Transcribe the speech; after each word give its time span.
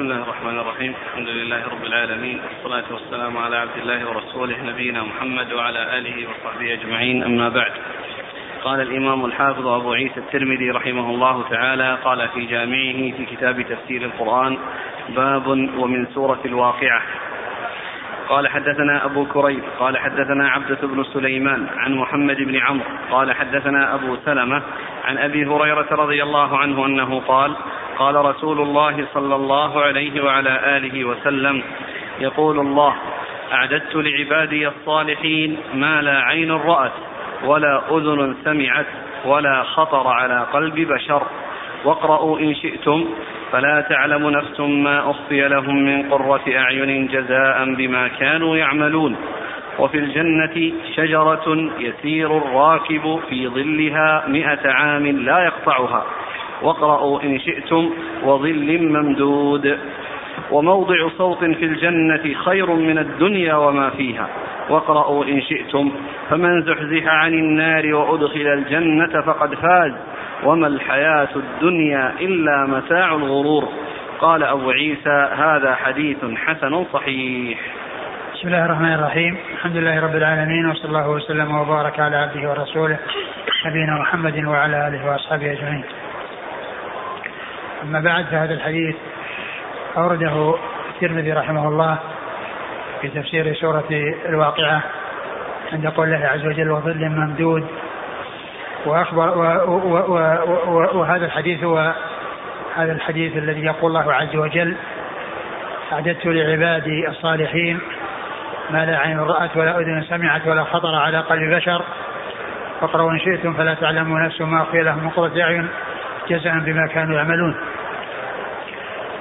بسم 0.00 0.10
الله 0.10 0.22
الرحمن 0.22 0.58
الرحيم. 0.58 0.94
الحمد 1.06 1.28
لله 1.28 1.68
رب 1.68 1.84
العالمين. 1.84 2.40
والصلاة 2.40 2.92
والسلام 2.92 3.38
على 3.38 3.56
عبد 3.56 3.76
الله 3.82 4.08
ورسوله 4.08 4.62
نبينا 4.62 5.02
محمد 5.02 5.52
وعلى 5.52 5.98
آله 5.98 6.28
وصحبه 6.28 6.72
أجمعين. 6.72 7.22
أما 7.22 7.48
بعد. 7.48 7.72
قال 8.64 8.80
الإمام 8.80 9.24
الحافظ 9.24 9.66
أبو 9.66 9.92
عيسى 9.92 10.20
الترمذي 10.20 10.70
رحمه 10.70 11.10
الله 11.10 11.44
تعالى 11.50 11.98
قال 12.04 12.28
في 12.28 12.46
جامعه 12.46 13.16
في 13.16 13.26
كتاب 13.30 13.62
تفسير 13.62 14.02
القرآن 14.02 14.58
باب 15.08 15.46
ومن 15.78 16.06
سورة 16.14 16.40
الواقعة. 16.44 17.02
قال 18.28 18.48
حدثنا 18.48 19.04
أبو 19.04 19.24
كريب 19.26 19.62
قال 19.78 19.98
حدثنا 19.98 20.48
عبدة 20.48 20.78
بن 20.82 21.04
سليمان 21.04 21.66
عن 21.76 21.94
محمد 21.94 22.36
بن 22.36 22.56
عمرو 22.56 22.86
قال 23.10 23.32
حدثنا 23.32 23.94
أبو 23.94 24.16
سلمة 24.24 24.62
عن 25.04 25.18
أبي 25.18 25.46
هريرة 25.46 25.88
رضي 25.90 26.22
الله 26.22 26.58
عنه 26.58 26.86
أنه 26.86 27.20
قال 27.20 27.56
قال 28.00 28.14
رسول 28.14 28.60
الله 28.60 29.06
صلى 29.14 29.34
الله 29.34 29.80
عليه 29.80 30.24
وعلى 30.24 30.76
آله 30.76 31.04
وسلم 31.04 31.62
يقول 32.20 32.60
الله 32.60 32.94
أعددت 33.52 33.96
لعبادي 33.96 34.68
الصالحين 34.68 35.56
ما 35.74 36.02
لا 36.02 36.18
عين 36.18 36.50
رأت 36.50 36.92
ولا 37.44 37.82
أذن 37.90 38.36
سمعت 38.44 38.86
ولا 39.24 39.62
خطر 39.62 40.08
على 40.08 40.46
قلب 40.52 40.74
بشر. 40.74 41.22
واقرأوا 41.84 42.38
إن 42.38 42.54
شئتم 42.54 43.08
فلا 43.52 43.80
تعلم 43.80 44.30
نفس 44.30 44.60
ما 44.60 45.10
أخفي 45.10 45.48
لهم 45.48 45.76
من 45.84 46.10
قرة 46.10 46.44
أعين 46.48 47.06
جزاء 47.06 47.74
بما 47.74 48.08
كانوا 48.08 48.56
يعملون. 48.56 49.16
وفي 49.78 49.98
الجنة 49.98 50.72
شجرة 50.96 51.70
يسير 51.78 52.36
الراكب 52.38 53.20
في 53.28 53.48
ظلها 53.48 54.24
مئة 54.28 54.70
عام 54.70 55.06
لا 55.06 55.44
يقطعها. 55.44 56.04
واقرأوا 56.62 57.22
إن 57.22 57.38
شئتم 57.38 57.90
وظل 58.24 58.78
ممدود. 58.78 59.78
وموضع 60.50 61.08
صوت 61.18 61.38
في 61.38 61.64
الجنة 61.64 62.34
خير 62.34 62.70
من 62.70 62.98
الدنيا 62.98 63.54
وما 63.54 63.90
فيها. 63.90 64.28
واقرأوا 64.70 65.24
إن 65.24 65.40
شئتم. 65.42 65.92
فمن 66.30 66.62
زحزح 66.62 67.06
عن 67.06 67.34
النار 67.34 67.94
وأدخل 67.94 68.40
الجنة 68.40 69.20
فقد 69.20 69.54
فاز. 69.54 69.92
وما 70.44 70.66
الحياة 70.66 71.28
الدنيا 71.36 72.12
إلا 72.20 72.66
متاع 72.66 73.14
الغرور. 73.14 73.68
قال 74.20 74.42
أبو 74.42 74.70
عيسى 74.70 75.28
هذا 75.36 75.74
حديث 75.74 76.16
حسن 76.36 76.84
صحيح. 76.92 77.58
بسم 78.34 78.48
الله 78.48 78.64
الرحمن 78.64 78.92
الرحيم. 78.92 79.36
الحمد 79.54 79.76
لله 79.76 80.00
رب 80.00 80.16
العالمين 80.16 80.70
وصلى 80.70 80.88
الله 80.88 81.10
وسلم 81.10 81.56
وبارك 81.56 82.00
على 82.00 82.16
عبده 82.16 82.50
ورسوله 82.50 82.98
نبينا 83.66 83.98
محمد 84.00 84.44
وعلى 84.44 84.88
آله 84.88 85.12
وأصحابه 85.12 85.52
أجمعين. 85.52 85.84
أما 87.82 88.00
بعد 88.00 88.24
فهذا 88.24 88.54
الحديث 88.54 88.96
أورده 89.96 90.54
الترمذي 90.94 91.32
رحمه 91.32 91.68
الله 91.68 91.98
في 93.00 93.08
تفسير 93.08 93.54
سورة 93.54 93.84
الواقعة 94.28 94.82
عند 95.72 95.86
قول 95.86 96.14
الله 96.14 96.26
عز 96.26 96.46
وجل 96.46 96.70
وظل 96.70 97.08
ممدود 97.08 97.66
وأخبر 98.86 99.38
و 99.38 99.42
و 99.70 99.96
و 99.96 100.18
و 100.66 100.98
وهذا 100.98 101.24
الحديث 101.24 101.64
هو 101.64 101.94
هذا 102.76 102.92
الحديث 102.92 103.36
الذي 103.36 103.64
يقول 103.64 103.96
الله 103.96 104.12
عز 104.12 104.36
وجل 104.36 104.76
أعددت 105.92 106.26
لعبادي 106.26 107.08
الصالحين 107.08 107.78
ما 108.70 108.86
لا 108.86 108.98
عين 108.98 109.18
رأت 109.18 109.56
ولا 109.56 109.78
أذن 109.78 110.04
سمعت 110.08 110.46
ولا 110.46 110.64
خطر 110.64 110.94
على 110.94 111.20
قلب 111.20 111.54
بشر. 111.54 111.82
فاقرأوا 112.80 113.12
إن 113.12 113.18
شئتم 113.18 113.54
فلا 113.54 113.74
تعلموا 113.74 114.18
نفس 114.18 114.40
ما 114.40 114.62
أخفي 114.62 114.82
لهم 114.82 115.04
من 115.04 115.10
قرة 115.10 115.42
أعين 115.42 115.68
جزاء 116.28 116.58
بما 116.58 116.86
كانوا 116.86 117.16
يعملون 117.16 117.56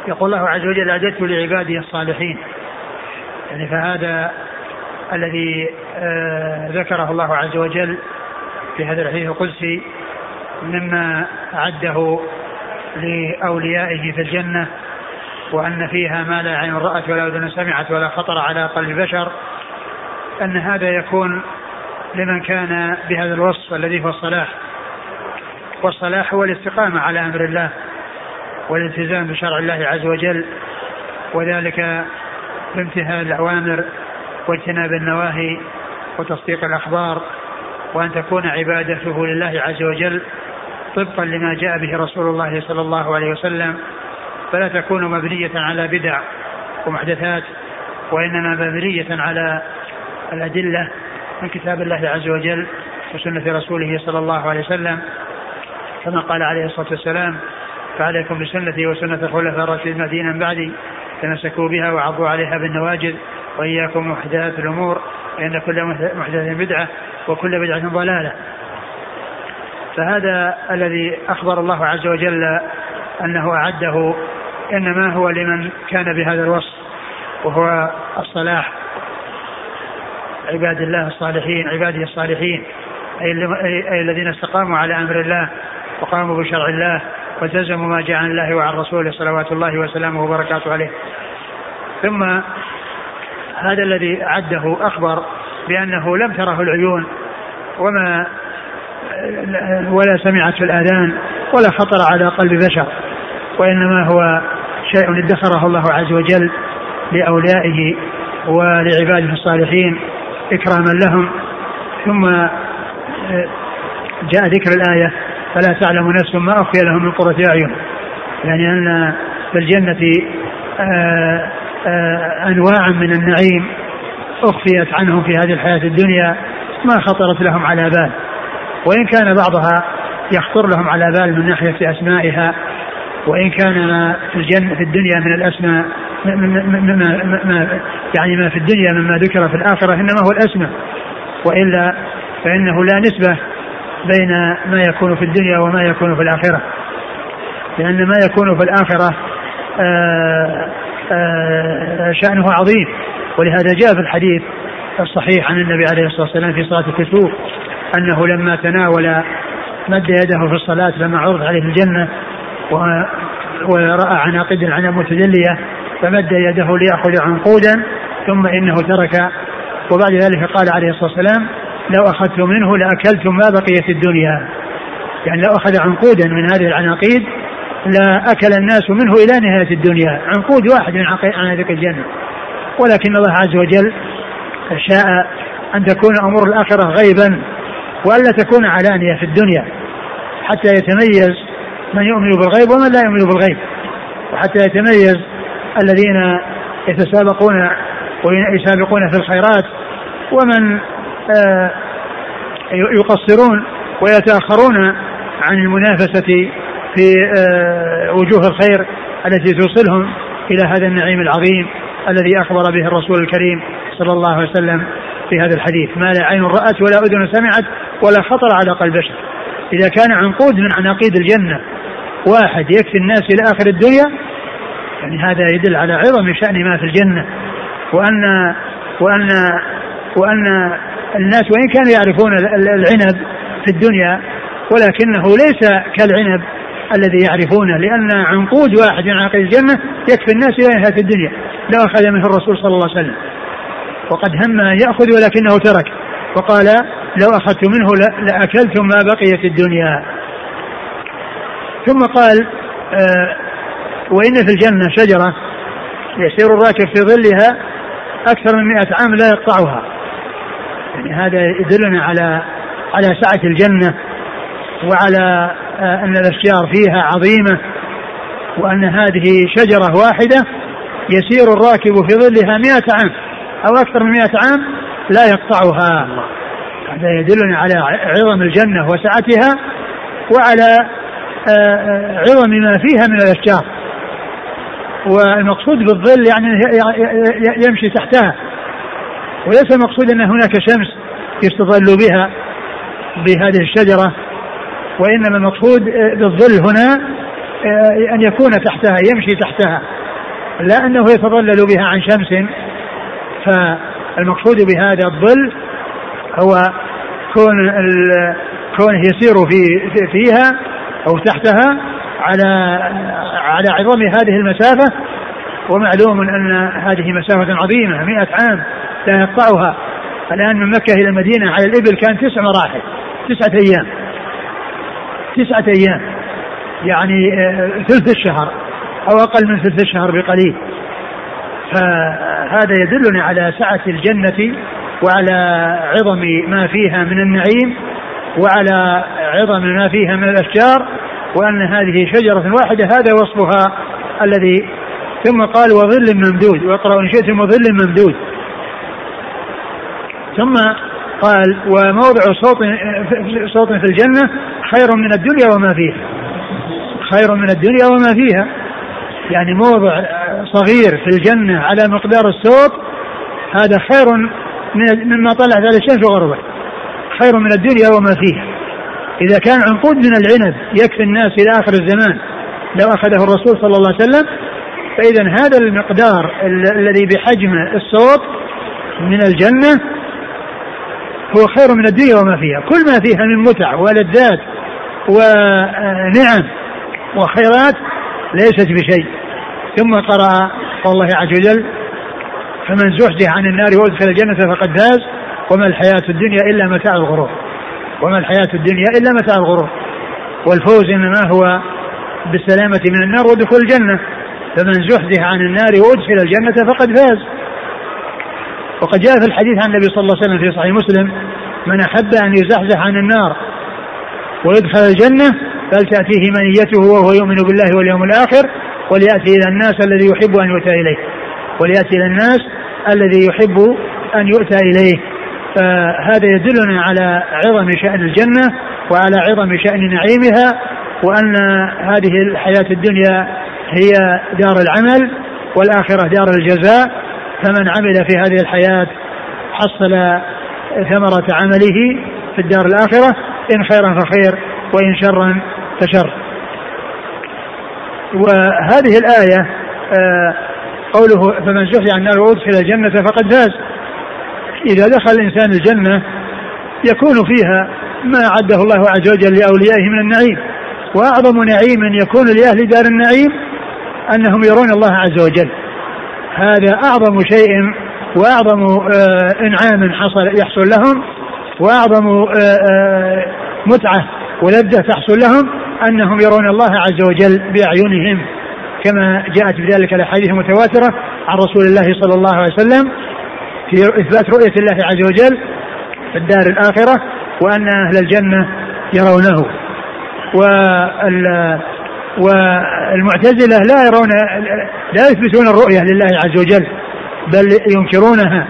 يقول 0.07 0.33
الله 0.33 0.49
عز 0.49 0.65
وجل 0.65 0.89
أعددت 0.89 1.21
لعبادي 1.21 1.79
الصالحين. 1.79 2.37
يعني 3.51 3.67
فهذا 3.67 4.31
الذي 5.13 5.69
آه 5.97 6.69
ذكره 6.71 7.11
الله 7.11 7.35
عز 7.35 7.57
وجل 7.57 7.97
في 8.77 8.85
هذا 8.85 9.01
الحديث 9.01 9.27
القدسي 9.29 9.81
مما 10.63 11.25
أعده 11.53 12.19
لأوليائه 12.95 14.11
في 14.11 14.21
الجنة 14.21 14.67
وأن 15.51 15.87
فيها 15.87 16.23
ما 16.23 16.41
لا 16.41 16.57
عين 16.57 16.75
رأت 16.75 17.09
ولا 17.09 17.27
أذن 17.27 17.49
سمعت 17.49 17.91
ولا 17.91 18.07
خطر 18.07 18.37
على 18.37 18.65
قلب 18.65 19.01
بشر 19.01 19.31
أن 20.41 20.57
هذا 20.57 20.89
يكون 20.89 21.41
لمن 22.15 22.41
كان 22.41 22.97
بهذا 23.09 23.33
الوصف 23.33 23.73
الذي 23.73 24.03
هو 24.03 24.09
الصلاح. 24.09 24.47
والصلاح 25.83 26.33
هو 26.33 26.43
الاستقامة 26.43 26.99
على 26.99 27.19
أمر 27.19 27.45
الله. 27.45 27.69
والالتزام 28.69 29.27
بشرع 29.27 29.57
الله 29.57 29.87
عز 29.87 30.05
وجل 30.05 30.45
وذلك 31.33 32.05
بامتثال 32.75 33.21
الأوامر 33.21 33.83
واجتناب 34.47 34.93
النواهي 34.93 35.59
وتصديق 36.17 36.63
الأخبار 36.63 37.21
وأن 37.93 38.11
تكون 38.11 38.47
عبادته 38.47 39.25
لله 39.25 39.61
عز 39.61 39.83
وجل 39.83 40.21
طبقا 40.95 41.25
لما 41.25 41.53
جاء 41.53 41.77
به 41.77 41.97
رسول 41.97 42.29
الله 42.29 42.61
صلى 42.61 42.81
الله 42.81 43.15
عليه 43.15 43.31
وسلم. 43.31 43.77
فلا 44.51 44.67
تكون 44.67 45.05
مبنية 45.05 45.51
على 45.55 45.87
بدع 45.87 46.19
ومحدثات 46.87 47.43
وإنما 48.11 48.49
مبنية 48.49 49.21
على 49.21 49.61
الأدلة 50.33 50.89
من 51.41 51.49
كتاب 51.49 51.81
الله 51.81 52.09
عز 52.09 52.29
وجل 52.29 52.67
وسنة 53.13 53.57
رسوله 53.57 53.97
صلى 54.05 54.19
الله 54.19 54.49
عليه 54.49 54.59
وسلم. 54.59 54.99
كما 56.03 56.19
قال 56.19 56.43
عليه 56.43 56.65
الصلاة 56.65 56.87
والسلام 56.91 57.37
فعليكم 57.97 58.39
بسنتي 58.39 58.87
وسنة 58.87 59.19
الخلفاء 59.23 59.63
الراشدين 59.63 59.93
المهديين 59.93 60.39
بعدي 60.39 60.71
تمسكوا 61.21 61.69
بها 61.69 61.91
وعضوا 61.91 62.29
عليها 62.29 62.57
بالنواجذ 62.57 63.15
وإياكم 63.57 64.11
محدثات 64.11 64.59
الأمور 64.59 65.01
فإن 65.37 65.59
كل 65.59 65.83
محدثة 66.15 66.53
بدعة 66.53 66.87
وكل 67.27 67.59
بدعة 67.59 67.89
ضلالة. 67.89 68.31
فهذا 69.95 70.57
الذي 70.71 71.17
أخبر 71.29 71.59
الله 71.59 71.85
عز 71.85 72.07
وجل 72.07 72.59
أنه 73.23 73.53
أعده 73.53 74.15
إنما 74.73 75.13
هو 75.13 75.29
لمن 75.29 75.69
كان 75.89 76.13
بهذا 76.15 76.43
الوصف 76.43 76.73
وهو 77.43 77.89
الصلاح. 78.19 78.71
عباد 80.53 80.81
الله 80.81 81.07
الصالحين 81.07 81.67
عباده 81.67 82.03
الصالحين 82.03 82.63
أي 83.21 84.01
الذين 84.01 84.27
استقاموا 84.27 84.77
على 84.77 84.95
أمر 84.95 85.19
الله 85.19 85.49
وقاموا 86.01 86.43
بشرع 86.43 86.65
الله 86.65 87.01
والتزموا 87.41 87.87
ما 87.87 88.01
جاء 88.01 88.17
عن 88.17 88.31
الله 88.31 88.55
وعن 88.55 88.73
رسوله 88.73 89.11
صلوات 89.11 89.51
الله 89.51 89.79
وسلامه 89.79 90.23
وبركاته 90.23 90.71
عليه. 90.71 90.89
ثم 92.01 92.23
هذا 93.55 93.83
الذي 93.83 94.23
عده 94.23 94.77
أخبر 94.81 95.23
بأنه 95.67 96.17
لم 96.17 96.33
تره 96.33 96.61
العيون 96.61 97.05
وما 97.79 98.25
ولا 99.89 100.17
سمعت 100.17 100.53
في 100.53 100.63
الآذان 100.63 101.13
ولا 101.53 101.69
خطر 101.71 101.97
على 102.11 102.27
قلب 102.27 102.53
بشر 102.53 102.85
وإنما 103.57 104.05
هو 104.07 104.41
شيء 104.91 105.25
ادخره 105.25 105.65
الله 105.65 105.83
عز 105.93 106.11
وجل 106.11 106.51
لأوليائه 107.11 107.95
ولعباده 108.47 109.33
الصالحين 109.33 109.99
إكراما 110.51 110.99
لهم. 111.05 111.29
ثم 112.05 112.25
جاء 114.31 114.43
ذكر 114.43 114.71
الآية 114.71 115.13
فلا 115.53 115.79
تعلم 115.79 116.11
نفس 116.11 116.35
ما 116.35 116.53
أخفي 116.53 116.85
لهم 116.85 117.05
من 117.05 117.11
قرة 117.11 117.35
أعين. 117.49 117.75
يعني 118.43 118.69
أن 118.69 119.13
في 119.51 119.57
الجنة 119.57 119.97
آآ 120.79 121.49
آآ 121.87 122.47
أنواعا 122.47 122.89
من 122.89 123.11
النعيم 123.11 123.65
أخفيت 124.43 124.93
عنهم 124.93 125.23
في 125.23 125.31
هذه 125.31 125.53
الحياة 125.53 125.83
الدنيا 125.83 126.35
ما 126.85 127.01
خطرت 127.01 127.41
لهم 127.41 127.65
على 127.65 127.81
بال. 127.81 128.11
وإن 128.85 129.05
كان 129.05 129.35
بعضها 129.35 129.83
يخطر 130.31 130.67
لهم 130.67 130.89
على 130.89 131.05
بال 131.11 131.39
من 131.39 131.49
ناحية 131.49 131.91
أسمائها 131.91 132.53
وإن 133.27 133.49
كان 133.49 133.87
ما 133.87 134.15
في 134.31 134.39
الجنة 134.39 134.75
في 134.75 134.83
الدنيا 134.83 135.19
من 135.19 135.33
الأسماء 135.33 135.85
ما 137.45 137.67
يعني 138.17 138.35
ما 138.35 138.49
في 138.49 138.57
الدنيا 138.57 138.93
مما 138.93 139.17
ذكر 139.17 139.49
في 139.49 139.55
الآخرة 139.55 139.93
إنما 139.93 140.19
هو 140.25 140.31
الأسماء. 140.31 140.69
وإلا 141.45 141.93
فإنه 142.43 142.83
لا 142.85 142.99
نسبة 142.99 143.37
بين 144.05 144.31
ما 144.71 144.81
يكون 144.89 145.15
في 145.15 145.25
الدنيا 145.25 145.59
وما 145.59 145.81
يكون 145.81 146.15
في 146.15 146.21
الآخرة. 146.21 146.61
لأن 147.77 148.05
ما 148.05 148.15
يكون 148.25 148.57
في 148.57 148.63
الآخرة 148.63 149.15
آآ 149.79 150.69
آآ 151.11 152.13
شأنه 152.13 152.45
عظيم. 152.51 152.87
ولهذا 153.37 153.73
جاء 153.79 153.93
في 153.93 153.99
الحديث 153.99 154.41
الصحيح 154.99 155.51
عن 155.51 155.61
النبي 155.61 155.85
عليه 155.91 156.05
الصلاة 156.05 156.21
والسلام 156.21 156.53
في 156.53 156.63
صلاة 156.63 156.83
الكسوف 156.87 157.31
أنه 157.97 158.27
لما 158.27 158.55
تناول 158.55 159.23
مد 159.89 160.09
يده 160.09 160.47
في 160.47 160.55
الصلاة 160.55 160.93
لما 160.97 161.19
عرض 161.19 161.41
عليه 161.41 161.61
الجنة 161.61 162.07
ورأى 163.69 164.17
عناقيد 164.17 164.63
العنب 164.63 164.93
متجلية 164.93 165.57
فمد 166.01 166.31
يده 166.31 166.77
ليأخذ 166.77 167.21
عنقودا 167.21 167.83
ثم 168.27 168.47
إنه 168.47 168.73
ترك. 168.75 169.31
وبعد 169.91 170.11
ذلك 170.11 170.43
قال 170.43 170.69
عليه 170.73 170.89
الصلاة 170.89 171.11
والسلام 171.11 171.47
لو 171.89 172.03
أخذتم 172.03 172.49
منه 172.49 172.77
لأكلتم 172.77 173.35
ما 173.35 173.49
بقي 173.49 173.75
في 173.85 173.91
الدنيا. 173.91 174.47
يعني 175.25 175.41
لو 175.41 175.49
أخذ 175.55 175.81
عنقودا 175.81 176.29
من 176.29 176.51
هذه 176.51 176.67
العناقيد 176.67 177.23
لا 177.85 178.31
أكل 178.31 178.53
الناس 178.53 178.89
منه 178.89 179.13
إلى 179.13 179.49
نهاية 179.49 179.71
الدنيا. 179.71 180.21
عنقود 180.25 180.71
واحد 180.71 180.93
من 180.93 181.05
عناقيد 181.35 181.69
الجنة. 181.69 182.03
ولكن 182.79 183.15
الله 183.15 183.31
عز 183.31 183.55
وجل 183.55 183.93
شاء 184.89 185.27
أن 185.75 185.85
تكون 185.85 186.13
أمور 186.23 186.47
الآخرة 186.47 186.83
غيبا 186.83 187.41
وألا 188.05 188.31
تكون 188.31 188.65
علانية 188.65 189.15
في 189.15 189.25
الدنيا. 189.25 189.65
حتى 190.43 190.67
يتميز 190.67 191.35
من 191.93 192.03
يؤمن 192.03 192.29
بالغيب 192.29 192.69
ومن 192.69 192.91
لا 192.91 192.99
يؤمن 193.05 193.25
بالغيب. 193.25 193.57
وحتى 194.33 194.59
يتميز 194.59 195.17
الذين 195.83 196.39
يتسابقون 196.87 197.69
ويسابقون 198.25 199.11
في 199.11 199.17
الخيرات 199.17 199.65
ومن 200.31 200.79
يقصرون 202.71 203.63
ويتأخرون 204.01 204.77
عن 205.41 205.57
المنافسة 205.57 206.49
في 206.95 207.15
آه، 207.37 208.13
وجوه 208.13 208.47
الخير 208.47 208.85
التي 209.25 209.53
توصلهم 209.53 210.09
إلى 210.51 210.63
هذا 210.63 210.87
النعيم 210.87 211.19
العظيم 211.19 211.67
الذي 212.09 212.41
أخبر 212.41 212.61
به 212.71 212.87
الرسول 212.87 213.23
الكريم 213.23 213.61
صلى 213.97 214.11
الله 214.11 214.35
عليه 214.35 214.49
وسلم 214.49 214.83
في 215.29 215.39
هذا 215.39 215.55
الحديث. 215.55 215.97
ما 215.97 216.13
لا 216.13 216.25
عين 216.25 216.43
رأت 216.43 216.81
ولا 216.81 216.97
أذن 216.97 217.27
سمعت 217.33 217.65
ولا 218.03 218.21
خطر 218.21 218.53
على 218.53 218.71
قلب 218.71 218.93
بشر. 218.93 219.15
إذا 219.73 219.89
كان 219.89 220.11
عنقود 220.11 220.55
من 220.55 220.69
عناقيد 220.77 221.15
الجنة 221.15 221.59
واحد 222.27 222.71
يكفي 222.71 222.97
الناس 222.97 223.21
إلى 223.21 223.43
آخر 223.43 223.67
الدنيا 223.67 224.05
يعني 225.01 225.17
هذا 225.17 225.47
يدل 225.53 225.75
على 225.75 225.93
عظم 225.93 226.33
شأن 226.33 226.63
ما 226.63 226.77
في 226.77 226.83
الجنة. 226.83 227.25
وأن 227.93 228.53
وأن 228.99 229.27
وأن 230.17 230.71
الناس 231.15 231.43
وإن 231.51 231.67
كانوا 231.73 231.91
يعرفون 231.91 232.37
العنب 232.37 233.17
في 233.65 233.71
الدنيا 233.71 234.21
ولكنه 234.71 235.37
ليس 235.37 235.69
كالعنب 235.97 236.41
الذي 236.95 237.25
يعرفونه 237.25 237.77
لأن 237.77 238.11
عنقود 238.11 238.79
واحد 238.79 239.03
من 239.03 239.11
عناقيد 239.11 239.41
الجنة 239.41 239.73
يكفي 240.09 240.31
الناس 240.31 240.53
إلى 240.59 240.67
نهاية 240.67 240.97
الدنيا. 240.97 241.31
لو 241.73 241.79
أخذ 241.85 242.07
منه 242.11 242.25
الرسول 242.25 242.57
صلى 242.57 242.67
الله 242.67 242.89
عليه 242.89 243.01
وسلم. 243.01 243.15
وقد 244.11 244.29
هم 244.35 244.59
أن 244.59 244.79
يأخذ 244.79 245.05
ولكنه 245.15 245.57
ترك. 245.57 245.85
وقال 246.35 246.65
لو 247.21 247.29
أخذت 247.29 247.67
منه 247.67 247.87
لأكلتم 248.25 248.87
ما 248.87 249.01
بقي 249.03 249.37
في 249.41 249.47
الدنيا. 249.47 250.03
ثم 251.85 252.05
قال 252.05 252.47
آه 252.93 253.35
وإن 254.11 254.33
في 254.33 254.51
الجنة 254.51 254.89
شجرة 254.97 255.35
يسير 256.17 256.53
الراكب 256.53 256.87
في 256.95 257.01
ظلها 257.01 257.57
أكثر 258.27 258.55
من 258.57 258.63
مئة 258.67 258.87
عام 259.01 259.15
لا 259.15 259.27
يقطعها. 259.29 259.98
يعني 260.99 261.13
هذا 261.13 261.41
يدلنا 261.41 262.03
على 262.03 262.41
على 262.93 263.07
سعة 263.21 263.43
الجنة 263.43 263.93
وعلى 264.83 265.51
آه 265.79 266.03
أن 266.03 266.17
الأشجار 266.17 266.69
فيها 266.73 267.01
عظيمة 267.01 267.59
وأن 268.57 268.83
هذه 268.85 269.45
شجرة 269.57 269.97
واحدة 269.97 270.45
يسير 271.09 271.53
الراكب 271.53 272.09
في 272.09 272.15
ظلها 272.15 272.57
مئة 272.57 272.93
عام 272.93 273.11
أو 273.67 273.81
أكثر 273.81 274.03
من 274.03 274.11
مئة 274.11 274.31
عام 274.43 274.65
لا 275.09 275.25
يقطعها. 275.29 276.07
هذا 276.89 277.09
يدلنا 277.19 277.57
على 277.57 277.73
عظم 278.03 278.41
الجنة 278.41 278.87
وسعتها 278.87 279.59
وعلى 280.31 280.89
آه، 281.49 281.75
آه، 281.75 282.17
عظم 282.19 282.49
ما 282.49 282.73
فيها 282.73 283.07
من 283.07 283.15
الأشجار. 283.15 283.65
والمقصود 285.07 285.77
بالظل 285.77 286.27
يعني 286.27 286.47
يمشي 287.67 287.89
تحتها. 287.89 288.48
وليس 289.47 289.71
المقصود 289.71 290.11
أن 290.11 290.21
هناك 290.21 290.53
شمس 290.69 290.87
يستظل 291.43 291.97
بها 291.97 292.29
بهذه 293.17 293.61
الشجرة 293.61 294.13
وإنما 294.99 295.37
المقصود 295.37 295.89
آه، 295.89 296.13
بالظل 296.15 296.67
هنا 296.67 297.19
أن 298.13 298.21
يكون 298.21 298.51
تحتها 298.51 298.97
يمشي 299.11 299.35
تحتها 299.35 299.81
لا 300.59 300.85
أنه 300.85 301.01
يتظلل 301.01 301.65
بها 301.65 301.85
عن 301.85 302.01
شمس. 302.01 302.49
فالمقصود 303.45 304.55
بهذا 304.55 305.07
الظل 305.07 305.51
هو 306.39 306.55
كون 307.33 307.71
كونه 308.77 308.99
يسير 308.99 309.33
في 309.49 310.07
فيها 310.11 310.59
أو 311.07 311.17
تحتها 311.17 311.77
على 312.19 312.79
على 313.43 313.67
عظم 313.69 314.01
هذه 314.01 314.35
المسافة. 314.35 314.93
ومعلوم 315.69 316.21
أن 316.21 316.67
هذه 316.67 317.11
مسافة 317.11 317.53
عظيمة 317.53 318.03
مئة 318.03 318.27
عام. 318.41 318.63
لا 319.09 319.21
يقطعها 319.21 319.75
الآن 320.31 320.57
من 320.57 320.69
مكة 320.69 320.93
إلى 320.93 321.09
المدينة 321.09 321.51
على 321.51 321.65
الإبل 321.65 321.97
كان 322.01 322.17
تسع 322.17 322.41
مراحل 322.41 322.81
تسعة 323.29 323.51
أيام. 323.53 323.87
تسعة 325.37 325.65
أيام. 325.77 326.01
يعني 326.83 327.33
آه، 327.33 327.83
ثلث 327.87 328.17
الشهر 328.17 328.51
أو 329.11 329.17
أقل 329.17 329.47
من 329.47 329.59
ثلث 329.59 329.83
الشهر 329.83 330.11
بقليل. 330.11 330.55
فهذا 331.73 332.73
يدلنا 332.81 333.23
على 333.23 333.53
سعة 333.59 333.81
الجنة 333.87 334.57
وعلى 335.03 335.35
عظم 335.93 336.21
ما 336.47 336.67
فيها 336.67 337.03
من 337.03 337.19
النعيم 337.21 337.75
وعلى 338.37 339.03
عظم 339.19 339.61
ما 339.61 339.89
فيها 339.89 340.15
من 340.15 340.29
الاشجار 340.29 340.87
وأن 341.35 341.61
هذه 341.61 342.05
شجرة 342.13 342.53
واحدة 342.53 342.85
هذا 342.85 343.13
وصفها 343.13 343.77
الذي 344.21 344.69
ثم 345.23 345.45
قال 345.45 345.71
وظل 345.71 346.15
ممدود. 346.15 346.63
واقرأوا 346.63 347.01
إن 347.01 347.09
شئتم 347.09 347.39
وظل 347.39 347.85
ممدود. 347.85 348.15
ثم 350.37 350.53
قال 351.21 351.57
وموضع 351.67 352.21
صوت 352.41 352.57
صوت 353.53 353.67
في 353.67 353.85
الجنة 353.85 354.29
خير 354.75 354.87
من 354.95 355.13
الدنيا 355.13 355.55
وما 355.55 355.73
فيها. 355.73 355.97
خير 357.11 357.35
من 357.35 357.49
الدنيا 357.49 357.85
وما 357.85 358.13
فيها. 358.13 358.47
يعني 359.31 359.53
موضع 359.53 360.03
صغير 360.53 360.97
في 360.97 361.07
الجنة 361.07 361.59
على 361.59 361.87
مقدار 361.87 362.29
الصوت 362.29 362.73
هذا 363.51 363.77
خير 363.91 364.05
مما 365.05 365.33
طلعت 365.33 365.57
على 365.57 365.77
الشمس 365.77 366.05
وغربت 366.05 366.39
خير 367.21 367.39
من 367.39 367.51
الدنيا 367.51 367.89
وما 367.97 368.15
فيها. 368.15 368.45
إذا 369.21 369.39
كان 369.39 369.59
عنقود 369.67 369.95
من 369.95 370.11
العنب 370.17 370.55
يكفي 370.73 371.03
الناس 371.03 371.31
إلى 371.39 371.59
آخر 371.59 371.73
الزمان 371.73 372.19
لو 372.81 372.87
أخذه 372.87 373.23
الرسول 373.23 373.57
صلى 373.61 373.75
الله 373.77 373.93
عليه 373.93 374.03
وسلم 374.03 374.27
فإذا 374.97 375.23
هذا 375.39 375.57
المقدار 375.57 376.31
الذي 376.75 377.05
بحجم 377.05 377.53
الصوت 377.75 378.21
من 379.01 379.21
الجنة 379.23 379.98
هو 381.37 381.47
خير 381.47 381.75
من 381.75 381.87
الدنيا 381.87 382.15
وما 382.15 382.37
فيها. 382.37 382.59
كل 382.59 382.85
ما 382.85 382.99
فيها 383.05 383.25
من 383.25 383.37
متع 383.37 383.75
ولذات 383.75 384.39
ونعم 385.09 386.43
وخيرات 387.15 387.75
ليست 388.33 388.67
بشيء. 388.71 389.05
ثم 389.77 389.95
قرأ 389.95 390.51
قول 390.83 390.93
الله 390.93 391.07
عز 391.15 391.27
وجل 391.27 391.65
فمن 392.67 392.97
زحزح 392.97 393.37
عن 393.37 393.45
النار 393.45 393.69
وأدخل 393.81 394.05
الجنة 394.09 394.55
فقد 394.55 394.79
فاز 394.79 394.99
وما 395.51 395.67
الحياة 395.67 396.09
الدنيا 396.09 396.41
إلا 396.49 396.65
متاع 396.65 396.93
الغرور. 396.93 397.29
وما 398.01 398.17
الحياة 398.17 398.53
الدنيا 398.53 398.85
إلا 398.97 399.11
متاع 399.11 399.35
الغرور. 399.35 399.69
والفوز 400.47 400.89
إنما 400.89 401.21
هو 401.31 401.61
بالسلامة 402.31 402.81
من 402.89 403.03
النار 403.03 403.25
ودخول 403.27 403.59
الجنة. 403.61 403.99
فمن 404.55 404.73
زحزح 404.73 405.23
عن 405.23 405.41
النار 405.41 405.71
وأدخل 405.81 406.13
الجنة 406.23 406.73
فقد 406.73 406.97
فاز. 406.97 407.38
وقد 408.81 408.99
جاء 408.99 409.19
في 409.19 409.25
الحديث 409.25 409.57
عن 409.63 409.69
النبي 409.69 409.85
صلى 409.85 410.01
الله 410.01 410.15
عليه 410.15 410.23
وسلم 410.23 410.39
في 410.39 410.57
صحيح 410.57 410.73
مسلم 410.73 411.11
من 411.67 411.81
أحب 411.81 412.13
أن 412.25 412.33
يزحزح 412.33 412.85
عن 412.85 412.97
النار 412.97 413.35
ويدخل 414.45 414.79
الجنة 414.79 415.29
فلتأتيه 415.71 416.31
منيته 416.31 416.79
وهو 416.91 417.11
يؤمن 417.13 417.35
بالله 417.35 417.77
واليوم 417.77 418.03
الآخر 418.03 418.49
وليأتي 418.91 419.35
إلى 419.35 419.47
الناس 419.47 419.75
الذي 419.85 420.05
يحب 420.05 420.37
أن 420.39 420.49
يؤتى 420.49 420.69
إليه. 420.69 420.97
وليأتي 421.61 421.97
إلى 421.97 422.05
الناس 422.05 422.39
الذي 422.89 423.25
يحب 423.25 423.77
أن 424.15 424.27
يؤتى 424.27 424.55
إليه. 424.55 424.97
فهذا 425.55 426.25
يدلنا 426.25 426.81
على 426.81 427.23
عظم 427.31 427.71
شأن 427.81 428.01
الجنة 428.01 428.47
وعلى 428.91 429.17
عظم 429.29 429.57
شأن 429.57 429.89
نعيمها 429.89 430.59
وأن 431.03 431.35
هذه 431.79 432.21
الحياة 432.21 432.71
الدنيا 432.71 433.27
هي 433.69 433.91
دار 434.39 434.55
العمل 434.61 435.11
والآخرة 435.55 436.07
دار 436.07 436.27
الجزاء 436.39 437.08
فمن 437.43 437.69
عمل 437.69 438.05
في 438.09 438.17
هذه 438.17 438.41
الحياة 438.41 438.87
حصل 439.51 440.21
ثمرة 440.89 441.27
عمله 441.33 442.03
في 442.35 442.41
الدار 442.41 442.65
الآخرة 442.65 443.15
إن 443.55 443.63
خيرا 443.71 443.99
فخير 443.99 444.39
وإن 444.73 444.95
شرا 445.01 445.41
فشر. 445.81 446.13
وهذه 448.13 448.97
الآية 448.97 449.49
آه، 449.99 450.35
قوله 450.93 451.39
فمن 451.39 451.65
زحزح 451.65 451.93
عن 451.93 451.99
النار 451.99 452.19
وأدخل 452.19 452.59
الجنة 452.59 453.03
فقد 453.03 453.33
فاز. 453.33 453.51
إذا 454.65 454.87
دخل 454.87 455.11
الإنسان 455.11 455.51
الجنة 455.51 456.03
يكون 456.85 457.15
فيها 457.15 457.69
ما 458.03 458.19
أعده 458.19 458.63
الله 458.63 458.89
عز 458.89 459.09
وجل 459.13 459.39
لأوليائه 459.39 459.89
من 459.89 459.99
النعيم. 459.99 460.37
وأعظم 460.95 461.43
نعيم 461.43 461.93
يكون 462.01 462.25
لأهل 462.25 462.67
دار 462.67 462.85
النعيم 462.85 463.31
أنهم 464.15 464.43
يرون 464.43 464.71
الله 464.71 464.93
عز 464.95 465.23
وجل. 465.23 465.49
هذا 466.35 466.73
أعظم 466.83 467.19
شيء 467.19 467.49
وأعظم 468.15 468.61
آه 468.63 469.33
إنعام 469.41 469.93
حصل 469.93 470.39
يحصل 470.39 470.69
لهم 470.69 471.03
وأعظم 471.59 472.07
آه 472.07 472.57
آه 472.71 473.25
متعة 473.65 474.09
ولذة 474.43 474.81
تحصل 474.81 475.19
لهم 475.19 475.49
أنهم 475.87 476.19
يرون 476.19 476.49
الله 476.49 476.71
عز 476.71 477.01
وجل 477.07 477.39
بأعينهم 477.53 478.25
كما 478.83 479.23
جاءت 479.35 479.55
بذلك 479.55 479.93
الأحاديث 479.93 480.29
المتواترة 480.29 480.93
عن 481.27 481.37
رسول 481.37 481.65
الله 481.65 482.01
صلى 482.01 482.15
الله 482.15 482.35
عليه 482.35 482.53
وسلم 482.53 482.91
في 483.69 484.01
إثبات 484.01 484.29
رؤية 484.29 484.53
الله 484.59 484.85
عز 484.85 485.05
وجل 485.05 485.37
في 486.11 486.17
الدار 486.17 486.45
الآخرة 486.47 487.03
وأن 487.41 487.67
أهل 487.67 487.97
الجنة 487.97 488.47
يرونه. 488.93 489.45
وال 490.35 491.59
والمعتزلة 492.17 493.57
لا 493.57 493.85
يرون 493.87 494.09
لا 494.93 495.07
يثبتون 495.09 495.47
الرؤية 495.47 495.81
لله 495.81 496.17
عز 496.25 496.39
وجل 496.39 496.67
بل 497.27 497.47
ينكرونها 497.77 498.47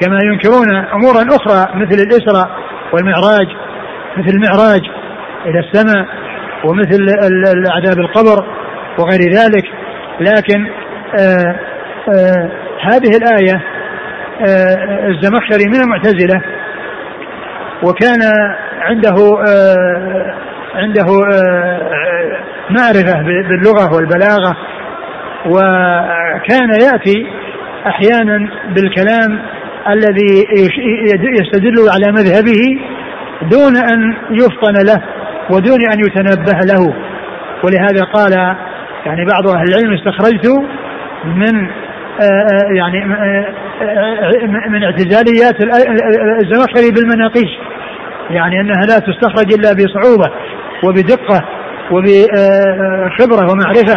كما 0.00 0.18
ينكرون 0.24 0.74
أمورا 0.74 1.36
أخرى 1.36 1.74
مثل 1.74 2.02
الإسراء 2.02 2.50
والمعراج 2.92 3.46
مثل 4.16 4.28
المعراج 4.28 4.82
إلى 5.46 5.58
السماء 5.58 6.06
ومثل 6.64 7.06
عذاب 7.70 7.98
القبر 7.98 8.44
وغير 8.98 9.20
ذلك. 9.32 9.64
لكن 10.20 10.66
آآ 11.18 11.56
آآ 12.14 12.50
هذه 12.80 13.16
الآية 13.16 13.62
الزمخشري 15.08 15.64
من 15.68 15.80
المعتزلة 15.80 16.42
وكان 17.82 18.20
عنده 18.80 19.14
عنده 20.74 21.06
معرفة 22.70 23.22
باللغة 23.22 23.94
والبلاغة 23.94 24.56
وكان 25.46 26.68
يأتي 26.68 27.26
أحيانا 27.86 28.50
بالكلام 28.74 29.38
الذي 29.88 30.46
يستدل 31.40 31.74
على 31.94 32.12
مذهبه 32.12 32.80
دون 33.42 33.76
أن 33.76 34.16
يفطن 34.30 34.86
له 34.86 35.02
ودون 35.50 35.86
أن 35.92 35.98
يتنبه 36.00 36.58
له. 36.72 36.94
ولهذا 37.64 38.04
قال 38.04 38.32
يعني 39.06 39.24
بعض 39.24 39.48
أهل 39.48 39.64
العلم 39.68 39.92
استخرجت 39.92 40.46
من 41.24 41.68
يعني 42.76 43.04
من 44.68 44.84
اعتزاليات 44.84 45.54
الزمخشري 46.42 46.90
بالمناقيش 46.90 47.50
يعني 48.30 48.60
أنها 48.60 48.86
لا 48.88 48.98
تستخرج 48.98 49.52
إلا 49.52 49.72
بصعوبة 49.72 50.30
وبدقة. 50.84 51.48
وبخبرة 51.90 53.50
ومعرفة 53.52 53.96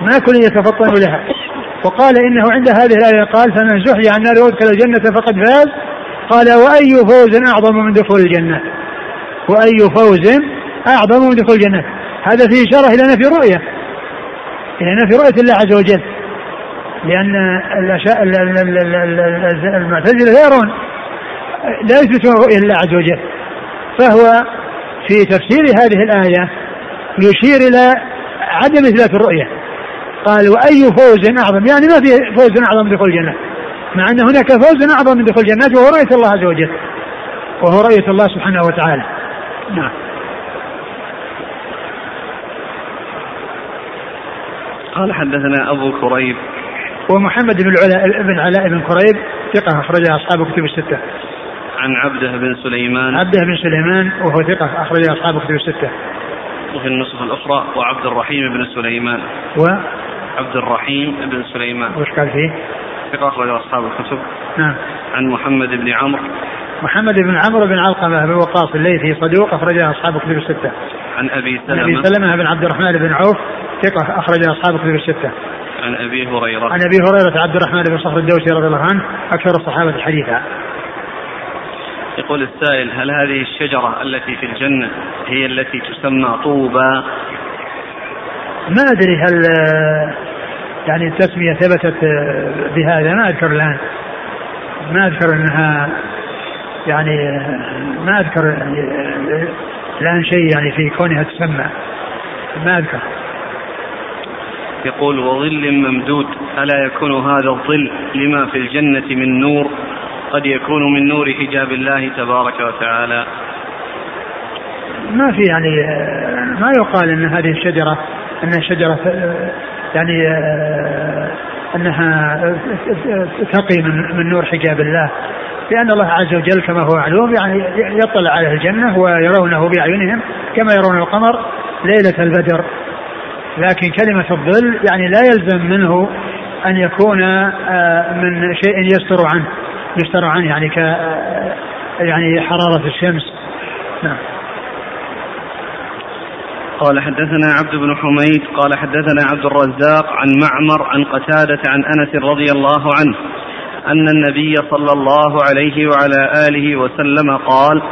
ما 0.00 0.18
كل 0.18 0.36
يتفطن 0.36 0.94
لها. 1.00 1.24
وقال 1.84 2.14
إنه 2.18 2.52
عند 2.52 2.68
هذه 2.68 2.94
الآية 2.94 3.24
قال 3.24 3.52
فمن 3.52 3.84
زحي 3.84 4.08
عن 4.08 4.16
النار 4.16 4.44
وأدخل 4.44 4.66
الجنة 4.66 5.04
فقد 5.14 5.34
فاز. 5.34 5.66
قال 6.30 6.46
وأي 6.46 6.96
فوز 6.96 7.34
أعظم 7.48 7.76
من 7.76 7.92
دخول 7.92 8.20
الجنة؟ 8.20 8.60
وأي 9.48 9.78
فوز 9.96 10.40
أعظم 10.88 11.28
من 11.28 11.34
دخول 11.36 11.56
الجنة؟ 11.56 11.84
هذا 12.22 12.46
فيه 12.48 12.62
إشارة 12.68 12.94
إلى 12.94 13.02
نفي 13.02 13.24
رؤية. 13.36 13.62
إلى 14.80 14.94
نفي 15.04 15.16
رؤية 15.16 15.40
الله 15.42 15.54
عز 15.54 15.74
وجل. 15.74 16.02
لأن 17.04 17.34
المعتزلة 19.76 20.32
لا 20.32 20.46
يرون 20.46 20.68
لا 21.90 22.00
يثبتون 22.00 22.32
رؤية 22.44 22.58
الله 22.58 22.74
عز 22.74 22.94
وجل. 22.94 23.20
فهو 23.98 24.44
في 25.08 25.24
تفسير 25.24 25.64
هذه 25.80 26.02
الآية 26.02 26.50
يشير 27.18 27.68
إلى 27.68 27.94
عدم 28.40 28.84
إثبات 28.84 29.14
الرؤية. 29.14 29.48
قال 30.24 30.48
وأي 30.48 30.82
فوز 30.98 31.44
أعظم؟ 31.44 31.66
يعني 31.66 31.86
ما 31.86 32.00
في 32.00 32.34
فوز 32.34 32.62
أعظم 32.68 32.84
من 32.84 32.96
دخول 32.96 33.10
الجنة. 33.10 33.34
مع 33.94 34.10
أن 34.10 34.20
هناك 34.20 34.52
فوز 34.52 34.92
أعظم 34.96 35.18
من 35.18 35.24
دخول 35.24 35.44
الجنة 35.44 35.80
وهو 35.80 35.88
رؤية 35.88 36.16
الله 36.16 36.28
عز 36.28 36.44
وجل. 36.44 36.70
وهو 37.62 37.80
رؤية 37.80 38.10
الله 38.10 38.26
سبحانه 38.28 38.60
وتعالى. 38.60 39.04
نعم. 39.74 39.90
قال 44.94 45.12
حدثنا 45.12 45.70
أبو 45.70 46.00
كريب. 46.00 46.36
ومحمد 47.10 47.62
بن 47.62 47.74
العلاء 47.74 48.22
بن 48.22 48.38
علاء 48.38 48.68
بن 48.68 48.80
كريب 48.80 49.16
ثقة 49.54 49.80
أخرجها 49.80 50.16
أصحاب 50.16 50.52
كتب 50.52 50.64
الستة. 50.64 50.98
عن 51.78 51.96
عبده 51.96 52.36
بن 52.36 52.56
سليمان. 52.62 53.14
عبده 53.14 53.40
بن 53.40 53.56
سليمان 53.62 54.12
وهو 54.20 54.42
ثقة 54.42 54.82
أخرجها 54.82 55.12
أصحاب 55.12 55.40
كتب 55.40 55.54
الستة. 55.54 55.90
وفي 56.74 56.88
النسخ 56.88 57.22
الأخرى 57.22 57.64
وعبد 57.76 58.06
الرحيم 58.06 58.52
بن 58.52 58.66
سليمان. 58.74 59.20
و 59.58 59.64
عبد 60.38 60.56
الرحيم 60.56 61.16
بن 61.30 61.44
سليمان. 61.52 61.90
وش 61.96 62.10
قال 62.10 62.30
فيه؟ 62.30 62.52
ثقة 63.12 63.28
أخرجها 63.28 63.56
أصحاب 63.56 63.84
الكتب. 63.84 64.18
نعم. 64.58 64.74
عن 65.14 65.28
محمد 65.28 65.68
بن 65.68 65.92
عمرو. 65.92 66.22
محمد 66.82 67.14
بن 67.14 67.36
عمرو 67.46 67.66
بن 67.66 67.78
علقمة 67.78 68.26
بن 68.26 68.34
وقاص 68.34 68.74
الليثي 68.74 69.14
صدوق 69.20 69.54
أخرجها 69.54 69.90
أصحاب 69.90 70.18
كتب 70.18 70.30
الستة. 70.30 70.72
عن 71.16 71.30
أبي 71.30 71.60
سلمة. 71.66 71.82
عن 71.82 71.90
أبي 71.90 72.02
سلمة 72.02 72.36
بن 72.36 72.46
عبد 72.46 72.64
الرحمن 72.64 72.92
بن 72.92 73.12
عوف 73.12 73.36
ثقة 73.82 74.18
أخرجها 74.18 74.52
أصحاب 74.52 74.78
كتب 74.78 74.94
الستة. 74.94 75.30
عن 75.82 75.94
أبي 75.94 76.26
هريرة 76.26 76.72
عن 76.72 76.80
أبي 76.80 76.96
هريرة 76.96 77.42
عبد 77.42 77.56
الرحمن 77.56 77.82
بن 77.82 77.98
صخر 77.98 78.18
الدوسي 78.18 78.54
رضي 78.54 78.66
الله 78.66 78.86
عنه 78.92 79.02
أكثر 79.32 79.50
الصحابة 79.60 79.98
حديثا. 79.98 80.42
يقول 82.18 82.42
السائل 82.42 82.90
هل 82.90 83.10
هذه 83.10 83.42
الشجرة 83.42 84.02
التي 84.02 84.36
في 84.36 84.46
الجنة 84.46 84.90
هي 85.26 85.46
التي 85.46 85.80
تسمى 85.80 86.38
طوبى؟ 86.42 87.02
ما 88.68 88.82
أدري 88.92 89.16
هل 89.16 89.42
يعني 90.86 91.08
التسمية 91.08 91.54
ثبتت 91.54 92.04
بهذا 92.74 93.14
ما 93.14 93.26
أذكر 93.26 93.46
الآن. 93.46 93.78
ما 94.92 95.06
أذكر 95.06 95.34
أنها 95.34 95.88
يعني 96.86 97.40
ما 98.04 98.20
أذكر 98.20 98.48
يعني 98.48 98.88
الآن 100.00 100.24
شيء 100.24 100.52
يعني 100.54 100.72
في 100.72 100.90
كونها 100.90 101.22
تسمى 101.22 101.66
ما 102.64 102.78
أذكر. 102.78 103.00
يقول 104.84 105.18
وظل 105.18 105.72
ممدود 105.72 106.26
ألا 106.58 106.84
يكون 106.84 107.12
هذا 107.12 107.50
الظل 107.50 107.90
لما 108.14 108.46
في 108.46 108.58
الجنة 108.58 109.06
من 109.16 109.40
نور 109.40 109.70
قد 110.32 110.46
يكون 110.46 110.92
من 110.92 111.08
نور 111.08 111.32
حجاب 111.32 111.72
الله 111.72 112.10
تبارك 112.16 112.54
وتعالى. 112.60 113.26
ما 115.12 115.32
في 115.32 115.42
يعني 115.42 115.86
ما 116.60 116.70
يقال 116.76 117.10
إن 117.10 117.24
هذه 117.24 117.50
الشجرة 117.50 117.98
انها 118.44 118.60
شجرة 118.60 118.98
يعني 119.94 120.28
إنها 121.76 122.40
تقي 123.52 123.82
من 123.82 124.16
من 124.16 124.28
نور 124.28 124.44
حجاب 124.44 124.80
الله. 124.80 125.10
لأن 125.70 125.90
الله 125.90 126.06
عز 126.06 126.34
وجل 126.34 126.62
كما 126.62 126.80
هو 126.80 126.96
معلوم 126.96 127.34
يعني 127.34 127.64
يطلع 127.76 128.30
على 128.30 128.52
الجنة 128.52 128.98
ويرونه 128.98 129.68
بأعينهم 129.68 130.20
كما 130.56 130.72
يرون 130.72 130.98
القمر 130.98 131.44
ليلة 131.84 132.22
البدر. 132.22 132.64
لكن 133.58 133.90
كلمة 133.90 134.24
الظل 134.30 134.80
يعني 134.90 135.08
لا 135.08 135.20
يلزم 135.20 135.66
منه 135.66 136.08
أن 136.66 136.76
يكون 136.76 137.18
من 138.22 138.54
شيء 138.54 138.78
يستر 138.78 139.26
عنه. 139.34 139.46
يستر 139.96 140.24
عنه 140.24 140.46
يعني 140.46 140.68
ك 140.68 140.76
يعني 142.00 142.40
حرارة 142.40 142.86
الشمس. 142.86 143.32
نعم. 144.02 144.16
قال 146.80 147.00
حدثنا 147.00 147.52
عبد 147.58 147.76
بن 147.76 147.96
حميد 147.96 148.42
قال 148.56 148.78
حدثنا 148.78 149.22
عبد 149.30 149.46
الرزاق 149.46 150.06
عن 150.12 150.28
معمر 150.42 150.88
عن 150.88 151.04
قتادة 151.04 151.60
عن 151.66 151.84
أنس 151.84 152.22
رضي 152.24 152.52
الله 152.52 152.82
عنه 152.94 153.16
أن 153.86 154.08
النبي 154.08 154.54
صلى 154.70 154.92
الله 154.92 155.38
عليه 155.48 155.86
وعلى 155.86 156.48
آله 156.48 156.76
وسلم 156.76 157.36
قال 157.36 157.82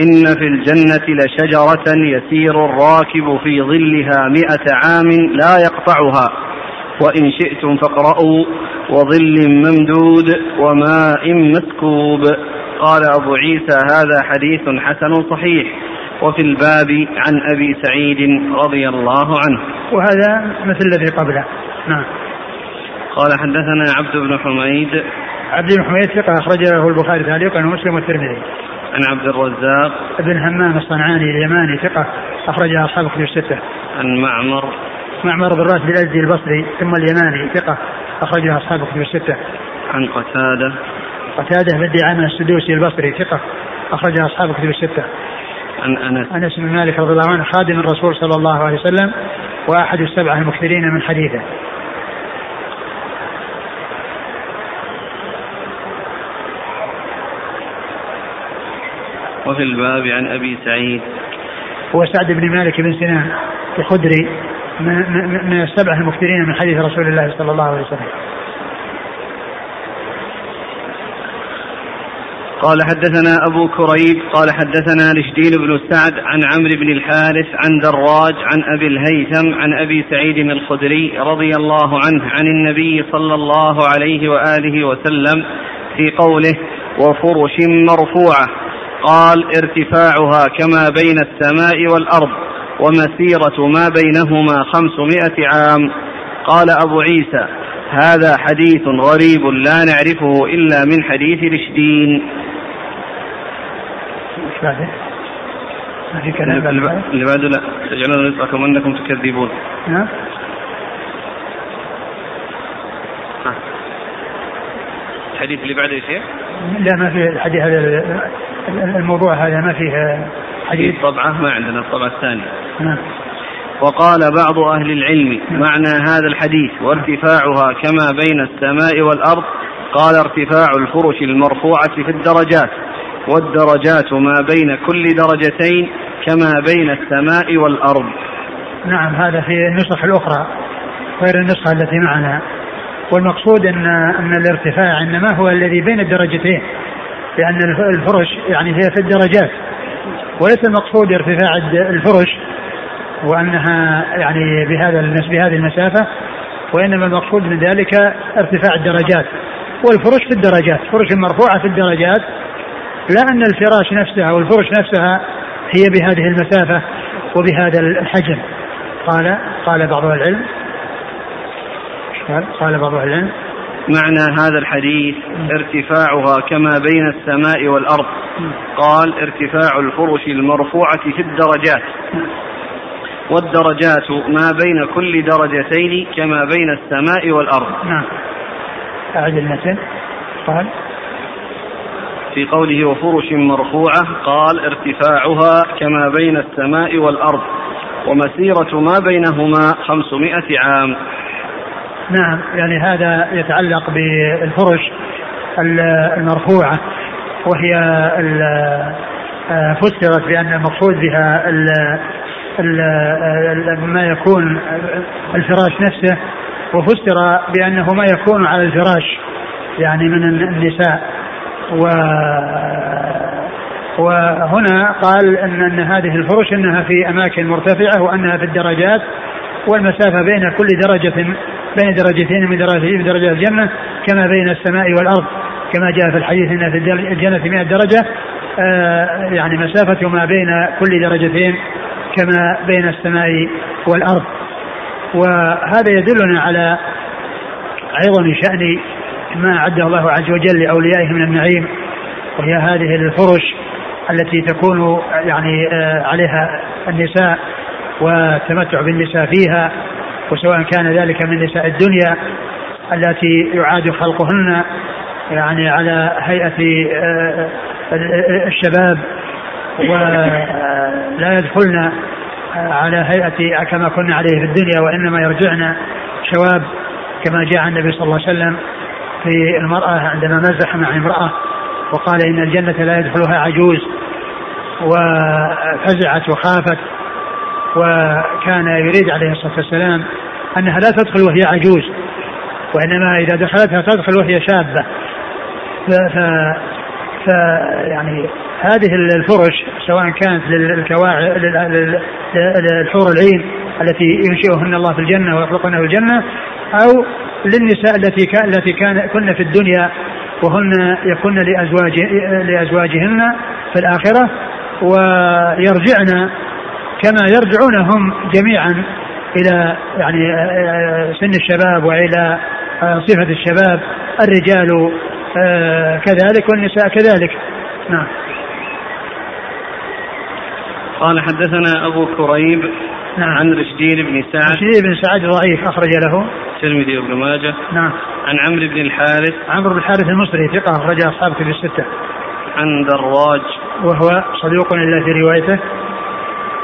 إن 0.00 0.24
في 0.38 0.46
الجنة 0.46 1.06
لشجرة 1.08 1.84
يسير 1.96 2.64
الراكب 2.64 3.38
في 3.44 3.62
ظلها 3.62 4.28
مئة 4.28 4.74
عام 4.84 5.08
لا 5.32 5.56
يقطعها 5.64 6.28
وإن 7.00 7.32
شئتم 7.32 7.76
فاقرأوا 7.76 8.44
وظل 8.90 9.48
ممدود 9.48 10.36
وماء 10.58 11.34
مسكوب 11.34 12.20
قال 12.80 13.02
أبو 13.20 13.34
عيسى 13.34 13.78
هذا 13.92 14.22
حديث 14.22 14.60
حسن 14.80 15.30
صحيح. 15.30 15.66
وفي 16.22 16.42
الباب 16.42 16.90
عن 17.16 17.40
أبي 17.54 17.76
سعيد 17.82 18.52
رضي 18.52 18.88
الله 18.88 19.28
عنه. 19.28 19.60
وهذا 19.92 20.54
مثل 20.64 20.80
الذي 20.92 21.16
قبله. 21.16 21.44
نعم. 21.88 22.04
قال 23.16 23.38
حدثنا 23.40 23.84
عبد 23.96 24.16
بن 24.16 24.38
حميد. 24.38 25.04
عبد 25.52 25.76
بن 25.76 25.84
حميد 25.84 26.04
ثقة 26.04 26.32
أخرجه 26.32 26.88
البخاري 26.88 27.24
تعليقا 27.24 27.58
ومسلم 27.58 27.94
والترمذي. 27.94 28.38
عن 28.94 29.00
عبد 29.10 29.28
الرزاق. 29.28 29.92
بن 30.20 30.36
همام 30.36 30.78
الصنعاني 30.78 31.24
اليماني 31.24 31.78
ثقة 31.78 32.06
أخرج 32.48 32.74
أصحاب 32.74 33.08
كتب 33.08 33.20
الستة. 33.20 33.58
عن 33.98 34.16
معمر. 34.16 34.64
معمر 35.24 35.48
بن 35.48 35.60
راشد 35.60 35.88
الأزدي 35.88 36.20
البصري 36.20 36.66
ثم 36.80 36.92
اليماني 36.94 37.48
ثقة. 37.54 37.78
أخرج 38.22 38.48
أصحاب 38.48 38.86
كتب 38.86 39.00
الستة. 39.00 39.36
عن 39.94 40.06
قتادة 40.06 40.72
قتادة 41.36 41.78
بن 41.78 41.92
دعامة 41.98 42.26
السدوسي 42.26 42.74
البصري 42.74 43.12
ثقة 43.12 43.40
أخرج 43.92 44.20
أصحاب 44.20 44.54
كتب 44.54 44.68
الستة. 44.68 45.04
عن 45.82 45.96
أنس 45.96 46.32
أنس 46.32 46.56
بن 46.56 46.72
مالك 46.72 46.98
رضي 46.98 47.12
الله 47.12 47.32
عنه 47.32 47.44
خادم 47.44 47.80
الرسول 47.80 48.16
صلى 48.16 48.36
الله 48.36 48.64
عليه 48.64 48.80
وسلم 48.80 49.12
وأحد 49.68 50.00
السبعة 50.00 50.38
المكثرين 50.38 50.94
من 50.94 51.02
حديثه. 51.02 51.40
وفي 59.46 59.62
الباب 59.62 60.06
عن 60.06 60.26
أبي 60.26 60.58
سعيد 60.64 61.00
هو 61.94 62.04
سعد 62.04 62.32
بن 62.32 62.50
مالك 62.50 62.80
بن 62.80 62.92
سنان 62.92 63.30
الخدري 63.78 64.28
من 64.80 65.62
السبعة 65.62 65.94
المكثرين 65.94 66.42
من 66.42 66.54
حديث 66.54 66.78
رسول 66.78 67.08
الله 67.08 67.34
صلى 67.38 67.52
الله 67.52 67.64
عليه 67.64 67.82
وسلم. 67.82 68.06
قال 72.62 72.78
حدثنا 72.88 73.36
أبو 73.48 73.68
كريب 73.68 74.22
قال 74.32 74.50
حدثنا 74.50 75.12
رشدين 75.12 75.52
بن 75.58 75.80
سعد 75.90 76.12
عن 76.18 76.40
عمرو 76.52 76.80
بن 76.80 76.90
الحارث 76.90 77.46
عن 77.46 77.78
دراج 77.82 78.34
عن 78.34 78.76
أبي 78.76 78.86
الهيثم 78.86 79.54
عن 79.54 79.72
أبي 79.72 80.04
سعيد 80.10 80.38
الخدري 80.38 81.18
رضي 81.18 81.50
الله 81.50 82.00
عنه 82.04 82.24
عن 82.24 82.46
النبي 82.46 83.04
صلى 83.12 83.34
الله 83.34 83.88
عليه 83.94 84.28
وآله 84.28 84.84
وسلم 84.84 85.44
في 85.96 86.10
قوله 86.10 86.54
وفرش 86.98 87.56
مرفوعة 87.68 88.46
قال 89.02 89.44
ارتفاعها 89.44 90.46
كما 90.58 90.88
بين 90.88 91.16
السماء 91.18 91.92
والأرض 91.92 92.45
ومسيرة 92.80 93.66
ما 93.66 93.88
بينهما 93.88 94.64
خمسمائة 94.72 95.48
عام. 95.48 95.90
قال 96.44 96.70
أبو 96.70 97.00
عيسى 97.00 97.46
هذا 97.90 98.36
حديث 98.38 98.82
غريب 98.86 99.46
لا 99.46 99.84
نعرفه 99.84 100.46
إلا 100.46 100.84
من 100.84 101.04
حديث 101.04 101.38
رشدين. 101.54 102.22
ما 106.14 106.20
في 106.22 106.32
كلام 106.32 106.66
اللي 107.12 107.24
بعده 107.24 107.48
لا 107.48 107.60
تجعلون 107.90 108.26
رزقكم 108.26 108.64
أنكم 108.64 108.94
تكذبون. 108.94 109.50
نعم 109.88 110.08
الحديث 115.34 115.60
اللي 115.60 115.74
بعده 115.74 115.92
يا 115.92 116.00
شيخ؟ 116.00 116.22
لا 116.78 116.96
ما 116.96 117.10
في 117.10 117.28
الحديث 117.28 117.60
هذا. 117.62 118.30
الموضوع 118.98 119.34
هذا 119.34 119.60
ما 119.60 119.72
فيه 119.72 120.26
حديث 120.66 120.94
طبعة 121.02 121.42
ما 121.42 121.50
عندنا 121.50 121.80
الطبعة 121.80 122.06
الثانية. 122.06 122.52
نعم. 122.80 122.98
وقال 123.80 124.20
بعض 124.20 124.58
أهل 124.58 124.90
العلم 124.90 125.40
معنى 125.50 125.88
هذا 126.08 126.26
الحديث 126.26 126.70
وارتفاعها 126.82 127.72
كما 127.72 128.06
بين 128.20 128.40
السماء 128.40 129.00
والأرض 129.00 129.44
قال 129.92 130.14
ارتفاع 130.14 130.66
الفرش 130.78 131.22
المرفوعة 131.22 131.94
في 131.94 132.10
الدرجات 132.10 132.70
والدرجات 133.28 134.12
ما 134.12 134.34
بين 134.48 134.76
كل 134.86 135.04
درجتين 135.14 135.88
كما 136.26 136.52
بين 136.66 136.90
السماء 136.90 137.56
والأرض. 137.56 138.06
نعم 138.86 139.14
هذا 139.14 139.40
في 139.40 139.52
النسخ 139.68 140.04
الأخرى 140.04 140.46
غير 141.22 141.34
النسخة 141.34 141.72
التي 141.72 141.98
معنا. 141.98 142.40
والمقصود 143.12 143.66
أن 143.66 143.86
أن 144.18 144.32
الارتفاع 144.36 145.02
إنما 145.02 145.34
هو 145.34 145.48
الذي 145.48 145.80
بين 145.80 146.00
الدرجتين 146.00 146.62
لأن 147.38 147.58
الفرش 147.94 148.38
يعني 148.48 148.74
هي 148.74 148.90
في 148.94 149.00
الدرجات. 149.00 149.50
وليس 150.40 150.64
المقصود 150.64 151.12
ارتفاع 151.12 151.56
الفرش 151.90 152.38
وأنها 153.24 154.04
يعني 154.16 154.64
بهذا 154.64 155.00
بهذه 155.30 155.56
المسافة 155.56 156.06
وإنما 156.74 157.06
المقصود 157.06 157.42
من 157.42 157.58
ذلك 157.58 157.94
ارتفاع 158.36 158.74
الدرجات 158.74 159.26
والفرش 159.84 160.24
في 160.24 160.34
الدرجات 160.34 160.80
فرش 160.92 161.08
مرفوعة 161.12 161.58
في 161.58 161.66
الدرجات 161.66 162.20
لا 163.10 163.22
أن 163.32 163.42
الفراش 163.42 163.92
نفسها 163.92 164.30
أو 164.30 164.38
الفرش 164.38 164.66
نفسها 164.78 165.20
هي 165.76 165.84
بهذه 165.90 166.28
المسافة 166.28 166.82
وبهذا 167.36 167.80
الحجم. 167.80 168.38
قال 169.06 169.38
قال 169.66 169.86
بعض 169.86 170.04
العلم 170.04 170.42
قال 172.60 172.78
بعض 172.78 172.94
العلم 172.94 173.30
معنى 173.88 174.40
هذا 174.40 174.58
الحديث 174.58 175.14
ارتفاعها 175.50 176.40
كما 176.40 176.70
بين 176.78 177.08
السماء 177.08 177.68
والأرض. 177.68 178.06
قال 178.76 179.14
ارتفاع 179.20 179.78
الفرش 179.78 180.26
المرفوعة 180.26 181.02
في 181.16 181.22
الدرجات. 181.22 181.82
والدرجات 183.30 184.10
ما 184.10 184.52
بين 184.64 184.86
كل 184.94 185.24
درجتين 185.24 186.06
كما 186.16 186.44
بين 186.44 186.70
السماء 186.70 187.30
والأرض. 187.30 187.84
نعم. 187.84 188.04
أعد 189.16 189.36
المتن. 189.36 189.76
قال. 190.46 190.66
في 192.34 192.44
قوله 192.44 192.84
وفرش 192.84 193.32
مرفوعة 193.32 194.22
قال 194.24 194.60
ارتفاعها 194.60 195.62
كما 195.78 196.08
بين 196.18 196.36
السماء 196.36 196.98
والأرض. 196.98 197.42
ومسيرة 198.06 198.80
ما 198.80 198.98
بينهما 198.98 199.74
خمسمائة 199.86 200.58
عام. 200.60 200.96
نعم 202.10 202.40
يعني 202.54 202.78
هذا 202.78 203.28
يتعلق 203.32 203.90
بالفرش 203.90 204.92
المرفوعة 206.16 206.78
وهي 207.46 207.74
فسرت 209.80 210.28
بأن 210.28 210.52
المقصود 210.52 211.00
بها 211.00 211.44
ما 213.86 214.02
يكون 214.02 214.60
الفراش 215.34 215.80
نفسه 215.80 216.16
وفسر 216.74 217.40
بأنه 217.54 217.94
ما 217.94 218.04
يكون 218.04 218.46
على 218.46 218.62
الفراش 218.62 219.18
يعني 219.78 220.08
من 220.08 220.24
النساء. 220.24 221.02
و 221.72 221.86
وهنا 223.98 224.92
قال 225.02 225.38
ان 225.38 225.62
إن 225.62 225.80
هذه 225.80 226.16
الفرش 226.16 226.52
إنها 226.52 226.82
في 226.82 227.08
أماكن 227.08 227.46
مرتفعة 227.46 228.02
وأنها 228.02 228.36
في 228.36 228.44
الدرجات 228.44 229.00
والمسافة 229.68 230.22
بين 230.22 230.50
كل 230.50 230.66
درجة 230.86 231.36
بين 231.82 231.94
درجتين 231.94 232.50
من 232.50 232.58
درجات 232.58 232.82
من 232.82 233.04
درجات 233.04 233.32
الجنة 233.32 233.70
كما 234.06 234.26
بين 234.26 234.48
السماء 234.48 234.92
والأرض. 234.92 235.24
كما 235.72 235.90
جاء 235.90 236.10
في 236.10 236.16
الحديث 236.16 236.50
إن 236.50 236.70
في 236.70 236.78
الجنة 237.12 237.38
100 237.38 237.62
درجة 237.62 238.06
آه 238.58 239.28
يعني 239.32 239.58
مسافة 239.58 240.08
ما 240.08 240.24
بين 240.24 240.66
كل 240.80 241.00
درجتين 241.00 241.56
كما 242.16 242.58
بين 242.66 242.88
السماء 242.88 243.48
والأرض. 243.86 244.22
وهذا 245.14 245.92
يدلنا 245.92 246.40
على 246.40 246.78
عظم 247.94 248.34
شأن 248.34 248.78
ما 249.36 249.56
أعده 249.58 249.86
الله 249.86 250.10
عز 250.10 250.30
وجل 250.30 250.62
لأوليائه 250.62 251.12
من 251.12 251.22
النعيم 251.22 251.66
وهي 252.38 252.54
هذه 252.54 252.94
الفرش 252.94 253.54
التي 254.10 254.40
تكون 254.40 255.02
يعني 255.24 255.68
آه، 255.72 256.02
عليها 256.02 256.60
النساء 256.88 257.38
والتمتع 258.00 258.80
بالنساء 258.80 259.26
فيها. 259.26 259.72
وسواء 260.30 260.62
كان 260.62 260.98
ذلك 260.98 261.26
من 261.26 261.44
نساء 261.44 261.66
الدنيا 261.66 262.16
التي 262.92 263.50
يعاد 263.54 263.90
خلقهن 263.90 264.62
يعني 265.30 265.68
على 265.68 266.12
هيئة 266.20 266.86
آه، 266.94 267.48
الشباب 268.46 268.98
ولا 269.78 271.38
يدخلن 271.38 271.92
على 272.54 272.96
هيئة 272.96 273.64
كما 273.64 273.88
كنا 273.88 274.14
عليه 274.14 274.38
في 274.38 274.44
الدنيا 274.44 274.80
وإنما 274.80 275.20
يرجعن 275.20 275.76
شواب 276.34 276.62
كما 277.24 277.44
جاء 277.44 277.68
النبي 277.68 277.92
صلى 277.92 278.02
الله 278.02 278.14
عليه 278.14 278.24
وسلم 278.24 278.56
في 279.22 279.58
المرأة 279.58 279.98
عندما 279.98 280.38
مزح 280.38 280.76
مع 280.76 280.96
امرأة 280.96 281.30
وقال 281.92 282.26
إن 282.26 282.42
الجنة 282.42 282.84
لا 282.84 282.98
يدخلها 282.98 283.38
عجوز 283.38 283.78
وفزعت 284.82 286.28
وخافت. 286.28 286.78
وكان 287.76 288.66
يريد 288.66 289.10
عليه 289.10 289.32
الصلاة 289.32 289.56
والسلام 289.56 290.04
أنها 290.56 290.80
لا 290.80 290.90
تدخل 290.90 291.22
وهي 291.22 291.40
عجوز 291.46 291.84
وإنما 292.74 293.18
إذا 293.18 293.36
دخلتها 293.36 293.82
تدخل 293.82 294.18
وهي 294.18 294.40
شابة. 294.40 294.84
ف, 295.86 295.90
ف... 295.90 296.18
ف 297.26 297.28
يعني 297.86 298.28
هذه 298.60 298.94
الفرش 299.16 299.64
سواء 299.86 300.10
كانت 300.10 300.42
للكواعب 300.48 301.36
للحور 302.34 303.06
العين 303.12 303.50
التي 303.80 304.04
ينشئهن 304.04 304.74
الله 304.74 304.92
في 304.92 304.98
الجنة 304.98 305.36
ويخلقهن 305.36 305.72
في 305.72 305.84
الجنة 305.84 306.22
أو 306.74 307.04
للنساء 307.44 307.96
التي 307.96 308.26
كان 308.26 308.48
التي 308.48 308.72
كان 308.72 309.00
كن 309.06 309.34
في 309.34 309.42
الدنيا 309.42 309.90
وهن 310.44 310.96
يكن 311.04 311.34
لأزواج 311.34 312.00
لأزواجهن 312.46 313.34
في 313.72 313.80
الآخرة 313.80 314.30
ويرجعن 314.82 316.30
كما 317.02 317.22
يرجعون 317.28 317.76
هم 317.90 318.30
جميعا 318.34 318.84
إلى 319.36 319.76
يعني 319.98 320.18
سن 321.20 321.30
الشباب 321.30 321.84
وإلى 321.84 322.38
صفة 322.80 323.22
الشباب 323.22 323.80
الرجال 324.22 324.92
كذلك 326.04 326.48
والنساء 326.48 326.88
كذلك. 326.88 327.36
نعم. 327.90 328.06
قال 331.00 331.20
حدثنا 331.20 331.86
أبو 331.86 332.06
كريب 332.06 332.70
نعم. 333.18 333.30
عن 333.30 333.52
رشدين 333.52 334.06
بن 334.06 334.24
سعد. 334.32 334.50
رشدين 334.50 334.82
بن 334.82 334.94
سعد 335.02 335.20
ضعيف 335.20 335.68
أخرج 335.68 335.90
له. 336.04 336.26
الترمذي 336.56 336.98
وابن 336.98 337.14
ماجه. 337.14 337.54
نعم. 337.72 337.92
عن 338.26 338.38
عمرو 338.46 338.68
بن 338.68 338.80
الحارث. 338.80 339.34
عمرو 339.48 339.70
بن 339.70 339.78
الحارث 339.78 340.08
المصري 340.08 340.48
ثقة 340.48 340.76
أخرج 340.76 341.06
أصحاب 341.06 341.34
كتب 341.34 341.48
الستة. 341.48 341.84
عن 342.56 342.84
دراج. 342.84 343.42
وهو 343.84 344.24
صدوق 344.42 344.74
إلا 344.74 345.04
في 345.04 345.12
روايته. 345.12 345.58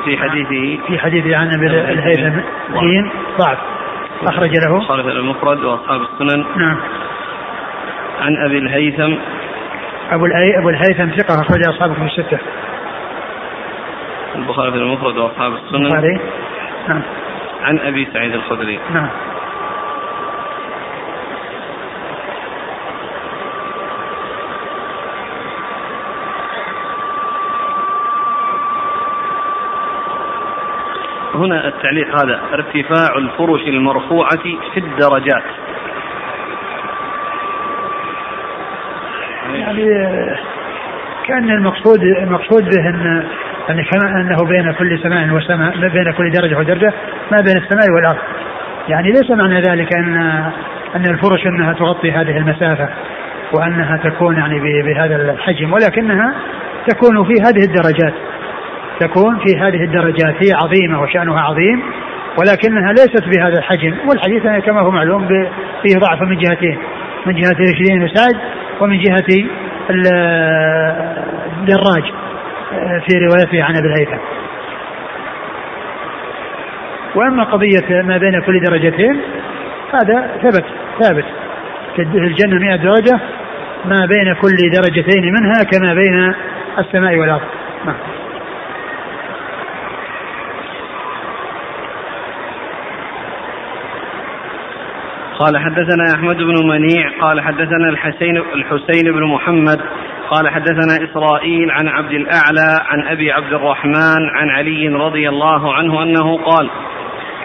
في 0.04 0.16
حديثه 0.16 0.86
في 0.86 0.98
حديثه 0.98 1.36
عن 1.36 1.50
أبي 1.50 1.66
الهيثم 1.66 2.40
ضعف. 3.38 3.58
أخرج 4.22 4.50
له. 4.50 4.80
خالد 4.80 5.06
المفرد 5.06 5.64
وأصحاب 5.64 6.00
السنن. 6.00 6.44
نعم. 6.56 6.76
عن 8.20 8.36
أبي 8.46 8.58
الهيثم. 8.58 9.14
أبو 10.10 10.26
الأي 10.26 10.58
أبو 10.58 10.68
الهيثم 10.68 11.16
ثقة 11.16 11.40
أخرج 11.40 11.60
أصحاب 11.68 11.94
كتب 11.94 12.04
الستة. 12.04 12.38
البخاري 14.34 14.70
في 14.70 14.76
المفرد 14.76 15.16
وأصحاب 15.16 15.52
السنن. 15.52 15.86
البخاري. 15.86 16.20
نعم. 16.88 17.02
عن 17.62 17.78
أبي 17.78 18.08
سعيد 18.12 18.34
الخدري. 18.34 18.78
نعم. 18.94 19.08
هنا 31.34 31.68
التعليق 31.68 32.06
هذا 32.06 32.40
ارتفاع 32.52 33.16
الفرش 33.18 33.60
المرفوعة 33.68 34.42
في 34.74 34.80
الدرجات 34.80 35.44
يعني 39.54 39.84
كان 41.26 41.50
المقصود 41.50 42.02
المقصود 42.02 42.62
به 42.62 42.88
أن 42.88 43.24
أن 43.70 43.84
كما 43.84 44.20
أنه 44.20 44.36
بين 44.48 44.72
كل 44.72 45.02
سماء 45.02 45.30
وسماء 45.30 45.88
بين 45.88 46.12
كل 46.12 46.30
درجة 46.30 46.58
ودرجة 46.58 46.92
ما 47.32 47.38
بين 47.46 47.56
السماء 47.56 47.90
والأرض. 47.94 48.18
يعني 48.88 49.12
ليس 49.12 49.30
معنى 49.30 49.60
ذلك 49.60 49.96
أن 49.96 50.16
أن 50.96 51.04
الفرش 51.06 51.46
أنها 51.46 51.72
تغطي 51.72 52.12
هذه 52.12 52.36
المسافة 52.36 52.88
وأنها 53.52 53.96
تكون 53.96 54.36
يعني 54.36 54.82
بهذا 54.82 55.16
الحجم 55.16 55.72
ولكنها 55.72 56.34
تكون 56.88 57.24
في 57.24 57.32
هذه 57.42 57.64
الدرجات. 57.66 58.14
تكون 59.06 59.38
في 59.38 59.58
هذه 59.58 59.84
الدرجات 59.84 60.34
هي 60.34 60.52
عظيمة 60.52 61.02
وشأنها 61.02 61.40
عظيم 61.40 61.82
ولكنها 62.38 62.92
ليست 62.92 63.24
بهذا 63.36 63.58
الحجم 63.58 63.94
والحديث 64.08 64.64
كما 64.64 64.80
هو 64.80 64.90
معلوم 64.90 65.28
فيه 65.82 65.98
ضعف 65.98 66.22
من 66.22 66.38
جهتين 66.38 66.78
من 67.26 67.34
جهة 67.34 67.56
رشدين 67.60 68.08
سعد 68.14 68.36
ومن 68.80 68.98
جهة 68.98 69.48
الدراج 71.60 72.02
في 73.06 73.18
روايته 73.18 73.62
عن 73.62 73.76
أبي 73.76 73.86
الهيثم. 73.86 74.22
وأما 77.14 77.44
قضية 77.44 78.02
ما 78.02 78.18
بين 78.18 78.40
كل 78.40 78.60
درجتين 78.60 79.20
هذا 79.92 80.30
ثبت 80.42 80.64
ثابت 81.00 81.24
في 81.96 82.02
الجنة 82.02 82.58
100 82.58 82.76
درجة 82.76 83.20
ما 83.84 84.06
بين 84.06 84.34
كل 84.34 84.70
درجتين 84.72 85.32
منها 85.32 85.62
كما 85.72 85.94
بين 85.94 86.34
السماء 86.78 87.16
والأرض 87.16 87.42
نعم. 87.86 87.96
قال 95.38 95.58
حدثنا 95.58 96.14
أحمد 96.14 96.36
بن 96.36 96.68
منيع 96.68 97.10
قال 97.20 97.40
حدثنا 97.40 97.88
الحسين 97.88 98.36
الحسين 98.36 99.12
بن 99.12 99.22
محمد 99.22 99.80
قال 100.30 100.48
حدثنا 100.48 101.10
إسرائيل 101.10 101.70
عن 101.70 101.88
عبد 101.88 102.12
الأعلى 102.12 102.80
عن 102.86 103.06
أبي 103.06 103.32
عبد 103.32 103.52
الرحمن 103.52 104.28
عن 104.34 104.50
علي 104.50 104.88
رضي 104.88 105.28
الله 105.28 105.74
عنه 105.74 106.02
أنه 106.02 106.36
قال 106.36 106.70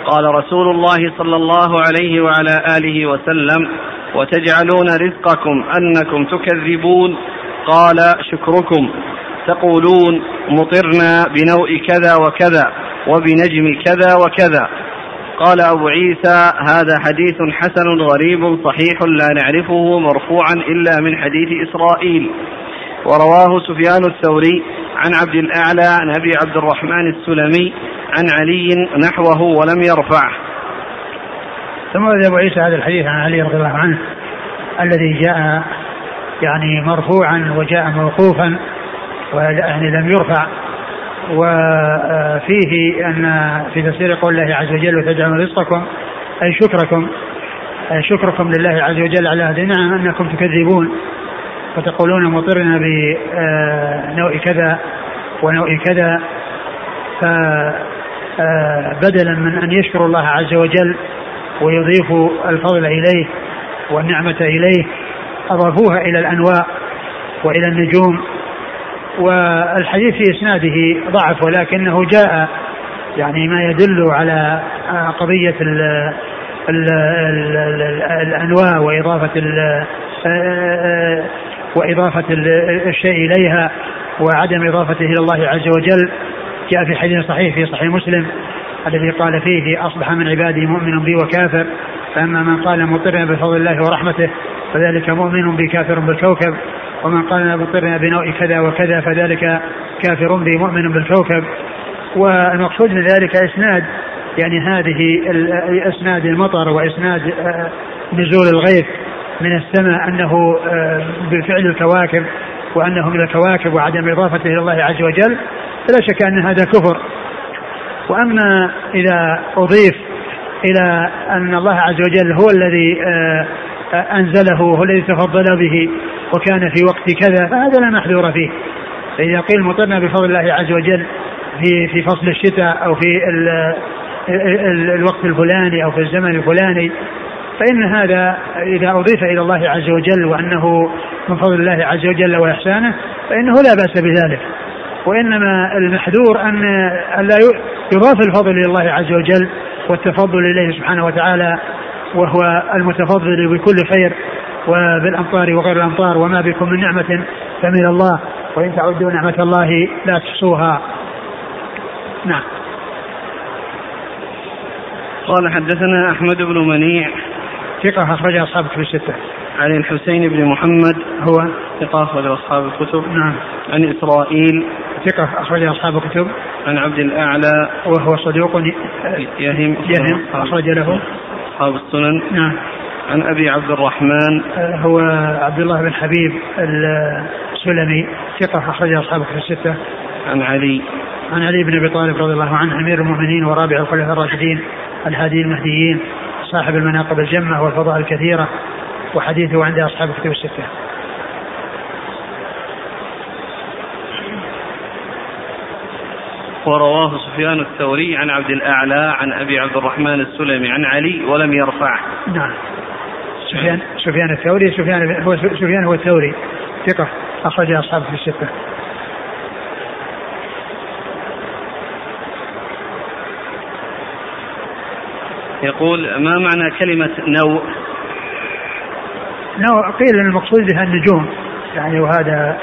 قال 0.06 0.26
رسول 0.36 0.68
الله 0.72 1.14
صلى 1.18 1.36
الله 1.36 1.82
عليه 1.88 2.22
وعلى 2.22 2.64
آله 2.78 3.06
وسلم 3.06 3.70
وتجعلون 4.16 4.88
رزقكم 4.88 5.64
أنكم 5.78 6.26
تكذبون؟ 6.26 7.18
قال 7.68 7.98
شكركم. 8.32 8.90
تقولون 9.48 10.22
مطرنا 10.50 11.26
بنوء 11.36 11.78
كذا 11.88 12.16
وكذا 12.16 12.72
وبنجم 13.08 13.82
كذا 13.86 14.16
وكذا. 14.16 14.70
قال 15.38 15.62
أبو 15.62 15.88
عيسى 15.88 16.52
هذا 16.70 17.00
حديث 17.06 17.36
حسن 17.52 18.02
غريب 18.02 18.60
صحيح 18.64 19.02
لا 19.02 19.30
نعرفه 19.42 20.00
مرفوعا 20.00 20.54
إلا 20.54 20.92
من 21.02 21.18
حديث 21.18 21.70
إسرائيل. 21.70 22.32
ورواه 23.06 23.60
سفيان 23.60 24.06
الثوري 24.06 24.64
عن 24.96 25.12
عبد 25.22 25.36
الأعلى 25.36 25.88
عن 26.02 26.10
أبي 26.10 26.32
عبد 26.46 26.58
الرحمن 26.58 27.08
السلمي 27.08 27.74
عن 28.18 28.26
علي 28.40 28.76
نحوه 28.98 29.42
ولم 29.42 29.82
يرفعه. 29.82 30.32
ثم 31.94 32.06
أبو 32.28 32.38
عيسى 32.38 32.60
هذا 32.60 32.76
الحديث 32.76 33.06
عن 33.06 33.20
علي 33.20 33.42
رضي 33.42 33.56
الله 33.56 33.78
عنه 33.78 33.98
الذي 34.82 35.14
جاء 35.14 35.64
يعني 36.42 36.82
مرفوعا 36.82 37.54
وجاء 37.58 37.90
موقوفا 37.90 38.60
ويعني 39.34 39.92
لم 39.92 40.12
يرفع. 40.12 40.48
وفيه 41.30 43.06
أن 43.06 43.24
في 43.74 43.82
تفسير 43.82 44.14
قول 44.14 44.40
الله 44.40 44.56
عز 44.56 44.72
وجل 44.72 44.98
وتجعلون 44.98 45.42
رزقكم 45.42 45.86
أي 46.44 46.54
شكركم 46.54 47.08
أي 47.92 48.04
شكركم 48.04 48.52
لله 48.52 48.84
عز 48.84 49.00
وجل 49.00 49.28
على 49.28 49.44
هذه 49.44 49.62
النعم 49.64 49.94
أنكم 49.94 50.30
تكذبون 50.30 50.92
فتقولون 51.76 52.26
مطرنا 52.26 52.78
بنوع 52.78 54.38
كذا 54.38 54.80
ونوع 55.44 55.78
كذا. 55.86 56.22
فبدلا 58.38 59.32
من 59.36 59.58
أن 59.64 59.72
يشكروا 59.72 60.08
الله 60.08 60.28
عز 60.28 60.54
وجل 60.54 60.96
ويضيفوا 61.62 62.30
الفضل 62.50 62.86
إليه 62.86 63.26
والنعمة 63.92 64.38
إليه 64.42 64.86
أضافوها 65.50 66.02
إلى 66.02 66.20
الأنواع 66.20 66.66
وإلى 67.44 67.68
النجوم. 67.68 68.24
والحديث 69.20 70.16
في 70.16 70.38
إسناده 70.38 71.00
ضعف 71.12 71.44
ولكنه 71.44 72.06
جاء 72.06 72.48
يعني 73.18 73.48
ما 73.48 73.64
يدل 73.64 74.06
على 74.12 74.62
قضية 75.20 75.56
ال 75.62 75.82
ال 76.70 76.92
ال 76.92 78.02
الأنواع 78.22 78.80
وإضافة 78.80 79.30
ال 79.36 79.86
وإضافة 81.76 82.26
الشيء 82.88 83.32
إليها 83.32 83.72
وعدم 84.20 84.68
إضافته 84.68 85.06
إلى 85.06 85.20
الله 85.20 85.48
عز 85.48 85.68
وجل. 85.68 86.10
جاء 86.72 86.86
في 86.86 86.96
حديث 86.96 87.26
صحيح 87.26 87.56
في 87.56 87.66
صحيح 87.66 87.90
مسلم 87.90 88.26
الذي 88.88 89.10
قال 89.10 89.42
فيه 89.42 89.88
أصبح 89.88 90.12
من 90.12 90.28
عبادي 90.28 90.66
مؤمن 90.66 91.04
بي 91.04 91.16
وكافر 91.16 91.66
فأما 92.16 92.44
من 92.44 92.64
قال 92.64 92.88
مطرنا 92.88 93.26
بفضل 93.26 93.56
الله 93.56 93.78
ورحمته 93.86 94.30
فذلك 94.74 95.10
مؤمن 95.10 95.56
بي 95.56 95.68
كافر 95.68 96.00
بالكوكب. 96.00 96.56
ومن 97.04 97.22
قال 97.22 97.58
مطرنا 97.58 97.98
بنوع 97.98 98.32
كذا 98.32 98.60
وكذا 98.60 99.02
فذلك 99.02 99.62
كافر 100.04 100.36
بي 100.36 100.58
مؤمن 100.58 100.92
بالكوكب. 100.92 101.44
والمقصود 102.16 102.92
من 102.92 103.06
ذلك 103.06 103.36
إسناد 103.36 103.84
يعني 104.38 104.60
هذه 104.60 105.22
إسناد 105.90 106.26
المطر 106.26 106.70
وإسناد 106.70 107.22
آه، 107.22 107.70
نزول 108.14 108.48
الغيث 108.54 108.86
من 109.42 109.56
السماء 109.56 110.08
أنه 110.08 110.60
آه، 110.68 111.06
بفعل 111.32 111.66
الكواكب 111.66 112.24
وانه 112.76 113.10
من 113.10 113.22
الكواكب 113.22 113.74
وعدم 113.74 114.12
إضافته 114.12 114.48
إلى 114.48 114.60
الله 114.60 114.84
عز 114.84 115.02
وجل 115.02 115.38
فلا 115.88 115.98
شك 116.02 116.28
أن 116.28 116.40
هذا 116.40 116.66
كفر. 116.66 116.98
وأما 118.10 118.72
إذا 118.94 119.40
أضيف 119.58 119.96
إلى 120.66 121.10
أن 121.30 121.56
الله 121.56 121.76
عز 121.76 122.02
وجل 122.02 122.32
هو 122.32 122.50
الذي 122.50 123.02
آه، 123.06 123.46
أنزله 123.94 124.58
هو 124.58 124.84
الذي 124.84 125.02
تفضل 125.02 125.58
به 125.58 125.90
وكان 126.34 126.70
في 126.70 126.84
وقت 126.86 127.14
كذا 127.20 127.48
فهذا 127.48 127.80
لا 127.80 127.90
محذور 127.90 128.32
فيه. 128.32 128.50
فإذا 129.18 129.40
قيل 129.40 129.64
مطرنا 129.64 130.00
بفضل 130.00 130.26
الله 130.26 130.54
عز 130.54 130.72
وجل 130.72 131.06
في 131.64 131.88
في 131.88 132.04
فصل 132.04 132.28
الشتاء 132.28 132.86
أو 132.86 132.96
في 132.96 133.30
ال 133.30 133.48
ال 134.30 134.90
الوقت 134.90 135.26
الفلاني 135.26 135.84
أو 135.84 135.92
في 135.92 136.02
الزمن 136.02 136.36
الفلاني 136.36 136.92
فإن 137.60 137.84
هذا 137.84 138.38
إذا 138.64 138.92
أضيف 138.92 139.24
إلى 139.24 139.42
الله 139.42 139.70
عز 139.70 139.90
وجل 139.90 140.26
وأنه 140.26 140.92
من 141.30 141.38
فضل 141.38 141.54
الله 141.54 141.86
عز 141.86 142.06
وجل 142.06 142.38
وإحسانه 142.38 142.96
فإنه 143.30 143.54
لا 143.54 143.76
بأس 143.76 144.02
بذلك. 144.02 144.40
وإنما 145.06 145.78
المحذور 145.78 146.42
أن 146.42 146.62
لا 147.22 147.38
يضاف 147.94 148.28
الفضل 148.28 148.52
إلى 148.52 148.66
الله 148.68 148.92
عز 148.92 149.12
وجل 149.12 149.50
والتفضل 149.90 150.46
إليه 150.46 150.78
سبحانه 150.78 151.06
وتعالى 151.06 151.58
وهو 152.16 152.64
المتفضل 152.76 153.48
بكل 153.48 153.76
خير. 153.96 154.14
وبالأمطار 154.68 155.56
وغير 155.56 155.78
الأمطار 155.78 156.18
وما 156.18 156.42
بكم 156.42 156.70
من 156.70 156.80
نعمة 156.80 157.26
فمن 157.62 157.86
الله 157.86 158.20
وإن 158.56 158.76
تعدوا 158.76 159.12
نعمة 159.12 159.36
الله 159.40 159.88
لا 160.06 160.20
تحصوها. 160.20 160.82
نعم. 162.26 162.42
قال 165.28 165.54
حدثنا 165.54 166.12
أحمد 166.12 166.38
بن 166.38 166.68
منيع 166.68 167.10
ثقة 167.84 168.14
أخرج 168.14 168.36
أصحاب 168.36 168.66
الكتب 168.66 168.80
الستة. 168.80 169.14
عن 169.60 169.76
الحسين 169.76 170.30
بن 170.30 170.46
محمد 170.46 170.96
هو 171.22 171.48
ثقة 171.80 172.04
أخرج 172.04 172.26
أصحاب 172.26 172.66
الكتب. 172.66 173.04
نعم. 173.12 173.34
عن 173.70 173.84
إسرائيل 173.84 174.66
ثقة 175.06 175.30
أخرج 175.42 175.64
أصحاب 175.64 175.98
الكتب. 175.98 176.28
عن 176.68 176.78
عبد 176.78 177.00
الأعلى 177.00 177.70
وهو 177.86 178.18
صدوق 178.18 178.62
يهم 179.40 179.78
يهم 179.90 180.22
أخرج 180.34 180.70
له 180.70 181.00
أصحاب 181.54 181.76
السنن. 181.76 182.22
نعم. 182.32 182.54
عن 183.08 183.22
أبي 183.22 183.50
عبد 183.50 183.72
الرحمن. 183.72 184.42
آه، 184.58 184.76
هو 184.76 185.00
عبد 185.42 185.60
الله 185.60 185.82
بن 185.82 185.94
حبيب 185.94 186.34
السلمي 187.54 188.08
ثقة 188.40 188.70
اخرج 188.70 188.94
اصحابه 188.94 189.24
في 189.24 189.38
الستة. 189.38 189.76
عن 190.30 190.42
علي. 190.42 190.82
عن 191.32 191.44
علي 191.44 191.64
بن 191.64 191.78
أبي 191.78 191.90
طالب 191.90 192.18
رضي 192.18 192.34
الله 192.34 192.56
عنه 192.56 192.80
أمير 192.80 193.02
المؤمنين 193.02 193.46
ورابع 193.46 193.78
الخلفاء 193.80 194.14
الراشدين 194.14 194.62
الهادي 195.08 195.42
المهديين 195.42 196.00
صاحب 196.52 196.76
المناقب 196.76 197.20
الجمة 197.20 197.64
والفضائل 197.64 198.02
الكثيرة 198.02 198.48
وحديثه 199.16 199.66
عند 199.66 199.80
أصحاب 199.80 200.10
الكتب 200.10 200.32
الستة. 200.32 200.64
ورواه 206.66 207.18
سفيان 207.18 207.60
الثوري 207.60 208.18
عن 208.18 208.30
عبد 208.30 208.50
الأعلى 208.50 209.16
عن 209.20 209.34
أبي 209.34 209.60
عبد 209.60 209.78
الرحمن 209.78 210.22
السلمي 210.22 210.72
عن 210.72 210.86
علي 210.86 211.26
ولم 211.26 211.54
يرفعه. 211.54 212.00
نعم. 212.28 212.54
سفيان 213.52 213.80
سفيان 213.98 214.32
الثوري. 214.32 214.72
سفيان 214.72 215.22
هو 215.24 215.38
سفيان 215.38 215.84
هو 215.84 215.94
الثوري. 215.94 216.34
ثقة. 216.88 217.08
أخرج 217.46 217.72
أصحابه 217.72 218.06
في 218.06 218.14
الستة. 218.14 218.48
يقول 225.64 226.24
ما 226.24 226.40
معنى 226.40 226.72
كلمة 226.80 227.10
نوء 227.28 227.64
نوع 229.58 229.90
قيل 229.90 230.16
المقصود 230.16 230.74
بها 230.74 230.84
النجوم. 230.84 231.30
يعني 231.76 232.00
وهذا 232.00 232.58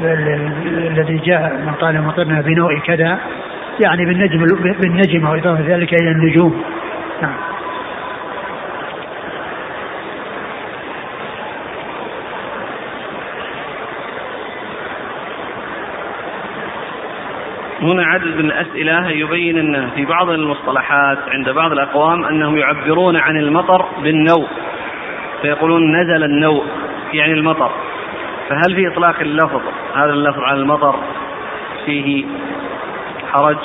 الذي 0.00 1.16
جاء 1.16 1.56
من 1.56 1.72
قال 1.72 2.02
مطرنا 2.02 2.40
بنوء 2.40 2.78
كذا. 2.78 3.18
يعني 3.84 4.04
بالنجم 4.04 4.46
بالنجم 4.80 5.28
وإضافة 5.28 5.74
ذلك 5.74 5.94
إلى 5.94 6.10
النجوم. 6.10 6.64
نعم. 7.22 7.53
هنا 17.84 18.04
عدد 18.04 18.36
من 18.36 18.44
الأسئلة 18.44 19.08
يبين 19.10 19.58
أن 19.58 19.90
في 19.90 20.04
بعض 20.04 20.30
المصطلحات 20.30 21.18
عند 21.28 21.50
بعض 21.50 21.72
الأقوام 21.72 22.24
أنهم 22.24 22.56
يعبرون 22.56 23.16
عن 23.16 23.36
المطر 23.36 23.86
بالنوء. 24.02 24.48
فيقولون 25.42 26.00
نزل 26.00 26.24
النوء 26.24 26.64
يعني 27.12 27.32
المطر. 27.32 27.70
فهل 28.48 28.74
في 28.74 28.88
إطلاق 28.88 29.20
اللفظ؟ 29.20 29.60
هذا 29.94 30.12
اللفظ 30.12 30.40
على 30.40 30.60
المطر 30.60 30.94
فيه 31.86 32.24
حرج؟ 33.32 33.56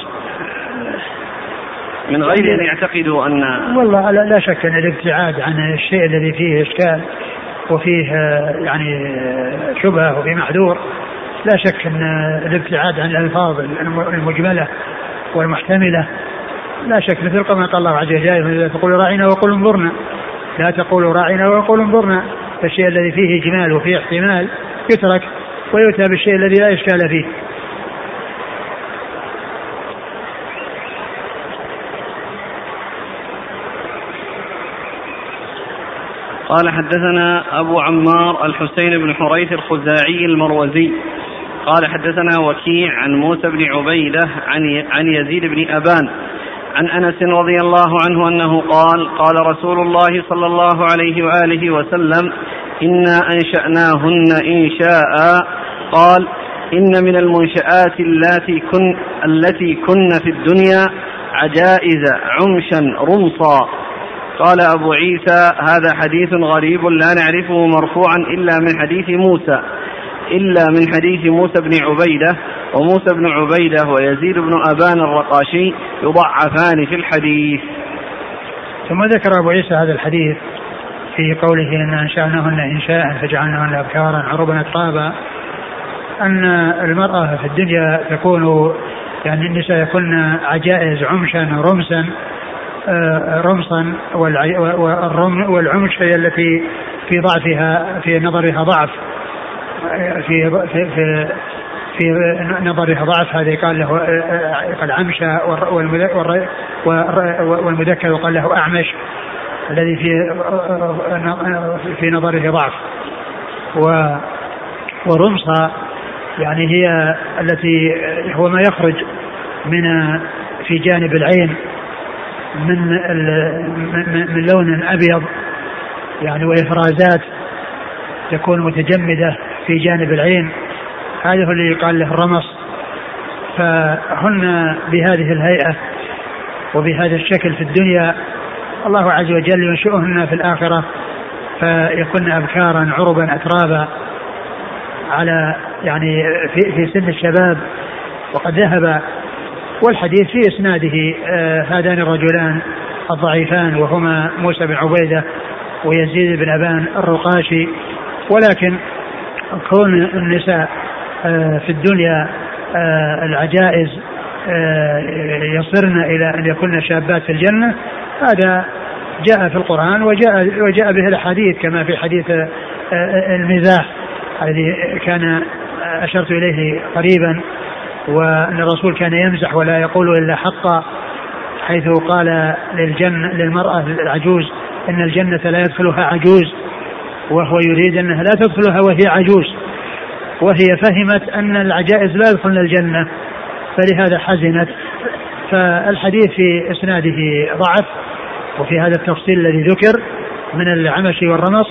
من 2.09 2.23
غير 2.23 2.55
أن 2.55 2.65
يعتقدوا 2.65 3.25
أن 3.27 3.43
والله 3.77 4.11
لا 4.11 4.39
شك 4.39 4.65
أن 4.65 4.77
الابتعاد 4.77 5.41
عن 5.41 5.73
الشيء 5.73 6.05
الذي 6.05 6.33
فيه 6.33 6.61
إشكال 6.61 7.01
وفيه 7.69 8.11
يعني 8.63 9.15
شبهة 9.81 10.19
وفيه 10.19 10.35
معذور 10.35 10.79
لا 11.45 11.57
شك 11.57 11.87
أن 11.87 12.01
الابتعاد 12.45 12.99
عن 12.99 13.11
الألفاظ 13.11 13.59
المجملة 14.13 14.67
والمحتملة 15.35 16.07
لا 16.87 16.99
شك 16.99 17.23
مثل 17.23 17.43
قول 17.43 17.67
قال 17.67 17.75
الله 17.75 17.97
عز 17.97 18.07
وجل 18.07 18.69
تقول 18.73 18.91
راعنا 18.91 19.27
وقل 19.27 19.51
انظرنا. 19.51 19.91
لا 20.59 20.71
تقولوا 20.71 21.13
راعنا 21.13 21.49
وقل 21.49 21.79
انظرنا. 21.79 22.23
فالشيء 22.61 22.87
الذي 22.87 23.11
فيه 23.11 23.41
إجمال 23.41 23.73
وفيه 23.73 23.97
احتمال 23.97 24.47
يترك 24.91 25.21
ويؤتى 25.73 26.03
بالشيء 26.09 26.35
الذي 26.35 26.55
لا 26.55 26.73
إشكال 26.73 27.09
فيه. 27.09 27.25
قال 36.49 36.69
حدثنا 36.69 37.59
أبو 37.59 37.79
عمار 37.79 38.45
الحسين 38.45 38.97
بن 38.97 39.13
حريث 39.13 39.51
الخزاعي 39.51 40.25
المروزي. 40.25 40.91
قال 41.69 41.85
حدثنا 41.85 42.39
وكيع 42.39 42.93
عن 42.93 43.15
موسى 43.15 43.49
بن 43.49 43.63
عبيدة 43.63 44.29
عن 44.47 44.85
عن 44.91 45.07
يزيد 45.07 45.45
بن 45.45 45.69
أبان 45.69 46.09
عن 46.75 46.87
أنس 46.87 47.15
رضي 47.21 47.55
الله 47.61 47.97
عنه 48.05 48.27
أنه 48.27 48.61
قال 48.61 49.17
قال 49.17 49.47
رسول 49.47 49.79
الله 49.79 50.23
صلى 50.29 50.45
الله 50.45 50.85
عليه 50.91 51.23
وآله 51.23 51.69
وسلم 51.69 52.33
إنا 52.83 53.19
أنشأناهن 53.31 54.25
إنشاء 54.45 55.39
قال 55.91 56.27
إن 56.73 57.03
من 57.03 57.15
المنشآت 57.15 57.99
التي 57.99 58.59
كن 58.59 58.97
التي 59.25 59.75
كن 59.75 60.09
في 60.23 60.29
الدنيا 60.29 60.85
عجائز 61.33 62.03
عمشا 62.39 62.79
رمصا. 62.99 63.69
قال 64.39 64.61
أبو 64.61 64.93
عيسى 64.93 65.51
هذا 65.69 65.93
حديث 65.93 66.33
غريب 66.33 66.85
لا 66.85 67.13
نعرفه 67.13 67.67
مرفوعا 67.67 68.17
إلا 68.17 68.59
من 68.59 68.79
حديث 68.81 69.09
موسى. 69.09 69.61
إلا 70.31 70.65
من 70.69 70.93
حديث 70.95 71.25
موسى 71.25 71.61
بن 71.61 71.71
عبيدة 71.83 72.35
وموسى 72.73 73.15
بن 73.15 73.25
عبيدة 73.25 73.87
ويزيد 73.87 74.39
بن 74.39 74.51
أبان 74.69 74.99
الرقاشي 74.99 75.73
يضعفان 76.03 76.85
في 76.85 76.95
الحديث. 76.95 77.61
ثم 78.89 79.03
ذكر 79.03 79.39
أبو 79.39 79.49
عيسى 79.49 79.73
هذا 79.73 79.91
الحديث 79.91 80.37
في 81.15 81.33
قوله 81.41 81.75
إن 81.83 81.93
أنشأناهن 81.93 82.59
إنشاء 82.59 83.17
فجعلناهن 83.21 83.75
أبكارا 83.75 84.23
عربا 84.27 84.61
أترابا 84.61 85.13
أن 86.21 86.45
المرأة 86.83 87.35
في 87.35 87.47
الدنيا 87.47 88.03
تكون 88.09 88.73
يعني 89.25 89.47
النساء 89.47 89.77
يكون 89.77 90.15
عجائز 90.43 91.03
عمشا 91.03 91.61
رمسا 91.65 92.05
آه، 92.87 93.41
رمصا 93.41 93.93
والعمش 95.49 96.01
هي 96.01 96.15
التي 96.15 96.63
في 97.09 97.19
ضعفها 97.19 97.99
في 98.03 98.19
نظرها 98.19 98.63
ضعف. 98.63 98.89
في 100.27 100.49
في 100.73 100.85
في, 100.95 101.27
في 101.97 102.09
نظرها 102.61 103.05
ضعف 103.05 103.35
هذا 103.35 103.55
قال 103.55 103.79
له 103.79 103.87
قال 104.79 104.91
عمشة 104.91 105.45
والمذكر 107.41 108.11
وقال 108.11 108.33
له 108.33 108.57
أعمش 108.57 108.93
الذي 109.69 109.95
في 109.95 110.33
في 111.99 112.11
نظره 112.11 112.51
ضعف. 112.51 112.73
و 113.75 114.15
ورمصة 115.05 115.71
يعني 116.39 116.67
هي 116.67 117.15
التي 117.39 117.95
هو 118.35 118.49
ما 118.49 118.61
يخرج 118.61 118.95
من 119.65 119.83
في 120.67 120.77
جانب 120.77 121.15
العين 121.15 121.55
من 122.55 122.77
من 124.35 124.45
لون 124.45 124.83
أبيض 124.83 125.23
يعني 126.21 126.45
وإفرازات 126.45 127.21
تكون 128.31 128.59
متجمدة. 128.61 129.37
في 129.69 129.77
جانب 129.77 130.13
العين 130.13 130.49
هذا 131.23 131.45
هو 131.45 131.51
اللي 131.51 131.71
يقال 131.71 131.99
له 131.99 132.05
الرمص 132.05 132.45
فهن 133.57 134.75
بهذه 134.91 135.31
الهيئة 135.31 135.75
وبهذا 136.75 137.15
الشكل 137.15 137.53
في 137.53 137.61
الدنيا 137.61 138.15
الله 138.85 139.11
عز 139.11 139.31
وجل 139.31 139.63
ينشئهن 139.63 140.25
في 140.25 140.35
الآخرة 140.35 140.83
فيكن 141.59 142.31
أبكارا 142.31 142.93
عربا 142.97 143.35
أترابا 143.35 143.87
على 145.11 145.55
يعني 145.83 146.23
في, 146.53 146.71
في 146.71 146.87
سن 146.93 147.09
الشباب. 147.09 147.57
وقد 148.33 148.59
ذهب 148.59 149.01
والحديث 149.81 150.27
في 150.31 150.39
إسناده 150.47 151.15
آه 151.27 151.61
هذان 151.61 151.99
الرجلان 151.99 152.61
الضعيفان 153.11 153.75
وهما 153.75 154.31
موسى 154.37 154.65
بن 154.65 154.75
عبيدة 154.75 155.23
ويزيد 155.85 156.39
بن 156.39 156.49
أبان 156.49 156.85
الرقاشي. 156.97 157.67
ولكن 158.29 158.77
كون 159.69 159.93
النساء 160.03 160.69
آه 161.25 161.57
في 161.65 161.71
الدنيا 161.71 162.27
آه 162.75 163.25
العجائز 163.25 163.99
آه، 164.49 164.99
يصرن 165.43 166.03
إلى 166.03 166.29
أن 166.29 166.45
يكون 166.45 166.81
شابات 166.81 167.23
في 167.23 167.31
الجنة 167.31 167.75
هذا 168.21 168.65
جاء 169.23 169.49
في 169.49 169.55
القرآن 169.55 170.03
وجاء 170.03 170.61
وجاء 170.61 170.91
به 170.91 171.07
الأحاديث 171.07 171.57
كما 171.61 171.83
في 171.83 171.97
حديث 171.97 172.25
المزاح 173.29 173.85
الذي 174.41 174.99
كان 175.05 175.41
أشرت 175.83 176.31
إليه 176.31 176.81
قريبا 176.95 177.41
وأن 178.07 178.59
الرسول 178.59 178.95
كان 178.95 179.13
يمزح 179.13 179.55
ولا 179.55 179.79
يقول 179.79 180.17
إلا 180.17 180.35
حقا 180.35 180.83
حيث 181.67 181.87
قال 181.87 182.55
للجنة 182.73 183.33
للمرأة 183.33 183.79
العجوز 183.79 184.51
إن 184.89 185.01
الجنة 185.01 185.49
لا 185.51 185.59
يدخلها 185.59 186.03
عجوز. 186.03 186.53
وهو 187.31 187.59
يريد 187.59 187.97
أنها 187.97 188.23
لا 188.23 188.31
تدخلها 188.31 188.81
وهي 188.81 189.07
عجوز 189.07 189.55
وهي 190.41 190.77
فهمت 190.83 191.29
أن 191.29 191.55
العجائز 191.55 192.15
لا 192.15 192.29
يدخلن 192.29 192.57
الجنة 192.57 193.07
فلهذا 193.77 194.17
حزنت. 194.17 194.69
فالحديث 195.51 196.31
في 196.31 196.71
إسناده 196.71 197.17
ضعف 197.57 197.85
وفي 198.59 198.79
هذا 198.79 198.93
التفصيل 198.99 199.39
الذي 199.39 199.61
ذكر 199.61 200.01
من 200.53 200.73
العمش 200.73 201.21
والرمص. 201.21 201.67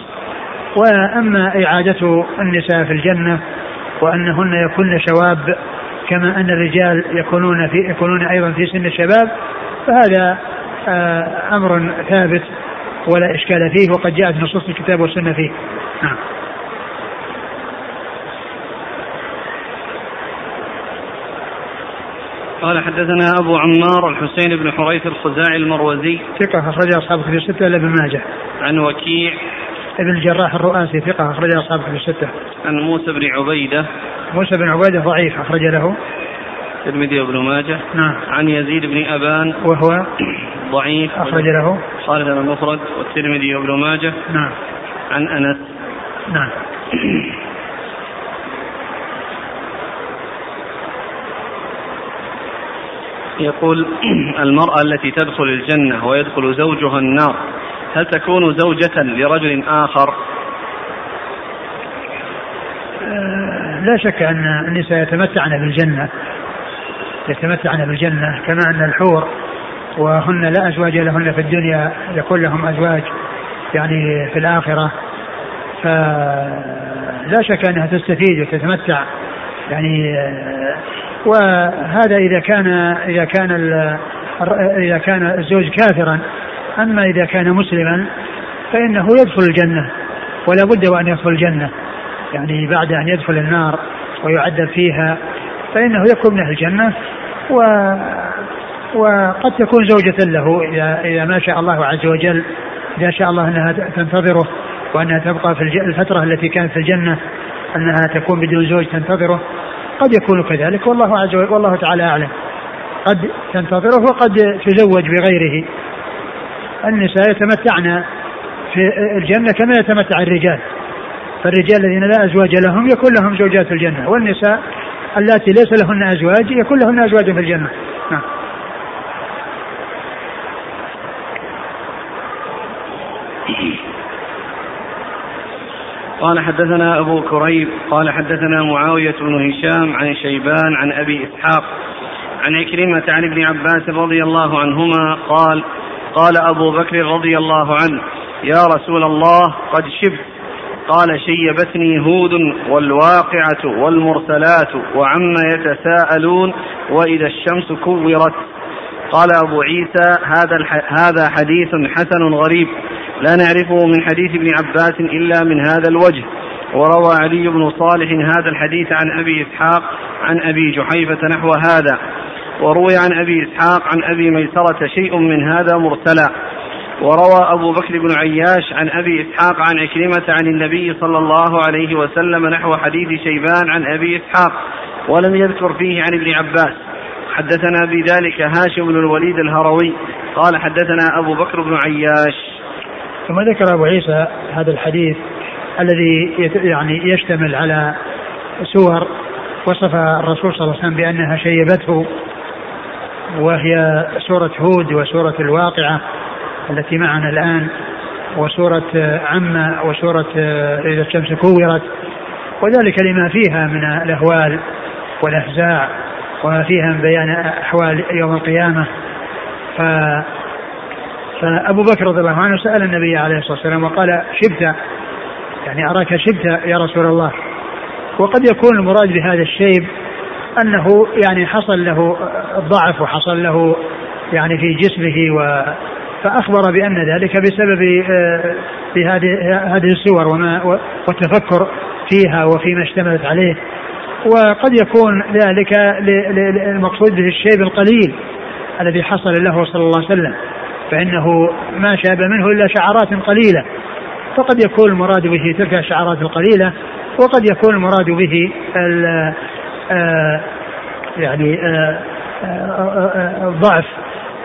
وأما 0.77 1.65
إعادة 1.65 2.25
النساء 2.39 2.85
في 2.85 2.93
الجنة 2.93 3.41
وأنهن 4.01 4.53
يكن 4.53 4.99
شواب 5.09 5.57
كما 6.09 6.41
أن 6.41 6.51
الرجال 6.51 7.05
يكونون 7.13 7.69
في 7.69 7.79
يكونون 7.79 8.27
أيضا 8.27 8.53
في 8.53 8.67
سن 8.67 8.87
الشباب 8.87 9.31
فهذا 9.87 10.39
آه، 10.89 11.57
أمر 11.57 11.93
ثابت. 12.09 12.43
ولا 13.07 13.35
إشكال 13.35 13.71
فيه 13.71 13.91
وقد 13.91 14.15
جاءت 14.15 14.37
نصوص 14.37 14.69
الكتاب 14.69 15.01
والسنة 15.01 15.33
فيه. 15.33 15.51
نعم. 16.03 16.17
قال 22.63 22.79
حدثنا 22.85 23.27
أبو 23.41 23.57
عمار 23.57 24.09
الحسين 24.09 24.57
بن 24.57 24.73
حريث 24.73 25.07
الخزاعي 25.07 25.57
المروزي. 25.57 26.19
ثقة 26.41 26.69
أخرج 26.69 26.95
أصحاب 26.97 27.23
كتب 27.23 27.35
الستة 27.35 27.67
إلا 27.67 27.77
ابن 27.77 27.95
ماجه. 28.03 28.21
عن 28.61 28.79
وكيع. 28.79 29.33
ابن 29.99 30.11
الجراح 30.11 30.55
الرؤاسي 30.55 31.01
ثقة 31.01 31.31
أخرج 31.31 31.57
أصحاب 31.57 31.83
كتب 31.83 31.95
الستة. 31.95 32.29
عن 32.65 32.75
موسى 32.75 33.13
بن 33.13 33.27
عبيدة. 33.27 33.85
موسى 34.35 34.59
بن 34.59 34.69
عبيدة 34.69 35.01
ضعيف 35.01 35.41
أخرج 35.41 35.61
له. 35.61 35.95
الترمذي 36.79 37.21
وابن 37.21 37.37
ماجه. 37.37 37.79
نعم. 37.95 38.15
عن 38.29 38.49
يزيد 38.49 38.87
بن 38.87 39.05
أبان. 39.05 39.55
وهو 39.71 40.07
ضعيف. 40.71 41.11
أخرج 41.17 41.45
له. 41.45 41.79
خالد 42.09 42.29
المفرد 42.29 42.81
والترمذي 42.99 43.55
وابن 43.55 43.81
ماجه. 43.81 44.13
نعم. 44.33 44.51
عن 45.11 45.29
أنس. 45.29 45.57
نعم. 46.33 46.49
يقول 53.41 53.87
المرأة 54.39 54.83
التي 54.83 55.11
تدخل 55.11 55.45
الجنة 55.45 56.07
ويدخل 56.07 56.55
زوجها 56.55 56.99
النار 56.99 57.37
هل 57.95 58.07
تكون 58.07 58.55
زوجة 58.59 59.03
لرجل 59.03 59.65
آخر؟ 59.69 60.15
آه، 63.03 63.81
لا 63.85 63.97
شك 63.97 64.23
أن 64.23 64.65
النساء 64.69 65.03
يتمتعن 65.03 65.51
بالجنة. 65.51 66.09
يتمتعن 67.29 67.87
بالجنة 67.87 68.41
كما 68.47 68.63
أن 68.71 68.85
الحور 68.85 69.29
وهن 69.99 70.45
لا 70.45 70.69
أزواج 70.69 70.97
لهن 70.97 71.33
في 71.33 71.41
الدنيا 71.41 71.93
يكون 72.15 72.43
لهم 72.43 72.67
أزواج 72.67 73.03
يعني 73.75 74.29
في 74.33 74.39
الآخرة. 74.39 74.93
فلا 75.83 77.43
شك 77.43 77.69
أنها 77.69 77.87
تستفيد 77.87 78.41
وتتمتع. 78.41 79.03
يعني 79.71 80.17
وهذا 81.27 82.17
إذا 82.17 82.41
كان 82.41 82.67
إذا 83.09 83.25
كان 83.25 83.51
إذا 84.79 84.99
كان 84.99 85.27
الزوج 85.39 85.69
كافرا. 85.69 86.19
أما 86.79 87.05
إذا 87.05 87.25
كان 87.25 87.53
مسلما 87.53 88.05
فإنه 88.73 89.07
يدخل 89.21 89.43
الجنة 89.43 89.91
ولا 90.47 90.65
بد 90.65 90.87
وأن 90.87 91.07
يدخل 91.07 91.31
الجنة. 91.31 91.71
يعني 92.35 92.67
بعد 92.67 92.93
أن 92.93 93.09
يدخل 93.09 93.39
النار 93.39 93.79
ويعذب 94.25 94.69
فيها 94.69 95.17
فإنه 95.75 96.03
يكون 96.11 96.35
من 96.35 96.41
أهل 96.41 96.51
الجنة. 96.51 96.93
و 97.51 97.63
وقد 98.95 99.53
تكون 99.59 99.87
زوجة 99.87 100.17
له 100.25 100.61
إذا 100.63 101.01
إذا 101.05 101.25
ما 101.25 101.39
شاء 101.39 101.61
الله 101.61 101.87
عز 101.87 102.07
وجل 102.07 102.45
إذا 102.99 103.11
شاء 103.11 103.31
الله 103.31 103.49
أنها 103.49 103.73
تنتظره 103.73 104.49
وأنها 104.95 105.19
تبقى 105.19 105.55
في 105.55 105.63
الفترة 105.63 106.23
التي 106.23 106.49
كانت 106.49 106.73
في 106.73 106.79
الجنة 106.79 107.19
أنها 107.77 108.07
تكون 108.15 108.41
بدون 108.41 108.67
زوج 108.67 108.87
تنتظره 108.87 109.41
قد 110.01 110.13
يكون 110.23 110.43
كذلك. 110.43 110.87
والله 110.87 111.19
عز 111.19 111.35
وجل 111.35 111.53
والله 111.53 111.77
تعالى 111.77 112.03
أعلم. 112.03 112.29
قد 113.07 113.31
تنتظره 113.53 114.03
وقد 114.03 114.61
تزوج 114.67 115.05
بغيره. 115.05 115.65
النساء 116.85 117.31
يتمتعن 117.31 118.03
في 118.75 118.91
الجنة 119.17 119.53
كما 119.53 119.73
يتمتع 119.79 120.23
الرجال. 120.23 120.59
فالرجال 121.43 121.85
الذين 121.85 122.03
لا 122.03 122.25
أزواج 122.25 122.51
لهم 122.67 122.87
يكون 122.87 123.11
لهم 123.21 123.37
زوجات 123.37 123.67
في 123.67 123.75
الجنة 123.75 124.09
والنساء 124.09 124.61
اللاتي 125.17 125.51
ليس 125.51 125.83
لهن 125.83 126.03
أزواج 126.03 126.51
يكون 126.51 126.79
لهن 126.79 127.05
أزواج 127.05 127.25
في 127.25 127.41
الجنة. 127.41 127.69
نعم. 128.11 128.38
قال 136.21 136.41
حدثنا 136.41 136.99
أبو 136.99 137.23
كريب 137.23 137.69
قال 137.91 138.11
حدثنا 138.11 138.63
معاوية 138.63 139.15
بن 139.21 139.51
هشام 139.51 139.97
عن 139.97 140.15
شيبان 140.15 140.75
عن 140.77 140.93
أبي 140.93 141.25
إسحاق 141.25 141.65
عن 142.47 142.57
عكرمة 142.57 143.03
عن 143.09 143.25
ابن 143.25 143.45
عباس 143.45 143.89
رضي 143.89 144.23
الله 144.23 144.59
عنهما 144.59 145.15
قال 145.15 145.65
قال 146.15 146.37
أبو 146.37 146.71
بكر 146.71 146.97
رضي 146.97 147.39
الله 147.39 147.77
عنه 147.83 148.01
يا 148.45 148.67
رسول 148.67 149.05
الله 149.05 149.55
قد 149.73 149.85
شبت. 150.03 150.21
قال 150.89 151.21
شيبتني 151.21 152.01
هود 152.01 152.33
والواقعة 152.69 153.81
والمرسلات 153.83 154.75
وعما 154.95 155.41
يتساءلون 155.55 156.53
وإذا 156.91 157.27
الشمس 157.27 157.73
كورت. 157.85 158.35
قال 159.13 159.29
أبو 159.45 159.63
عيسى 159.63 160.19
هذا 160.25 160.59
هذا 160.89 161.31
حديث 161.39 161.69
حسن 161.97 162.35
غريب. 162.35 162.69
لا 163.23 163.37
نعرفه 163.37 163.87
من 163.87 164.03
حديث 164.03 164.31
ابن 164.35 164.49
عباس 164.59 165.01
إلا 165.01 165.45
من 165.45 165.61
هذا 165.61 165.89
الوجه. 165.89 166.25
وروى 166.75 167.15
علي 167.23 167.49
بن 167.49 167.71
صالح 167.71 168.11
هذا 168.11 168.49
الحديث 168.49 168.93
عن 168.93 169.21
أبي 169.21 169.43
إسحاق 169.43 169.83
عن 170.23 170.41
أبي 170.41 170.71
جحيفة 170.71 171.29
نحو 171.29 171.51
هذا. 171.51 171.99
وروي 172.61 172.97
عن 172.97 173.21
أبي 173.21 173.43
إسحاق 173.43 173.83
عن 173.89 174.03
أبي 174.05 174.31
ميسرة 174.31 174.87
شيء 174.87 175.17
من 175.17 175.53
هذا 175.53 175.77
مرسلا 175.77 176.29
وروى 177.03 177.53
أبو 177.53 177.73
بكر 177.73 177.99
بن 177.99 178.19
عياش 178.19 178.73
عن 178.73 178.89
أبي 178.89 179.23
إسحاق 179.23 179.57
عن 179.69 179.79
عكرمة 179.79 180.25
عن 180.29 180.47
النبي 180.47 180.97
صلى 181.01 181.19
الله 181.19 181.67
عليه 181.67 181.95
وسلم 181.95 182.47
نحو 182.47 182.77
حديث 182.77 183.09
شيبان 183.23 183.71
عن 183.71 183.87
أبي 183.87 184.17
إسحاق. 184.17 184.53
ولم 185.09 185.35
يذكر 185.35 185.73
فيه 185.73 186.03
عن 186.03 186.15
ابن 186.15 186.31
عباس. 186.31 186.75
حدثنا 187.35 187.87
بذلك 187.87 188.41
هاشم 188.41 188.87
بن 188.87 188.97
الوليد 188.97 189.39
الهروي. 189.39 189.93
قال 190.37 190.57
حدثنا 190.57 191.19
أبو 191.19 191.35
بكر 191.35 191.61
بن 191.63 191.79
عياش. 191.85 192.58
ثم 193.29 193.41
ذكر 193.41 193.75
أبو 193.75 193.85
عيسى 193.85 194.27
هذا 194.53 194.71
الحديث 194.71 195.17
الذي 195.81 196.35
يعني 196.55 197.13
يشتمل 197.13 197.55
على 197.55 197.95
سور 198.63 199.09
وصف 199.67 199.95
الرسول 199.95 200.55
صلى 200.55 200.61
الله 200.61 200.77
عليه 200.77 200.79
وسلم 200.79 200.95
بأنها 200.95 201.37
شيبته 201.37 202.07
وهي 203.39 204.07
سورة 204.19 204.51
هود 204.59 204.93
وسورة 204.93 205.35
الواقعة 205.41 206.01
التي 206.71 206.99
معنا 206.99 207.29
الآن 207.29 207.69
وسورة 208.37 209.21
عم 209.27 209.75
وسورة 209.85 210.27
إذا 210.85 211.03
الشمس 211.03 211.33
كورت. 211.33 211.83
وذلك 212.63 213.03
لما 213.03 213.29
فيها 213.29 213.67
من 213.67 213.85
الأهوال 213.85 214.59
والأفزاع 215.25 215.89
وما 216.45 216.63
فيها 216.63 216.87
من 216.87 217.01
بيان 217.01 217.31
أحوال 217.31 218.05
يوم 218.13 218.35
القيامة. 218.35 218.87
ف 219.77 219.83
فأبو 221.41 221.83
بكر 221.83 222.07
رضي 222.07 222.21
الله 222.21 222.31
عنه 222.31 222.57
سأل 222.57 222.83
النبي 222.83 223.17
عليه 223.17 223.39
الصلاة 223.39 223.53
والسلام 223.53 223.85
وقال 223.85 224.23
شبت؟ 224.43 224.75
يعني 225.67 225.91
أراك 225.91 226.17
شبت 226.17 226.45
يا 226.67 226.79
رسول 226.79 227.07
الله؟ 227.07 227.33
وقد 228.19 228.45
يكون 228.51 228.79
المراد 228.79 229.09
بهذا 229.09 229.43
الشيب 229.43 229.87
أنه 230.63 231.07
يعني 231.25 231.47
حصل 231.47 231.85
له 231.85 232.17
ضعف 232.59 233.01
وحصل 233.01 233.43
له 233.43 233.77
يعني 234.33 234.59
في 234.59 234.75
جسمه 234.75 235.37
و 235.37 235.63
فأخبر 236.23 236.63
بأن 236.73 237.15
ذلك 237.15 237.33
بسبب 237.41 237.83
آه، 238.11 238.55
هذه 239.77 239.93
السور 239.93 240.35
وما 240.35 240.63
والتفكر 241.09 241.69
فيها 242.11 242.45
وفيما 242.45 242.83
اشتملت 242.83 243.25
عليه. 243.25 243.57
وقد 244.27 244.73
يكون 244.83 245.23
ذلك 245.33 245.79
المقصود 246.67 247.15
به 247.15 247.29
الشيب 247.29 247.63
القليل 247.63 248.15
الذي 248.81 249.03
حصل 249.03 249.45
له 249.45 249.65
صلى 249.65 249.83
الله 249.83 249.97
عليه 249.97 250.07
وسلم. 250.07 250.35
فإنه 250.91 251.51
ما 251.77 251.97
شاب 251.97 252.19
منه 252.23 252.47
إلا 252.47 252.67
شعرات 252.67 253.27
قليلة. 253.27 253.65
فقد 254.37 254.65
يكون 254.65 254.91
المراد 254.91 255.27
به 255.27 255.55
تلك 255.59 255.75
الشعرات 255.75 256.23
القليلة 256.23 256.73
وقد 257.19 257.51
يكون 257.51 257.75
المراد 257.75 258.07
به 258.11 258.53
آه، 259.91 260.41
يعني 261.19 261.59
آه، 261.63 261.99
آه، 262.45 263.49
الضعف 263.49 263.85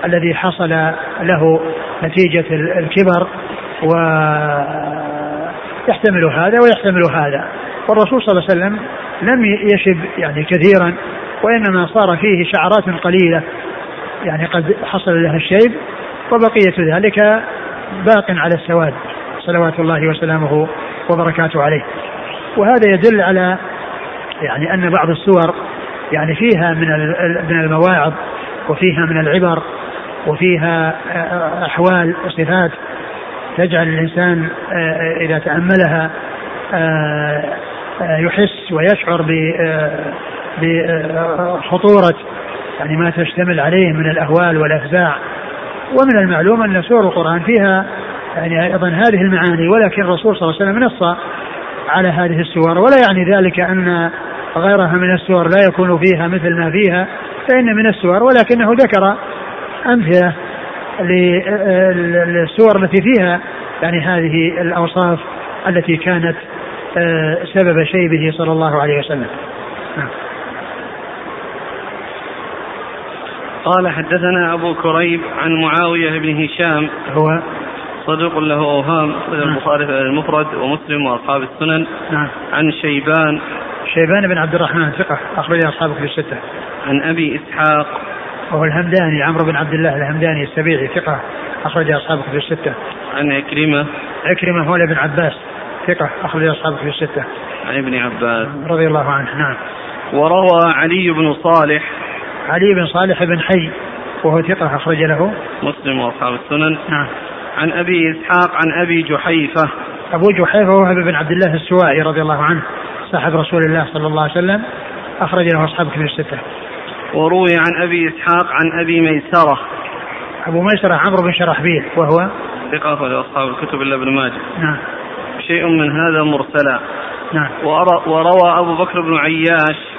الذي 0.06 0.36
حصل 0.36 0.70
له 1.22 1.62
نتيجة 2.04 2.46
الكبر 2.52 3.28
ويحتمل 5.88 6.26
هذا 6.26 6.60
ويحتمل 6.64 7.04
هذا. 7.12 7.46
والرسول 7.90 8.22
صلى 8.22 8.32
الله 8.32 8.44
عليه 8.50 8.54
وسلم 8.62 8.80
لم 9.22 9.46
يشب 9.46 9.98
يعني 10.18 10.44
كثيرا 10.44 10.94
وإنما 11.44 11.88
صار 11.88 12.18
فيه 12.18 12.44
شعرات 12.54 13.04
قليلة. 13.04 13.42
يعني 14.24 14.46
قد 14.46 14.76
حصل 14.84 15.24
لها 15.24 15.36
الشيب 15.36 15.72
وبقية 16.34 16.96
ذلك 16.96 17.20
باق 18.06 18.26
على 18.30 18.56
السواد 18.56 18.94
صلوات 19.46 19.80
الله 19.80 20.08
وسلامه 20.10 20.68
وبركاته 21.10 21.64
عليه. 21.64 21.84
وهذا 22.58 22.90
يدل 22.90 23.22
على 23.22 23.58
يعني 24.42 24.74
أن 24.74 24.90
بعض 24.90 25.10
السور 25.10 25.56
يعني 26.12 26.36
فيها 26.36 26.74
من 26.74 26.88
من 27.50 27.60
المواعظ 27.60 28.14
وفيها 28.70 29.06
من 29.06 29.20
العبر 29.20 29.64
وفيها 30.28 30.96
أحوال 31.66 32.16
وصفات 32.26 32.72
تجعل 33.58 33.88
الإنسان 33.88 34.50
إذا 35.22 35.40
تأملها 35.40 36.12
يحس 38.20 38.72
ويشعر 38.72 39.26
بخطورة 40.62 42.16
يعني 42.80 42.98
ما 42.98 43.10
تشتمل 43.10 43.60
عليه 43.60 43.94
من 43.94 44.12
الأهوال 44.12 44.58
والأفزاع. 44.58 45.16
ومن 46.02 46.18
المعلوم 46.18 46.62
أن 46.62 46.82
سور 46.82 47.00
القرآن 47.00 47.40
فيها 47.40 47.86
يعني 48.36 48.64
أيضا 48.64 48.88
هذه 48.88 49.22
المعاني 49.22 49.68
ولكن 49.68 50.02
الرسول 50.02 50.38
صلى 50.38 50.50
الله 50.50 50.62
عليه 50.62 50.72
وسلم 50.72 50.84
نص 50.84 51.18
على 51.90 52.10
هذه 52.10 52.40
السور. 52.40 52.78
ولا 52.78 52.96
يعني 53.08 53.36
ذلك 53.36 53.60
أن 53.60 54.12
غيرها 54.58 54.94
من 54.94 55.14
السور 55.14 55.48
لا 55.48 55.64
يكون 55.68 56.00
فيها 56.00 56.28
مثل 56.28 56.56
ما 56.56 56.72
فيها 56.72 57.08
فإن 57.50 57.66
من 57.76 57.88
السور. 57.88 58.24
ولكنه 58.24 58.72
ذكر 58.72 59.16
أمثلة 59.86 60.34
للسور 62.26 62.84
التي 62.84 63.02
فيها 63.02 63.40
يعني 63.82 64.02
هذه 64.02 64.62
الأوصاف 64.62 65.20
التي 65.68 65.98
كانت 65.98 66.36
آه، 66.98 67.38
سبب 67.54 67.84
شيبه 67.84 68.32
صلى 68.38 68.52
الله 68.52 68.82
عليه 68.82 69.00
وسلم. 69.00 69.28
نعم. 69.98 70.23
قال 73.66 73.90
حدثنا 73.90 74.54
أبو 74.54 74.74
كريب 74.74 75.22
عن 75.38 75.62
معاوية 75.62 76.20
بن 76.20 76.44
هشام. 76.44 76.90
هو 77.10 77.42
صدوق 78.06 78.38
له 78.38 78.56
أوهام 78.56 79.10
نعم. 79.32 79.42
البخاري 79.42 79.84
المفرد 79.84 80.48
ومسلم 80.56 81.06
وأصحاب 81.06 81.42
السنن. 81.44 81.86
نعم. 82.12 82.28
عن 82.54 82.72
شيبان. 82.72 83.40
شيبان 83.94 84.28
بن 84.28 84.38
عبد 84.38 84.56
الرحمن 84.56 84.92
ثقة 84.92 85.20
أخرج 85.38 85.66
أصحابه 85.66 85.94
في 85.94 86.04
الستة. 86.04 86.38
عن 86.88 87.02
أبي 87.02 87.36
إسحاق. 87.40 88.02
وهو 88.52 88.64
الهمداني 88.64 89.24
عمرو 89.24 89.46
بن 89.46 89.56
عبد 89.56 89.74
الله 89.74 89.98
الهمداني 89.98 90.44
السبيعي 90.44 90.88
ثقة 90.88 91.20
أخرج 91.66 91.92
أصحابه 91.92 92.22
في 92.22 92.38
الستة. 92.38 92.74
عن 93.16 93.32
عكرمة. 93.32 93.86
عكرمة 94.26 94.64
مولى 94.64 94.86
بن 94.88 94.98
عباس 94.98 95.34
ثقة 95.88 96.10
أخرج 96.24 96.48
أصحابه 96.48 96.76
في 96.76 96.90
الستة. 96.90 97.24
عن 97.68 97.78
ابن 97.78 97.96
عباس. 97.96 98.48
رضي 98.68 98.88
الله 98.88 99.12
عنه 99.12 99.38
نعم. 99.38 99.56
وروى 100.14 100.74
علي 100.76 101.10
بن 101.10 101.34
صالح 101.34 101.84
علي 102.50 102.74
بن 102.74 102.86
صالح 102.86 103.24
بن 103.24 103.40
حي 103.40 103.70
وهو 104.24 104.42
ثقة 104.42 104.76
أخرج 104.76 105.04
له. 105.04 105.34
مسلم 105.64 106.00
وأصحاب 106.00 106.34
السنن. 106.34 106.78
نعم. 106.90 107.08
عن 107.58 107.72
أبي 107.72 108.12
إسحاق 108.12 108.52
عن 108.56 108.82
أبي 108.82 109.02
جحيفة. 109.02 109.70
أبو 110.14 110.28
جحيفة 110.32 110.78
وهب 110.78 110.96
بن 110.96 111.16
عبد 111.16 111.32
الله 111.32 111.54
السوائي 111.54 112.02
رضي 112.02 112.22
الله 112.22 112.44
عنه 112.44 112.62
صاحب 113.12 113.36
رسول 113.36 113.62
الله 113.66 113.88
صلى 113.94 114.08
الله 114.08 114.22
عليه 114.22 114.32
وسلم 114.32 114.64
أخرج 115.22 115.54
له 115.54 115.66
أصحاب 115.66 115.90
كتب 115.90 116.02
الستة. 116.02 116.38
وروي 117.14 117.56
عن 117.56 117.84
أبي 117.84 118.08
إسحاق 118.08 118.48
عن 118.52 118.80
أبي 118.82 119.02
ميسرة. 119.02 119.60
أبو 120.48 120.62
ميسرة 120.62 120.94
عمرو 120.94 121.24
بن 121.24 121.34
شرحبيل 121.34 121.84
وهو؟ 121.98 122.30
ثقة 122.72 122.94
أخرج 122.94 123.12
أصحاب 123.12 123.48
الكتب 123.48 123.82
إلا 123.82 123.96
ابن 123.96 124.10
ماجه. 124.16 124.34
نعم. 124.60 124.78
شيء 125.48 125.68
من 125.68 125.92
هذا 125.92 126.24
مرسلا. 126.24 126.80
نعم. 127.34 127.50
وروى 128.06 128.60
أبو 128.60 128.76
بكر 128.76 129.02
بن 129.02 129.18
عياش 129.18 129.93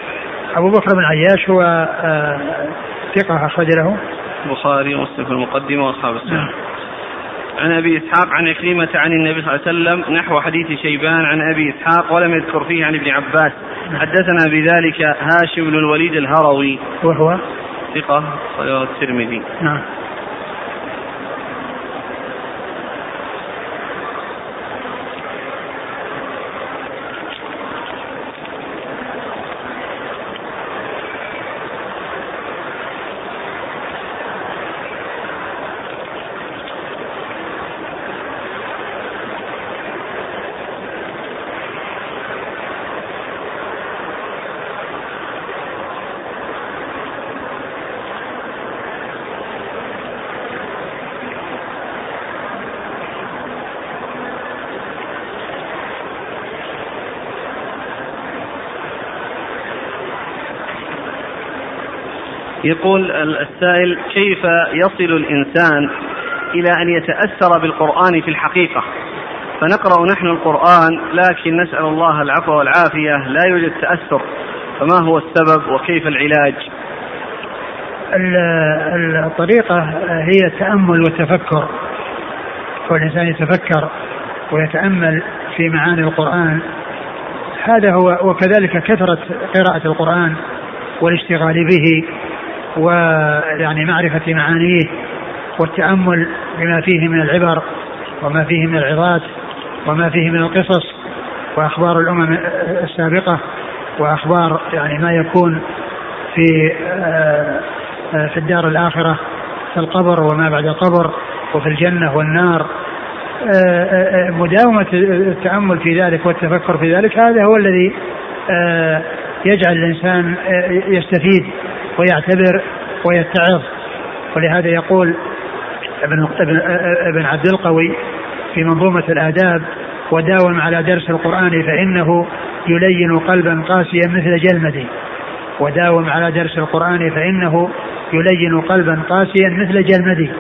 أبو 0.57 0.71
بكر 0.71 0.95
بن 0.95 1.05
عياش 1.05 1.51
هو 1.51 1.63
آه 2.03 2.41
ثقة 3.15 3.47
أخرج 3.47 3.67
له. 3.67 3.97
البخاري 4.47 4.95
ومسلم 4.95 5.25
في 5.25 5.31
المقدمة 5.31 5.87
وأصحاب 5.87 6.17
السنة. 6.17 6.35
نعم. 6.35 6.49
عن 7.59 7.73
أبي 7.73 7.99
إسحاق 7.99 8.29
عن 8.35 8.49
عكرمة 8.49 8.89
عن 8.95 9.13
النبي 9.13 9.43
صلى 9.43 9.55
الله 9.55 9.61
عليه 9.67 10.01
وسلم 10.01 10.15
نحو 10.15 10.41
حديث 10.41 10.81
شيبان 10.83 11.25
عن 11.25 11.41
أبي 11.53 11.75
إسحاق 11.75 12.13
ولم 12.13 12.35
يذكر 12.35 12.65
فيه 12.65 12.85
عن 12.85 12.95
ابن 12.95 13.11
عباس. 13.11 13.53
حدثنا 13.95 14.45
بذلك 14.51 15.01
هاشم 15.01 15.65
بن 15.65 15.75
الوليد 15.75 16.15
الهروي. 16.15 16.79
وهو؟ 17.03 17.39
ثقة 17.95 18.25
الترمذي. 18.61 19.43
نعم. 19.61 19.81
يقول 62.65 63.11
السائل 63.11 63.99
كيف 64.15 64.45
يصل 64.73 65.13
الإنسان 65.13 65.91
إلى 66.55 66.71
أن 66.83 66.89
يتأثر 66.89 67.59
بالقرآن 67.63 68.21
في 68.21 68.29
الحقيقة؟ 68.29 68.85
فنقرأ 69.61 70.07
نحن 70.13 70.27
القرآن 70.27 71.01
لكن 71.13 71.57
نسأل 71.57 71.85
الله 71.85 72.23
العفو 72.23 72.53
والعافية 72.53 73.17
لا 73.29 73.47
يوجد 73.49 73.73
تأثر. 73.81 74.23
فما 74.81 75.09
هو 75.09 75.19
السبب 75.19 75.73
وكيف 75.73 76.07
العلاج؟ 76.07 76.55
الطريقة 79.27 79.81
هي 80.09 80.47
التأمل 80.47 81.01
والتفكر 81.01 81.69
والإنسان 82.91 83.27
يتفكر 83.27 83.89
ويتأمل 84.53 85.23
في 85.57 85.69
معاني 85.69 86.03
القرآن. 86.03 86.61
هذا 87.65 87.93
هو 87.93 88.31
وكذلك 88.31 88.83
كثرة 88.83 89.19
قراءة 89.55 89.87
القرآن 89.87 90.35
والاشتغال 91.01 91.67
به. 91.67 92.05
ويعني 92.77 93.85
معرفة 93.85 94.35
معانيه 94.35 94.85
والتأمل 95.61 96.29
بما 96.59 96.81
فيه 96.81 97.09
من 97.09 97.21
العبر 97.21 97.63
وما 98.23 98.45
فيه 98.45 98.67
من 98.67 98.77
العظات 98.77 99.23
وما 99.87 100.11
فيه 100.11 100.31
من 100.31 100.39
القصص 100.39 100.95
وأخبار 101.57 102.01
الأمم 102.01 102.39
السابقة 102.83 103.39
وأخبار 103.99 104.61
يعني 104.73 104.99
ما 104.99 105.13
يكون 105.13 105.61
في 106.35 106.73
آه، 108.15 108.27
في 108.27 108.37
الدار 108.37 108.69
الآخرة 108.69 109.19
في 109.75 109.81
القبر 109.81 110.23
وما 110.23 110.51
بعد 110.51 110.67
القبر 110.67 111.11
وفي 111.55 111.69
الجنة 111.69 112.17
والنار. 112.17 112.67
آه، 113.43 113.85
آه، 113.85 114.31
مداومة 114.31 114.87
التأمل 114.93 115.79
في 115.79 116.01
ذلك 116.01 116.27
والتفكر 116.27 116.79
في 116.79 116.95
ذلك 116.95 117.19
هذا 117.19 117.45
هو 117.45 117.57
الذي 117.57 117.93
يجعل 119.45 119.77
الإنسان 119.77 120.35
يستفيد 120.89 121.47
ويعتبر 121.99 122.63
ويتعظ. 123.05 123.63
ولهذا 124.37 124.69
يقول 124.69 125.15
ابن 126.03 126.29
ابن 127.07 127.25
عبد 127.25 127.47
القوي 127.47 127.93
في 128.55 128.65
منظومة 128.65 129.05
الآداب 129.09 129.63
وداوم 130.11 130.61
على 130.61 130.83
درس 130.83 131.11
القرآن 131.11 131.63
فإنه 131.63 132.27
يلين 132.69 133.19
قلبا 133.19 133.63
قاسيا 133.69 134.09
مثل 134.09 134.37
جلمدي. 134.37 134.87
وداوم 135.61 136.11
على 136.11 136.31
درس 136.31 136.59
القرآن 136.59 137.11
فإنه 137.11 137.71
يلين 138.13 138.61
قلبا 138.61 139.03
قاسيا 139.09 139.49
مثل 139.49 139.85
جلمدي. 139.85 140.31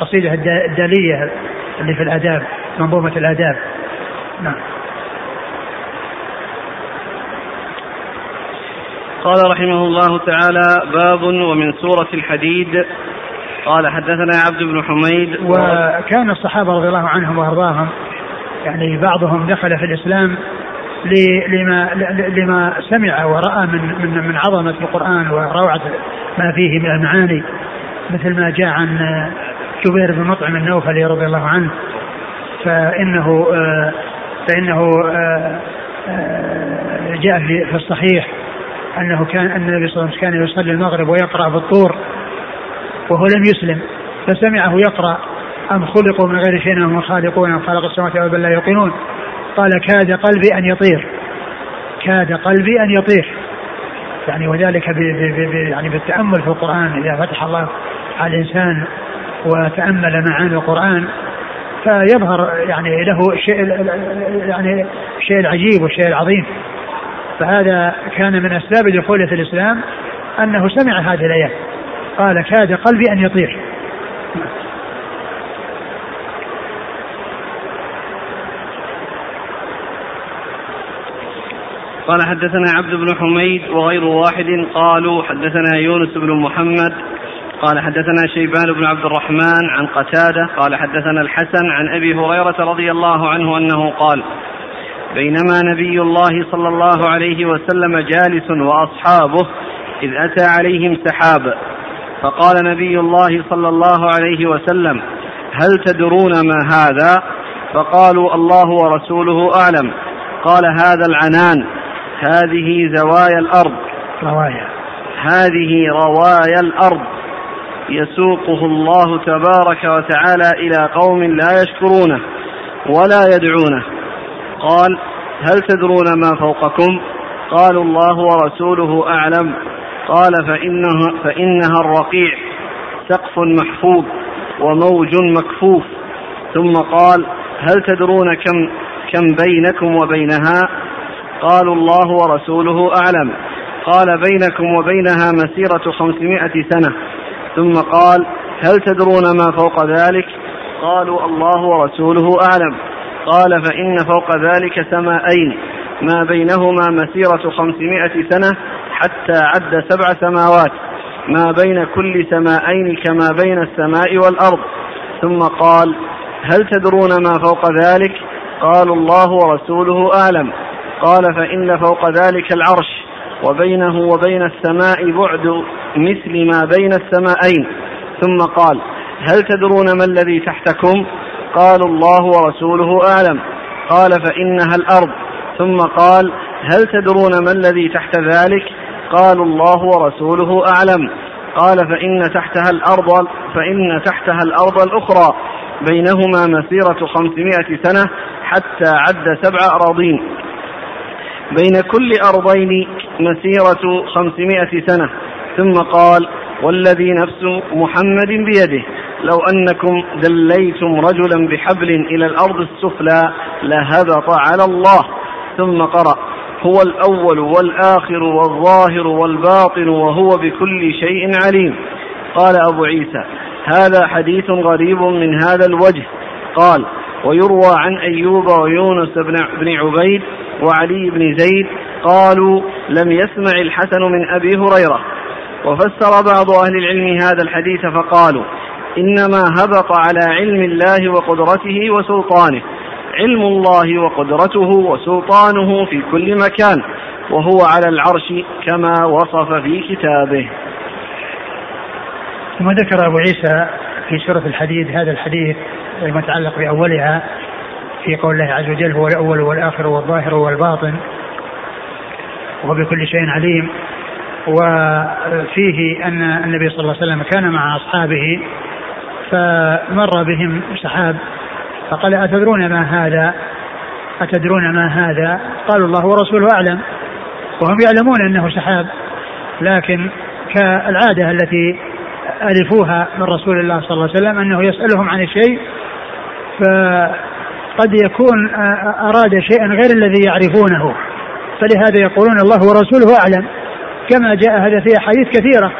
قصيدة 0.00 0.32
الدالية 0.66 1.30
اللي 1.80 1.94
في 1.94 2.02
الآداب 2.02 2.42
منظومة 2.78 3.16
الآداب. 3.16 3.56
نعم. 4.42 4.69
قال 9.24 9.50
رحمه 9.50 9.84
الله 9.84 10.18
تعالى 10.18 10.82
باب 10.92 11.22
ومن 11.22 11.72
سورة 11.72 12.08
الحديد. 12.14 12.84
قال 13.66 13.88
حدثنا 13.88 14.32
عبد 14.46 14.62
بن 14.62 14.82
حميد. 14.82 15.36
وكان 15.42 16.30
الصحابة 16.30 16.72
رضي 16.72 16.88
الله 16.88 17.08
عنهم 17.08 17.38
وأرضاهم 17.38 17.88
يعني 18.64 18.98
بعضهم 18.98 19.46
دخل 19.46 19.78
في 19.78 19.84
الإسلام 19.84 20.36
لما 21.48 21.90
لما 22.36 22.74
سمع 22.90 23.24
ورأى 23.24 23.66
من 23.66 23.94
من 24.02 24.28
من 24.28 24.36
عظمة 24.36 24.70
القرآن 24.70 25.30
وروعة 25.30 25.80
ما 26.38 26.52
فيه 26.52 26.78
من 26.78 26.90
المعاني 26.90 27.42
مثل 28.10 28.40
ما 28.40 28.50
جاء 28.50 28.68
عن 28.68 28.98
جبير 29.86 30.12
بن 30.12 30.24
مطعم 30.24 30.56
النوفلي 30.56 31.04
رضي 31.04 31.26
الله 31.26 31.46
عنه. 31.46 31.70
فإنه 32.64 33.46
فإنه 34.48 34.90
جاء 37.22 37.38
في 37.40 37.74
الصحيح 37.74 38.28
أنه 39.00 39.24
كان 39.24 39.46
أن 39.46 39.68
النبي 39.68 39.88
صلى 39.88 39.96
الله 39.96 40.06
عليه 40.06 40.18
وسلم 40.18 40.20
كان 40.20 40.44
يصلي 40.44 40.70
المغرب 40.70 41.08
ويقرأ 41.08 41.48
بالطور 41.48 41.96
وهو 43.10 43.24
لم 43.36 43.42
يسلم 43.44 43.80
فسمعه 44.26 44.78
يقرأ 44.78 45.18
أم 45.72 45.86
خلقوا 45.86 46.28
من 46.28 46.38
غير 46.38 46.60
شيء 46.60 46.80
وهم 46.80 47.00
خالقون 47.00 47.52
أم 47.52 47.60
خلق 47.60 47.84
السماوات 47.84 48.14
والأرض 48.14 48.34
لا 48.34 48.48
يوقنون. 48.48 48.92
قال 49.56 49.70
كاد 49.88 50.12
قلبي 50.12 50.54
أن 50.54 50.64
يطير. 50.64 51.06
كاد 52.04 52.32
قلبي 52.32 52.80
أن 52.80 52.90
يطير. 52.90 53.26
يعني 54.28 54.48
وذلك 54.48 54.90
بي 54.90 55.12
بي 55.12 55.46
بي 55.46 55.70
يعني 55.70 55.88
بالتأمل 55.88 56.42
في 56.42 56.48
القرآن 56.48 57.02
إذا 57.02 57.26
فتح 57.26 57.42
الله 57.42 57.68
على 58.20 58.36
الإنسان 58.36 58.84
وتأمل 59.46 60.24
معاني 60.30 60.54
القرآن 60.54 61.04
فيظهر 61.84 62.50
يعني 62.68 63.04
له 63.04 63.18
الشيء 63.32 63.56
يعني 64.48 64.86
الشيء 65.18 65.40
العجيب 65.40 65.82
والشيء 65.82 66.06
العظيم. 66.06 66.44
فهذا 67.40 67.94
كان 68.16 68.42
من 68.42 68.52
أسباب 68.52 68.88
دخوله 68.88 69.26
في 69.26 69.34
الإسلام 69.34 69.80
أنه 70.38 70.68
سمع 70.68 70.98
هذه 71.00 71.26
الايات 71.26 71.52
قال 72.18 72.42
كاد 72.42 72.72
قلبي 72.72 73.12
أن 73.12 73.18
يطير 73.18 73.58
قال 82.06 82.22
حدثنا 82.22 82.70
عبد 82.76 82.94
بن 82.94 83.16
حميد 83.16 83.68
وغير 83.68 84.04
واحد. 84.04 84.46
قالوا 84.74 85.22
حدثنا 85.22 85.76
يونس 85.76 86.14
بن 86.14 86.30
محمد. 86.30 86.92
قال 87.62 87.80
حدثنا 87.80 88.26
شيبان 88.34 88.72
بن 88.72 88.84
عبد 88.84 89.04
الرحمن 89.04 89.70
عن 89.70 89.86
قتادة. 89.86 90.46
قال 90.56 90.76
حدثنا 90.76 91.20
الحسن 91.20 91.70
عن 91.70 91.88
أبي 91.88 92.14
هريرة 92.14 92.56
رضي 92.58 92.90
الله 92.90 93.28
عنه 93.28 93.58
أنه 93.58 93.90
قال 93.90 94.22
بينما 95.14 95.60
نبي 95.72 96.00
الله 96.00 96.50
صلى 96.52 96.68
الله 96.68 97.08
عليه 97.08 97.46
وسلم 97.46 97.98
جالس 97.98 98.50
وأصحابه 98.50 99.46
إذ 100.02 100.10
أتى 100.16 100.44
عليهم 100.44 100.98
سحاب. 101.04 101.54
فقال 102.22 102.64
نبي 102.64 103.00
الله 103.00 103.44
صلى 103.50 103.68
الله 103.68 104.10
عليه 104.14 104.46
وسلم 104.46 105.02
هل 105.52 105.84
تدرون 105.86 106.32
ما 106.32 106.74
هذا؟ 106.74 107.22
فقالوا 107.74 108.34
الله 108.34 108.68
ورسوله 108.68 109.54
أعلم. 109.54 109.92
قال 110.44 110.64
هذا 110.66 111.06
العنان 111.08 111.66
هذه 112.20 112.94
زوايا 112.94 113.38
الأرض. 113.38 113.72
روايا 114.22 114.68
هذه 115.22 115.88
روايا 115.92 116.60
الأرض. 116.60 117.00
يسوقه 117.88 118.66
الله 118.66 119.18
تبارك 119.18 119.84
وتعالى 119.84 120.50
إلى 120.58 120.88
قوم 120.94 121.24
لا 121.24 121.62
يشكرونه 121.62 122.20
ولا 122.86 123.36
يدعونه. 123.36 123.99
قال 124.60 124.98
هل 125.40 125.60
تدرون 125.68 126.20
ما 126.22 126.36
فوقكم؟ 126.40 127.00
قالوا 127.50 127.84
الله 127.84 128.18
ورسوله 128.18 129.08
أعلم. 129.08 129.54
قال 130.08 130.32
فإنها, 130.46 131.22
فإنها 131.24 131.80
الرقيع 131.80 132.34
سقف 133.08 133.38
محفوظ 133.38 134.04
وموج 134.60 135.14
مكفوف. 135.38 135.82
ثم 136.54 136.72
قال 136.72 137.26
هل 137.60 137.82
تدرون 137.86 138.34
كم 138.34 138.70
كم 139.12 139.26
بينكم 139.44 139.96
وبينها؟ 139.96 140.60
قالوا 141.42 141.74
الله 141.74 142.08
ورسوله 142.08 142.90
أعلم. 142.96 143.32
قال 143.86 144.06
بينكم 144.06 144.74
وبينها 144.74 145.32
مسيرة 145.32 145.90
خمسمائة 145.90 146.64
سنة. 146.70 146.96
ثم 147.56 147.72
قال 147.72 148.26
هل 148.60 148.80
تدرون 148.80 149.36
ما 149.38 149.58
فوق 149.58 149.84
ذلك؟ 149.84 150.26
قالوا 150.82 151.24
الله 151.26 151.62
ورسوله 151.62 152.28
أعلم. 152.52 152.89
قال 153.26 153.62
فإن 153.64 153.96
فوق 153.96 154.36
ذلك 154.36 154.86
سماءين 154.90 155.58
ما 156.02 156.24
بينهما 156.24 156.90
مسيرة 156.90 157.50
خمسمائة 157.50 158.28
سنة 158.30 158.56
حتى 158.90 159.32
عد 159.32 159.84
سبع 159.88 160.14
سماوات 160.20 160.72
ما 161.28 161.52
بين 161.62 161.84
كل 161.84 162.26
سماءين 162.30 162.96
كما 162.96 163.28
بين 163.42 163.62
السماء 163.62 164.16
والأرض. 164.16 164.58
ثم 165.22 165.38
قال 165.38 165.94
هل 166.42 166.68
تدرون 166.70 167.10
ما 167.22 167.38
فوق 167.44 167.72
ذلك؟ 167.72 168.12
قالوا 168.60 168.96
الله 168.96 169.30
ورسوله 169.30 170.10
أعلم. 170.14 170.52
قال 171.02 171.34
فإن 171.34 171.78
فوق 171.78 172.10
ذلك 172.10 172.52
العرش 172.52 173.04
وبينه 173.48 173.98
وبين 173.98 174.42
السماء 174.42 175.10
بعد 175.10 175.62
مثل 175.96 176.46
ما 176.46 176.68
بين 176.76 176.92
السماءين. 176.92 177.66
ثم 178.20 178.38
قال 178.38 178.80
هل 179.20 179.42
تدرون 179.42 179.86
ما 179.98 180.04
الذي 180.04 180.40
تحتكم؟ 180.40 181.06
قالوا 181.54 181.88
الله 181.88 182.24
ورسوله 182.24 183.00
أعلم. 183.08 183.40
قال 183.88 184.10
فإنها 184.10 184.74
الأرض. 184.76 185.10
ثم 185.58 185.76
قال 185.76 186.32
هل 186.62 186.86
تدرون 186.86 187.44
ما 187.44 187.52
الذي 187.52 187.88
تحت 187.88 188.18
ذلك؟ 188.18 188.62
قالوا 189.16 189.44
الله 189.44 189.84
ورسوله 189.84 190.64
أعلم. 190.66 191.10
قال 191.56 191.78
فإن 191.78 192.30
تحتها 192.34 192.70
الأرض 192.70 193.26
فإن 193.54 194.02
تحتها 194.04 194.38
الأرض 194.44 194.80
الأخرى. 194.88 195.34
بينهما 195.90 196.46
مسيرة 196.46 197.06
خمسمائة 197.06 197.78
سنة 197.82 198.10
حتى 198.42 198.88
عد 198.88 199.38
سبع 199.42 199.58
أراضين. 199.74 200.22
بين 201.50 201.80
كل 201.80 202.10
أرضين 202.34 202.88
مسيرة 203.20 204.06
خمسمائة 204.14 204.86
سنة. 204.86 205.10
ثم 205.56 205.72
قال 205.72 206.28
والذي 206.62 207.12
نفس 207.12 207.62
محمد 207.72 208.28
بيده. 208.28 208.84
لو 209.24 209.38
أنكم 209.52 210.02
دليتم 210.22 211.00
رجلا 211.00 211.48
بحبل 211.48 211.90
إلى 211.90 212.26
الأرض 212.26 212.60
السفلى 212.60 213.32
لهبط 213.62 214.28
على 214.28 214.64
الله. 214.64 215.00
ثم 215.56 215.82
قرأ 215.82 216.18
هو 216.62 216.82
الأول 216.82 217.38
والآخر 217.38 218.22
والظاهر 218.22 219.06
والباطن 219.06 219.88
وهو 219.88 220.28
بكل 220.28 220.92
شيء 221.00 221.30
عليم. 221.46 221.74
قال 222.34 222.56
أبو 222.72 222.84
عيسى 222.84 223.24
هذا 223.64 224.06
حديث 224.06 224.50
غريب 224.50 225.02
من 225.02 225.34
هذا 225.34 225.66
الوجه. 225.66 226.06
قال 226.56 226.86
ويروى 227.24 227.74
عن 227.78 227.96
أيوب 227.98 228.46
ويونس 228.62 229.10
بن 229.60 229.68
عبيد 229.68 230.22
وعلي 230.62 231.10
بن 231.10 231.36
زيد 231.38 231.66
قالوا 232.04 232.60
لم 232.88 233.12
يسمع 233.12 233.60
الحسن 233.60 234.02
من 234.02 234.28
أبي 234.34 234.56
هريرة. 234.56 235.00
وفسر 235.64 236.22
بعض 236.34 236.50
أهل 236.50 236.76
العلم 236.76 237.18
هذا 237.22 237.42
الحديث 237.42 237.80
فقالوا 237.80 238.44
إنما 238.98 239.42
هبط 239.58 239.92
على 239.92 240.34
علم 240.34 240.62
الله 240.62 241.08
وقدرته 241.08 241.90
وسلطانه 241.90 242.62
علم 243.14 243.42
الله 243.42 243.98
وقدرته 243.98 244.68
وسلطانه 244.68 245.84
في 245.84 246.02
كل 246.10 246.38
مكان 246.38 246.82
وهو 247.30 247.58
على 247.64 247.88
العرش 247.88 248.32
كما 248.66 249.04
وصف 249.04 249.52
في 249.52 249.80
كتابه. 249.80 250.48
ثم 252.58 252.70
ذكر 252.70 253.06
أبو 253.06 253.16
عيسى 253.18 253.66
في 254.08 254.18
سورة 254.26 254.46
الحديد 254.46 254.96
هذا 254.96 255.10
الحديث 255.10 255.56
المتعلق 256.02 256.58
بأولها 256.58 257.22
في 258.04 258.16
قول 258.16 258.40
الله 258.40 258.54
عز 258.54 258.70
وجل 258.70 258.92
هو 258.92 259.06
الأول 259.06 259.40
والآخر 259.40 259.86
والظاهر 259.86 260.34
والباطن 260.34 260.94
وهو 262.64 262.74
بكل 262.74 263.06
شيء 263.06 263.28
عليم. 263.28 263.68
وفيه 264.46 266.04
أن 266.04 266.22
النبي 266.22 266.70
صلى 266.70 266.80
الله 266.80 266.94
عليه 266.94 267.02
وسلم 267.02 267.22
كان 267.22 267.50
مع 267.50 267.76
أصحابه 267.76 268.40
فمر 269.30 270.22
بهم 270.22 270.62
سحاب 270.82 271.16
فقال 271.90 272.14
أتدرون 272.14 272.68
ما 272.68 272.82
هذا؟ 272.82 273.34
أتدرون 274.20 274.70
ما 274.74 274.86
هذا؟ 274.86 275.40
قالوا 275.68 275.86
الله 275.86 276.06
ورسوله 276.06 276.48
أعلم. 276.54 276.80
وهم 277.62 277.76
يعلمون 277.84 278.20
أنه 278.26 278.50
سحاب 278.50 278.86
لكن 279.60 280.10
كالعادة 280.54 281.30
التي 281.30 281.78
ألفوها 282.42 283.08
من 283.18 283.22
رسول 283.22 283.60
الله 283.60 283.80
صلى 283.80 283.90
الله 283.90 284.08
عليه 284.08 284.14
وسلم 284.14 284.38
أنه 284.38 284.64
يسألهم 284.64 285.08
عن 285.08 285.22
الشيء 285.22 285.60
فقد 286.58 287.94
يكون 288.04 288.54
أراد 289.00 289.38
شيئا 289.38 289.66
غير 289.66 289.90
الذي 289.96 290.24
يعرفونه 290.26 290.94
فلهذا 291.60 292.00
يقولون 292.00 292.40
الله 292.40 292.58
ورسوله 292.58 293.18
أعلم. 293.20 293.46
كما 294.10 294.34
جاء 294.34 294.58
هذا 294.58 294.80
في 294.80 294.96
أحاديث 294.98 295.28
كثيرة. 295.28 295.72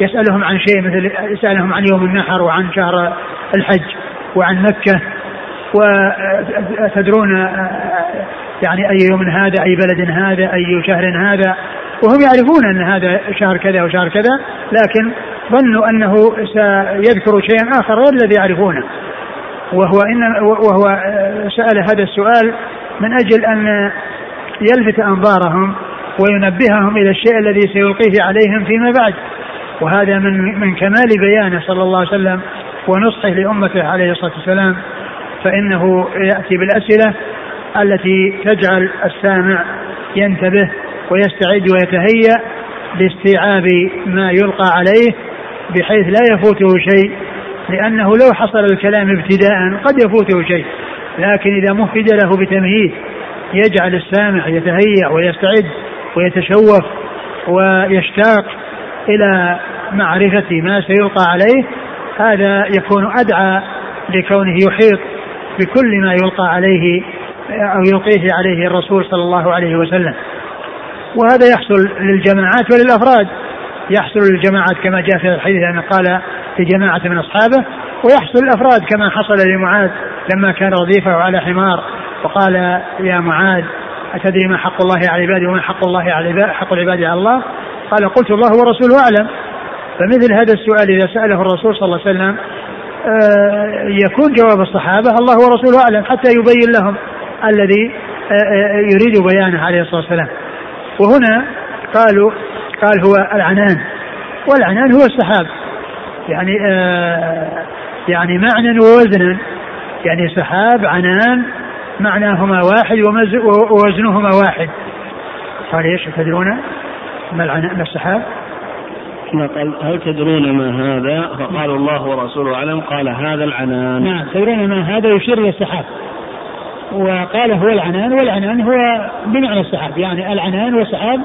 يسألهم 0.00 0.44
عن 0.44 0.58
شيء 0.58 0.82
مثل 0.82 1.10
يسألهم 1.32 1.72
عن 1.74 1.84
يوم 1.92 2.04
النحر 2.04 2.42
وعن 2.42 2.72
شهر 2.72 3.12
الحج 3.54 3.94
وعن 4.36 4.62
مكة. 4.62 5.00
وتدرون 5.74 7.36
يعني 8.66 8.90
أي 8.90 8.98
يوم 9.10 9.28
هذا 9.28 9.62
أي 9.62 9.76
بلد 9.76 10.10
هذا 10.10 10.52
أي 10.54 10.82
شهر 10.86 11.32
هذا. 11.32 11.56
وهم 12.02 12.20
يعرفون 12.20 12.64
أن 12.64 12.82
هذا 12.82 13.20
شهر 13.38 13.56
كذا 13.56 13.82
وشهر 13.82 14.08
كذا 14.08 14.40
لكن 14.72 15.12
ظنوا 15.52 15.86
أنه 15.90 16.14
سيذكر 16.54 17.40
شيئا 17.40 17.80
آخر 17.80 17.94
غير 17.94 18.12
الذي 18.12 18.34
يعرفونه. 18.34 18.84
وهو 19.72 20.00
إن 20.02 20.42
وهو 20.42 21.02
سأل 21.56 21.78
هذا 21.78 22.02
السؤال 22.02 22.54
من 23.00 23.12
أجل 23.12 23.44
أن 23.44 23.90
يلفت 24.60 24.98
أنظارهم 25.00 25.74
وينبههم 26.20 26.96
إلى 26.96 27.10
الشيء 27.10 27.38
الذي 27.38 27.60
سيلقيه 27.72 28.22
عليهم 28.22 28.64
فيما 28.64 28.90
بعد. 28.90 29.14
وهذا 29.80 30.18
من 30.18 30.60
من 30.60 30.74
كمال 30.74 31.08
بيانه 31.20 31.60
صلى 31.60 31.82
الله 31.82 31.98
عليه 31.98 32.08
وسلم 32.08 32.40
ونصحه 32.88 33.28
لأمته 33.28 33.82
عليه 33.84 34.10
الصلاة 34.10 34.32
والسلام 34.36 34.76
فإنه 35.44 36.08
يأتي 36.16 36.56
بالأسئلة 36.56 37.14
التي 37.82 38.34
تجعل 38.44 38.90
السامع 39.04 39.64
ينتبه 40.16 40.70
ويستعد 41.10 41.70
ويتهيأ 41.70 42.36
لاستيعاب 43.00 43.66
ما 44.06 44.30
يلقى 44.30 44.66
عليه 44.72 45.12
بحيث 45.70 46.06
لا 46.06 46.34
يفوته 46.34 46.68
شيء 46.78 47.12
لأنه 47.68 48.04
لو 48.04 48.34
حصل 48.34 48.64
الكلام 48.64 49.10
ابتداء 49.10 49.82
قد 49.84 49.94
يفوته 50.04 50.42
شيء. 50.48 50.64
لكن 51.18 51.54
إذا 51.54 51.74
مهد 51.74 52.12
له 52.12 52.30
بتمهيد 52.36 52.92
يجعل 53.54 53.94
السامع 53.94 54.48
يتهيأ 54.48 55.08
ويستعد 55.12 55.66
ويتشوف 56.18 56.84
ويشتاق 57.48 58.44
إلى 59.08 59.58
معرفة 59.92 60.60
ما 60.62 60.80
سيلقى 60.80 61.24
عليه 61.28 61.64
هذا 62.18 62.64
يكون 62.78 63.12
أدعى 63.18 63.62
لكونه 64.08 64.56
يحيط 64.66 65.00
بكل 65.60 66.00
ما 66.00 66.12
يلقى 66.12 66.48
عليه 66.48 67.02
أو 67.50 67.80
يلقيه 67.92 68.32
عليه 68.32 68.66
الرسول 68.66 69.04
صلى 69.04 69.22
الله 69.22 69.54
عليه 69.54 69.76
وسلم. 69.76 70.14
وهذا 71.16 71.46
يحصل 71.54 71.88
للجماعات 72.00 72.72
وللأفراد. 72.72 73.28
يحصل 73.90 74.20
للجماعات 74.32 74.76
كما 74.82 75.00
جاء 75.00 75.18
في 75.18 75.28
الحديث 75.28 75.62
أن 75.62 75.80
قال 75.80 76.20
لجماعة 76.58 77.00
من 77.04 77.18
أصحابه 77.18 77.64
ويحصل 78.04 78.44
للأفراد 78.44 78.84
كما 78.84 79.10
حصل 79.10 79.48
لمعاذ 79.48 79.90
لما 80.34 80.52
كان 80.52 80.72
رديفه 80.72 81.10
على 81.10 81.40
حمار 81.40 81.84
وقال 82.24 82.54
يا 83.00 83.20
معاذ 83.20 83.64
أتدري 84.14 84.48
ما 84.48 84.56
حق 84.56 84.82
الله 84.82 85.00
على 85.08 85.22
عباده 85.22 85.48
وما 85.48 85.60
حق 85.60 85.84
الله 85.86 86.12
على 86.12 86.54
حق 86.54 86.72
العباد 86.72 87.02
على 87.02 87.14
الله؟ 87.14 87.42
قال 87.90 88.08
قلت 88.08 88.30
الله 88.30 88.50
ورسوله 88.50 89.02
أعلم. 89.02 89.28
فمثل 89.98 90.32
هذا 90.32 90.52
السؤال 90.52 90.90
إذا 90.90 91.06
سأله 91.14 91.40
الرسول 91.40 91.76
صلى 91.76 91.84
الله 91.84 92.00
عليه 92.06 92.10
وسلم 92.10 92.36
آه، 93.06 93.88
يكون 94.04 94.32
جواب 94.32 94.60
الصحابة 94.60 95.10
الله 95.10 95.36
ورسوله 95.36 95.82
أعلم 95.82 96.04
حتى 96.04 96.30
يبين 96.30 96.72
لهم 96.80 96.94
الذي 97.44 97.92
آه، 98.30 98.34
آه، 98.34 98.78
يريد 98.78 99.22
بيانه 99.32 99.64
عليه 99.64 99.80
الصلاة 99.80 100.00
والسلام. 100.00 100.28
وهنا 101.00 101.44
قالوا 101.94 102.30
قال 102.82 103.06
هو 103.06 103.34
العنان. 103.34 103.80
والعنان 104.48 104.92
هو 104.92 105.00
السحاب. 105.00 105.46
يعني 106.28 106.52
يعني 108.08 108.38
معنى 108.38 108.80
ووزنا 108.80 109.38
يعني 110.04 110.34
سحاب 110.36 110.84
عنان 110.84 111.44
معناهما 112.00 112.62
واحد 112.62 112.98
ووزنهما 113.70 114.30
واحد 114.34 114.68
قال 115.72 115.84
إيش 115.84 116.08
تدرون 116.16 116.58
ما 117.32 117.82
السحاب؟ 117.82 118.22
قال 119.32 119.74
هل 119.82 120.00
تدرون 120.00 120.52
ما 120.52 120.70
هذا؟ 120.70 121.36
فقالوا 121.38 121.76
الله 121.76 122.02
ورسوله 122.02 122.54
أعلم 122.54 122.80
قال 122.80 123.08
هذا 123.08 123.44
العنان. 123.44 124.02
نعم 124.02 124.26
تدرون 124.34 124.68
ما 124.68 124.96
هذا 124.96 125.08
يشير 125.08 125.38
إلى 125.38 125.48
السحاب. 125.48 125.84
وقال 126.92 127.52
هو 127.52 127.68
العنان 127.68 128.12
والعنان 128.12 128.60
هو 128.60 128.74
بمعنى 129.26 129.60
السحاب 129.60 129.98
يعني 129.98 130.32
العنان 130.32 130.74
والسحاب 130.74 131.20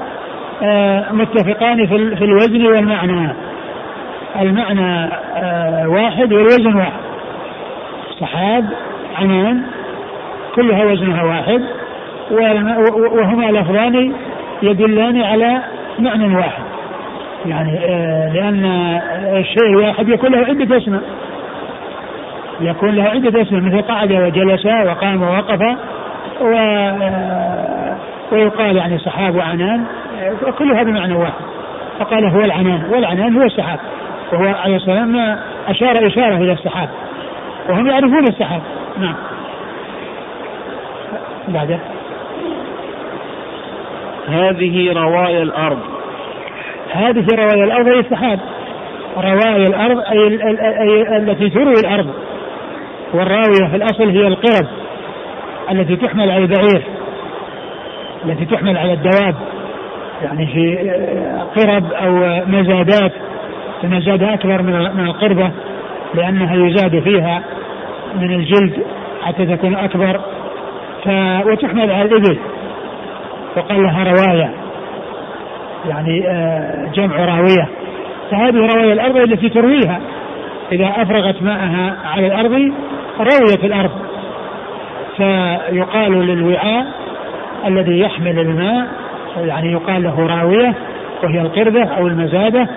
آه، 0.62 1.12
متفقان 1.12 1.86
في 1.86 2.24
الوزن 2.24 2.66
والمعنى. 2.66 3.32
المعنى 4.40 5.10
آه، 5.36 5.88
واحد 5.88 6.32
والوزن 6.32 6.76
واحد. 6.76 7.00
سحاب 8.20 8.64
عنان 9.16 9.62
كلها 10.54 10.84
وزنها 10.84 11.22
واحد 11.22 11.62
وهما 13.12 13.44
لفظان 13.44 14.12
يدلان 14.62 15.22
على 15.22 15.62
معنى 15.98 16.36
واحد. 16.36 16.62
يعني 17.46 17.78
آه، 17.84 18.32
لأن 18.32 18.64
الشيء 19.36 19.66
الواحد 19.70 20.08
يكون 20.08 20.32
له 20.32 20.38
عدة 20.38 20.76
أسماء. 20.76 21.02
يكون 22.60 22.90
له 22.90 23.02
عدة 23.02 23.42
أسماء 23.42 23.62
مثل 23.62 23.82
قعد 23.82 24.12
وجلس 24.12 24.66
وقام 24.66 25.22
ووقف 25.22 25.60
و 26.40 26.52
آه، 26.54 27.96
ويقال 28.32 28.76
يعني 28.76 28.98
سحاب 28.98 29.36
وعنان 29.36 29.84
كلها 30.58 30.82
بمعنى 30.82 31.14
واحد. 31.14 31.44
فقال 31.98 32.24
هو 32.24 32.40
العنان 32.40 32.82
والعنان 32.90 33.36
هو 33.36 33.42
السحاب. 33.42 33.78
وهو 34.32 34.54
عليه 34.64 34.76
السلام 34.76 35.38
أشار 35.68 36.06
إشارة 36.06 36.36
إلى 36.36 36.52
السحاب. 36.52 36.88
وهم 37.68 37.86
يعرفون 37.86 38.28
السحاب. 38.28 38.60
نعم. 38.98 39.14
بعده. 41.48 41.78
هذه 44.28 44.92
روايا 44.92 45.42
الأرض. 45.42 45.78
هذه 46.92 47.26
روايا 47.32 47.64
الأرض 47.64 47.86
هي 47.86 48.00
السحاب. 48.00 48.38
روايا 49.16 49.66
الأرض 49.66 49.98
أي, 49.98 50.38
أي 50.82 51.16
التي 51.16 51.50
تروي 51.50 51.80
الأرض. 51.80 52.06
والراوية 53.14 53.70
في 53.70 53.76
الأصل 53.76 54.08
هي 54.08 54.26
القرب 54.26 54.66
التي 55.70 55.96
تحمل 55.96 56.30
على 56.30 56.42
البعير 56.42 56.82
التي 58.24 58.44
تحمل 58.44 58.78
على 58.78 58.92
الدواب. 58.92 59.34
يعني 60.22 60.46
في 60.46 60.90
قرب 61.56 61.92
أو 61.92 62.42
مزادات 62.46 63.12
المزاد 63.84 64.22
أكبر 64.22 64.62
من 64.62 65.04
القربة 65.06 65.50
لأنها 66.14 66.66
يزاد 66.66 67.00
فيها 67.00 67.42
من 68.14 68.34
الجلد 68.34 68.84
حتى 69.22 69.46
تكون 69.46 69.74
أكبر. 69.74 70.20
وتحمل 71.46 71.90
على 71.90 72.02
الإبل. 72.02 72.38
وقال 73.56 73.82
لها 73.82 74.04
رواية. 74.04 74.50
يعني 75.88 76.28
آه، 76.28 76.90
جمع 76.94 77.16
راوية. 77.16 77.68
فهذه 78.30 78.56
رواية 78.56 78.92
الأرض 78.92 79.16
التي 79.16 79.48
ترويها. 79.48 80.00
إذا 80.72 80.92
أفرغت 80.96 81.42
ماءها 81.42 81.96
على 82.04 82.26
الأرض 82.26 82.72
رويت 83.18 83.64
الأرض. 83.64 83.90
فيقال 85.16 86.12
للوعاء 86.12 86.86
الذي 87.66 88.00
يحمل 88.00 88.38
الماء 88.38 88.86
يعني 89.36 89.72
يقال 89.72 90.02
له 90.02 90.26
راوية 90.26 90.74
وهي 91.24 91.40
القردة 91.40 91.84
أو 91.84 92.06
المزادة 92.06 92.68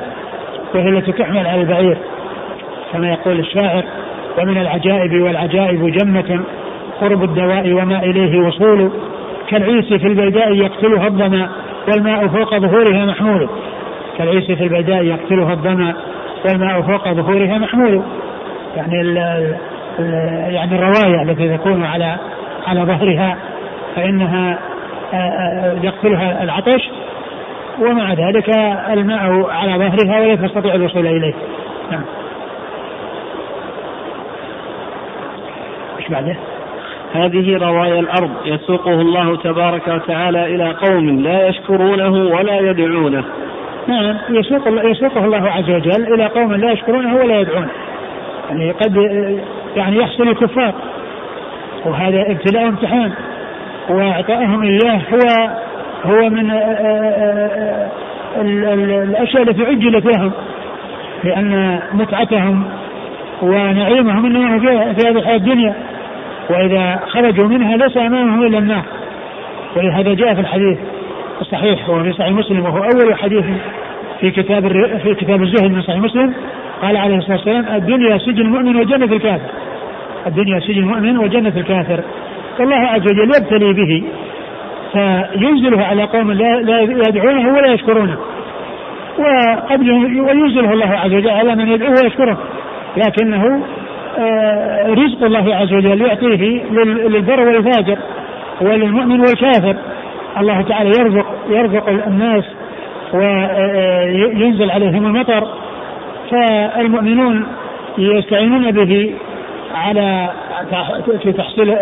وهي 0.76 0.90
التي 0.90 1.12
تحمل 1.12 1.48
على 1.48 1.62
البعير. 1.62 1.98
كما 2.94 3.10
يقول 3.10 3.40
الشاعر 3.40 3.84
ومن 4.38 4.58
العجائب 4.58 5.22
والعجائب 5.22 5.92
جمة 5.92 6.44
قرب 7.02 7.24
الدواء 7.24 7.74
وما 7.74 8.04
إليه 8.04 8.40
وصول 8.48 8.92
كالعيس 9.50 9.94
في 9.94 10.08
البيداء 10.08 10.54
يقتلها 10.54 11.08
الظما 11.08 11.50
والماء 11.88 12.28
فوق 12.28 12.58
ظهورها 12.58 13.06
محمول. 13.06 13.50
كالعيس 14.18 14.52
في 14.52 14.64
البيداء 14.64 15.04
يقتلها 15.04 15.54
الظما 15.54 15.94
والماء 16.46 16.82
فوق 16.82 17.08
ظهورها 17.08 17.58
محمول. 17.58 18.02
يعني 18.76 19.02
ال 19.02 19.18
ال 19.18 20.54
يعني 20.54 20.76
الرواية 20.76 21.22
التي 21.22 21.58
تكون 21.58 21.84
على 21.84 22.18
على 22.68 22.82
ظهرها 22.82 23.38
فإنها 23.96 24.60
يقتلها 25.84 26.44
العطش. 26.44 26.90
ومع 27.82 28.14
ذلك 28.14 28.50
الماء 28.90 29.50
على 29.50 29.74
ظهرها 29.74 30.22
ولا 30.22 30.36
تستطيع 30.36 30.76
الوصول 30.76 31.08
إليه. 31.08 31.34
نعم. 31.92 32.04
إيش 36.00 36.08
بعده؟ 36.10 36.36
هذه 37.14 37.58
روايا 37.58 38.00
الأرض 38.00 38.32
يسوقه 38.46 39.02
الله 39.02 39.38
تبارك 39.38 39.88
وتعالى 39.88 40.56
إلى 40.56 40.72
قوم 40.72 41.20
لا 41.20 41.48
يشكرونه 41.48 42.12
ولا 42.12 42.60
يدعونه. 42.60 43.24
نعم 43.88 44.16
يسوق 44.30 44.68
يسوقه 44.68 45.26
الله 45.26 45.50
عز 45.50 45.70
وجل 45.70 46.14
إلى 46.14 46.26
قوم 46.26 46.54
لا 46.54 46.72
يشكرونه 46.72 47.16
ولا 47.16 47.40
يدعونه. 47.40 47.70
يعني 48.50 48.72
قد 48.72 48.96
يعني 49.76 49.98
يحصل 49.98 50.24
الكفار. 50.24 50.74
وهذا 51.86 52.32
ابتلاء 52.32 52.68
امتحان 52.68 53.12
واعطائهم 53.90 54.64
اياه 54.64 55.02
هو 55.14 55.50
هو 56.06 56.30
من 56.30 56.52
الأشياء 58.42 59.44
التي 59.44 59.66
عجلت 59.66 60.06
لهم. 60.06 60.32
لأن 61.24 61.80
متعتهم 61.94 62.64
ونعيمهم 63.42 64.26
إنما 64.26 64.60
في 64.94 65.08
هذه 65.08 65.18
الحياة 65.18 65.36
الدنيا. 65.36 65.76
وإذا 66.50 67.00
خرجوا 67.08 67.48
منها 67.48 67.78
ليس 67.78 67.98
أمامهم 67.98 68.46
إلا 68.46 68.58
النار. 68.58 68.84
ولهذا 69.76 70.14
جاء 70.14 70.34
في 70.34 70.42
الحديث 70.42 70.78
الصحيح 71.42 71.90
وهو 71.90 72.04
في 72.04 72.14
صحيح 72.14 72.32
مسلم 72.32 72.66
وهو 72.66 72.78
أول 72.78 73.16
حديث 73.16 73.46
في 74.20 74.32
كتاب 74.32 74.68
في 75.04 75.16
كتاب 75.16 75.42
الزهد 75.42 75.72
من 75.72 75.82
صحيح 75.82 75.98
مسلم 75.98 76.34
قال 76.82 76.98
عليه 76.98 77.18
الصلاة 77.18 77.38
والسلام 77.38 77.66
الدنيا 77.76 78.18
سجن 78.18 78.42
المؤمن 78.42 78.76
وجنة 78.76 79.06
الكافر. 79.06 79.50
الدنيا 80.28 80.60
سجن 80.60 80.80
المؤمن 80.80 81.18
وجنة 81.18 81.54
الكافر. 81.58 82.04
فالله 82.58 82.76
عز 82.76 83.02
وجل 83.02 83.32
يبتلي 83.38 83.74
به 83.74 84.04
فينزله 84.94 85.84
على 85.84 86.04
قوم 86.04 86.32
لا 86.32 86.82
يدعونه 86.82 87.54
ولا 87.54 87.74
يشكرونه. 87.74 88.18
وقد 89.20 89.82
وينزله 90.20 90.74
الله 90.74 90.92
عز 90.92 91.14
وجل 91.14 91.30
على 91.30 91.56
من 91.56 91.68
يدعوه 91.68 91.94
ويشكره. 92.04 92.38
لكنه 92.98 93.64
رزق 94.88 95.24
الله 95.24 95.56
عز 95.56 95.74
وجل 95.74 96.02
يعطيه 96.02 96.64
للبر 97.08 97.40
والفاجر 97.40 97.98
وللمؤمن 98.62 99.20
والكافر. 99.20 99.76
الله 100.38 100.62
تعالى 100.62 100.90
يرزق 100.90 101.26
يرزق 101.50 101.90
الناس 101.90 102.44
وينزل 103.14 104.72
عليهم 104.72 105.06
المطر. 105.06 105.48
فالمؤمنون 106.32 107.48
يستعينون 107.98 108.72
به 108.72 109.16
على 109.76 110.30
في 111.24 111.32
تحصيل 111.32 111.76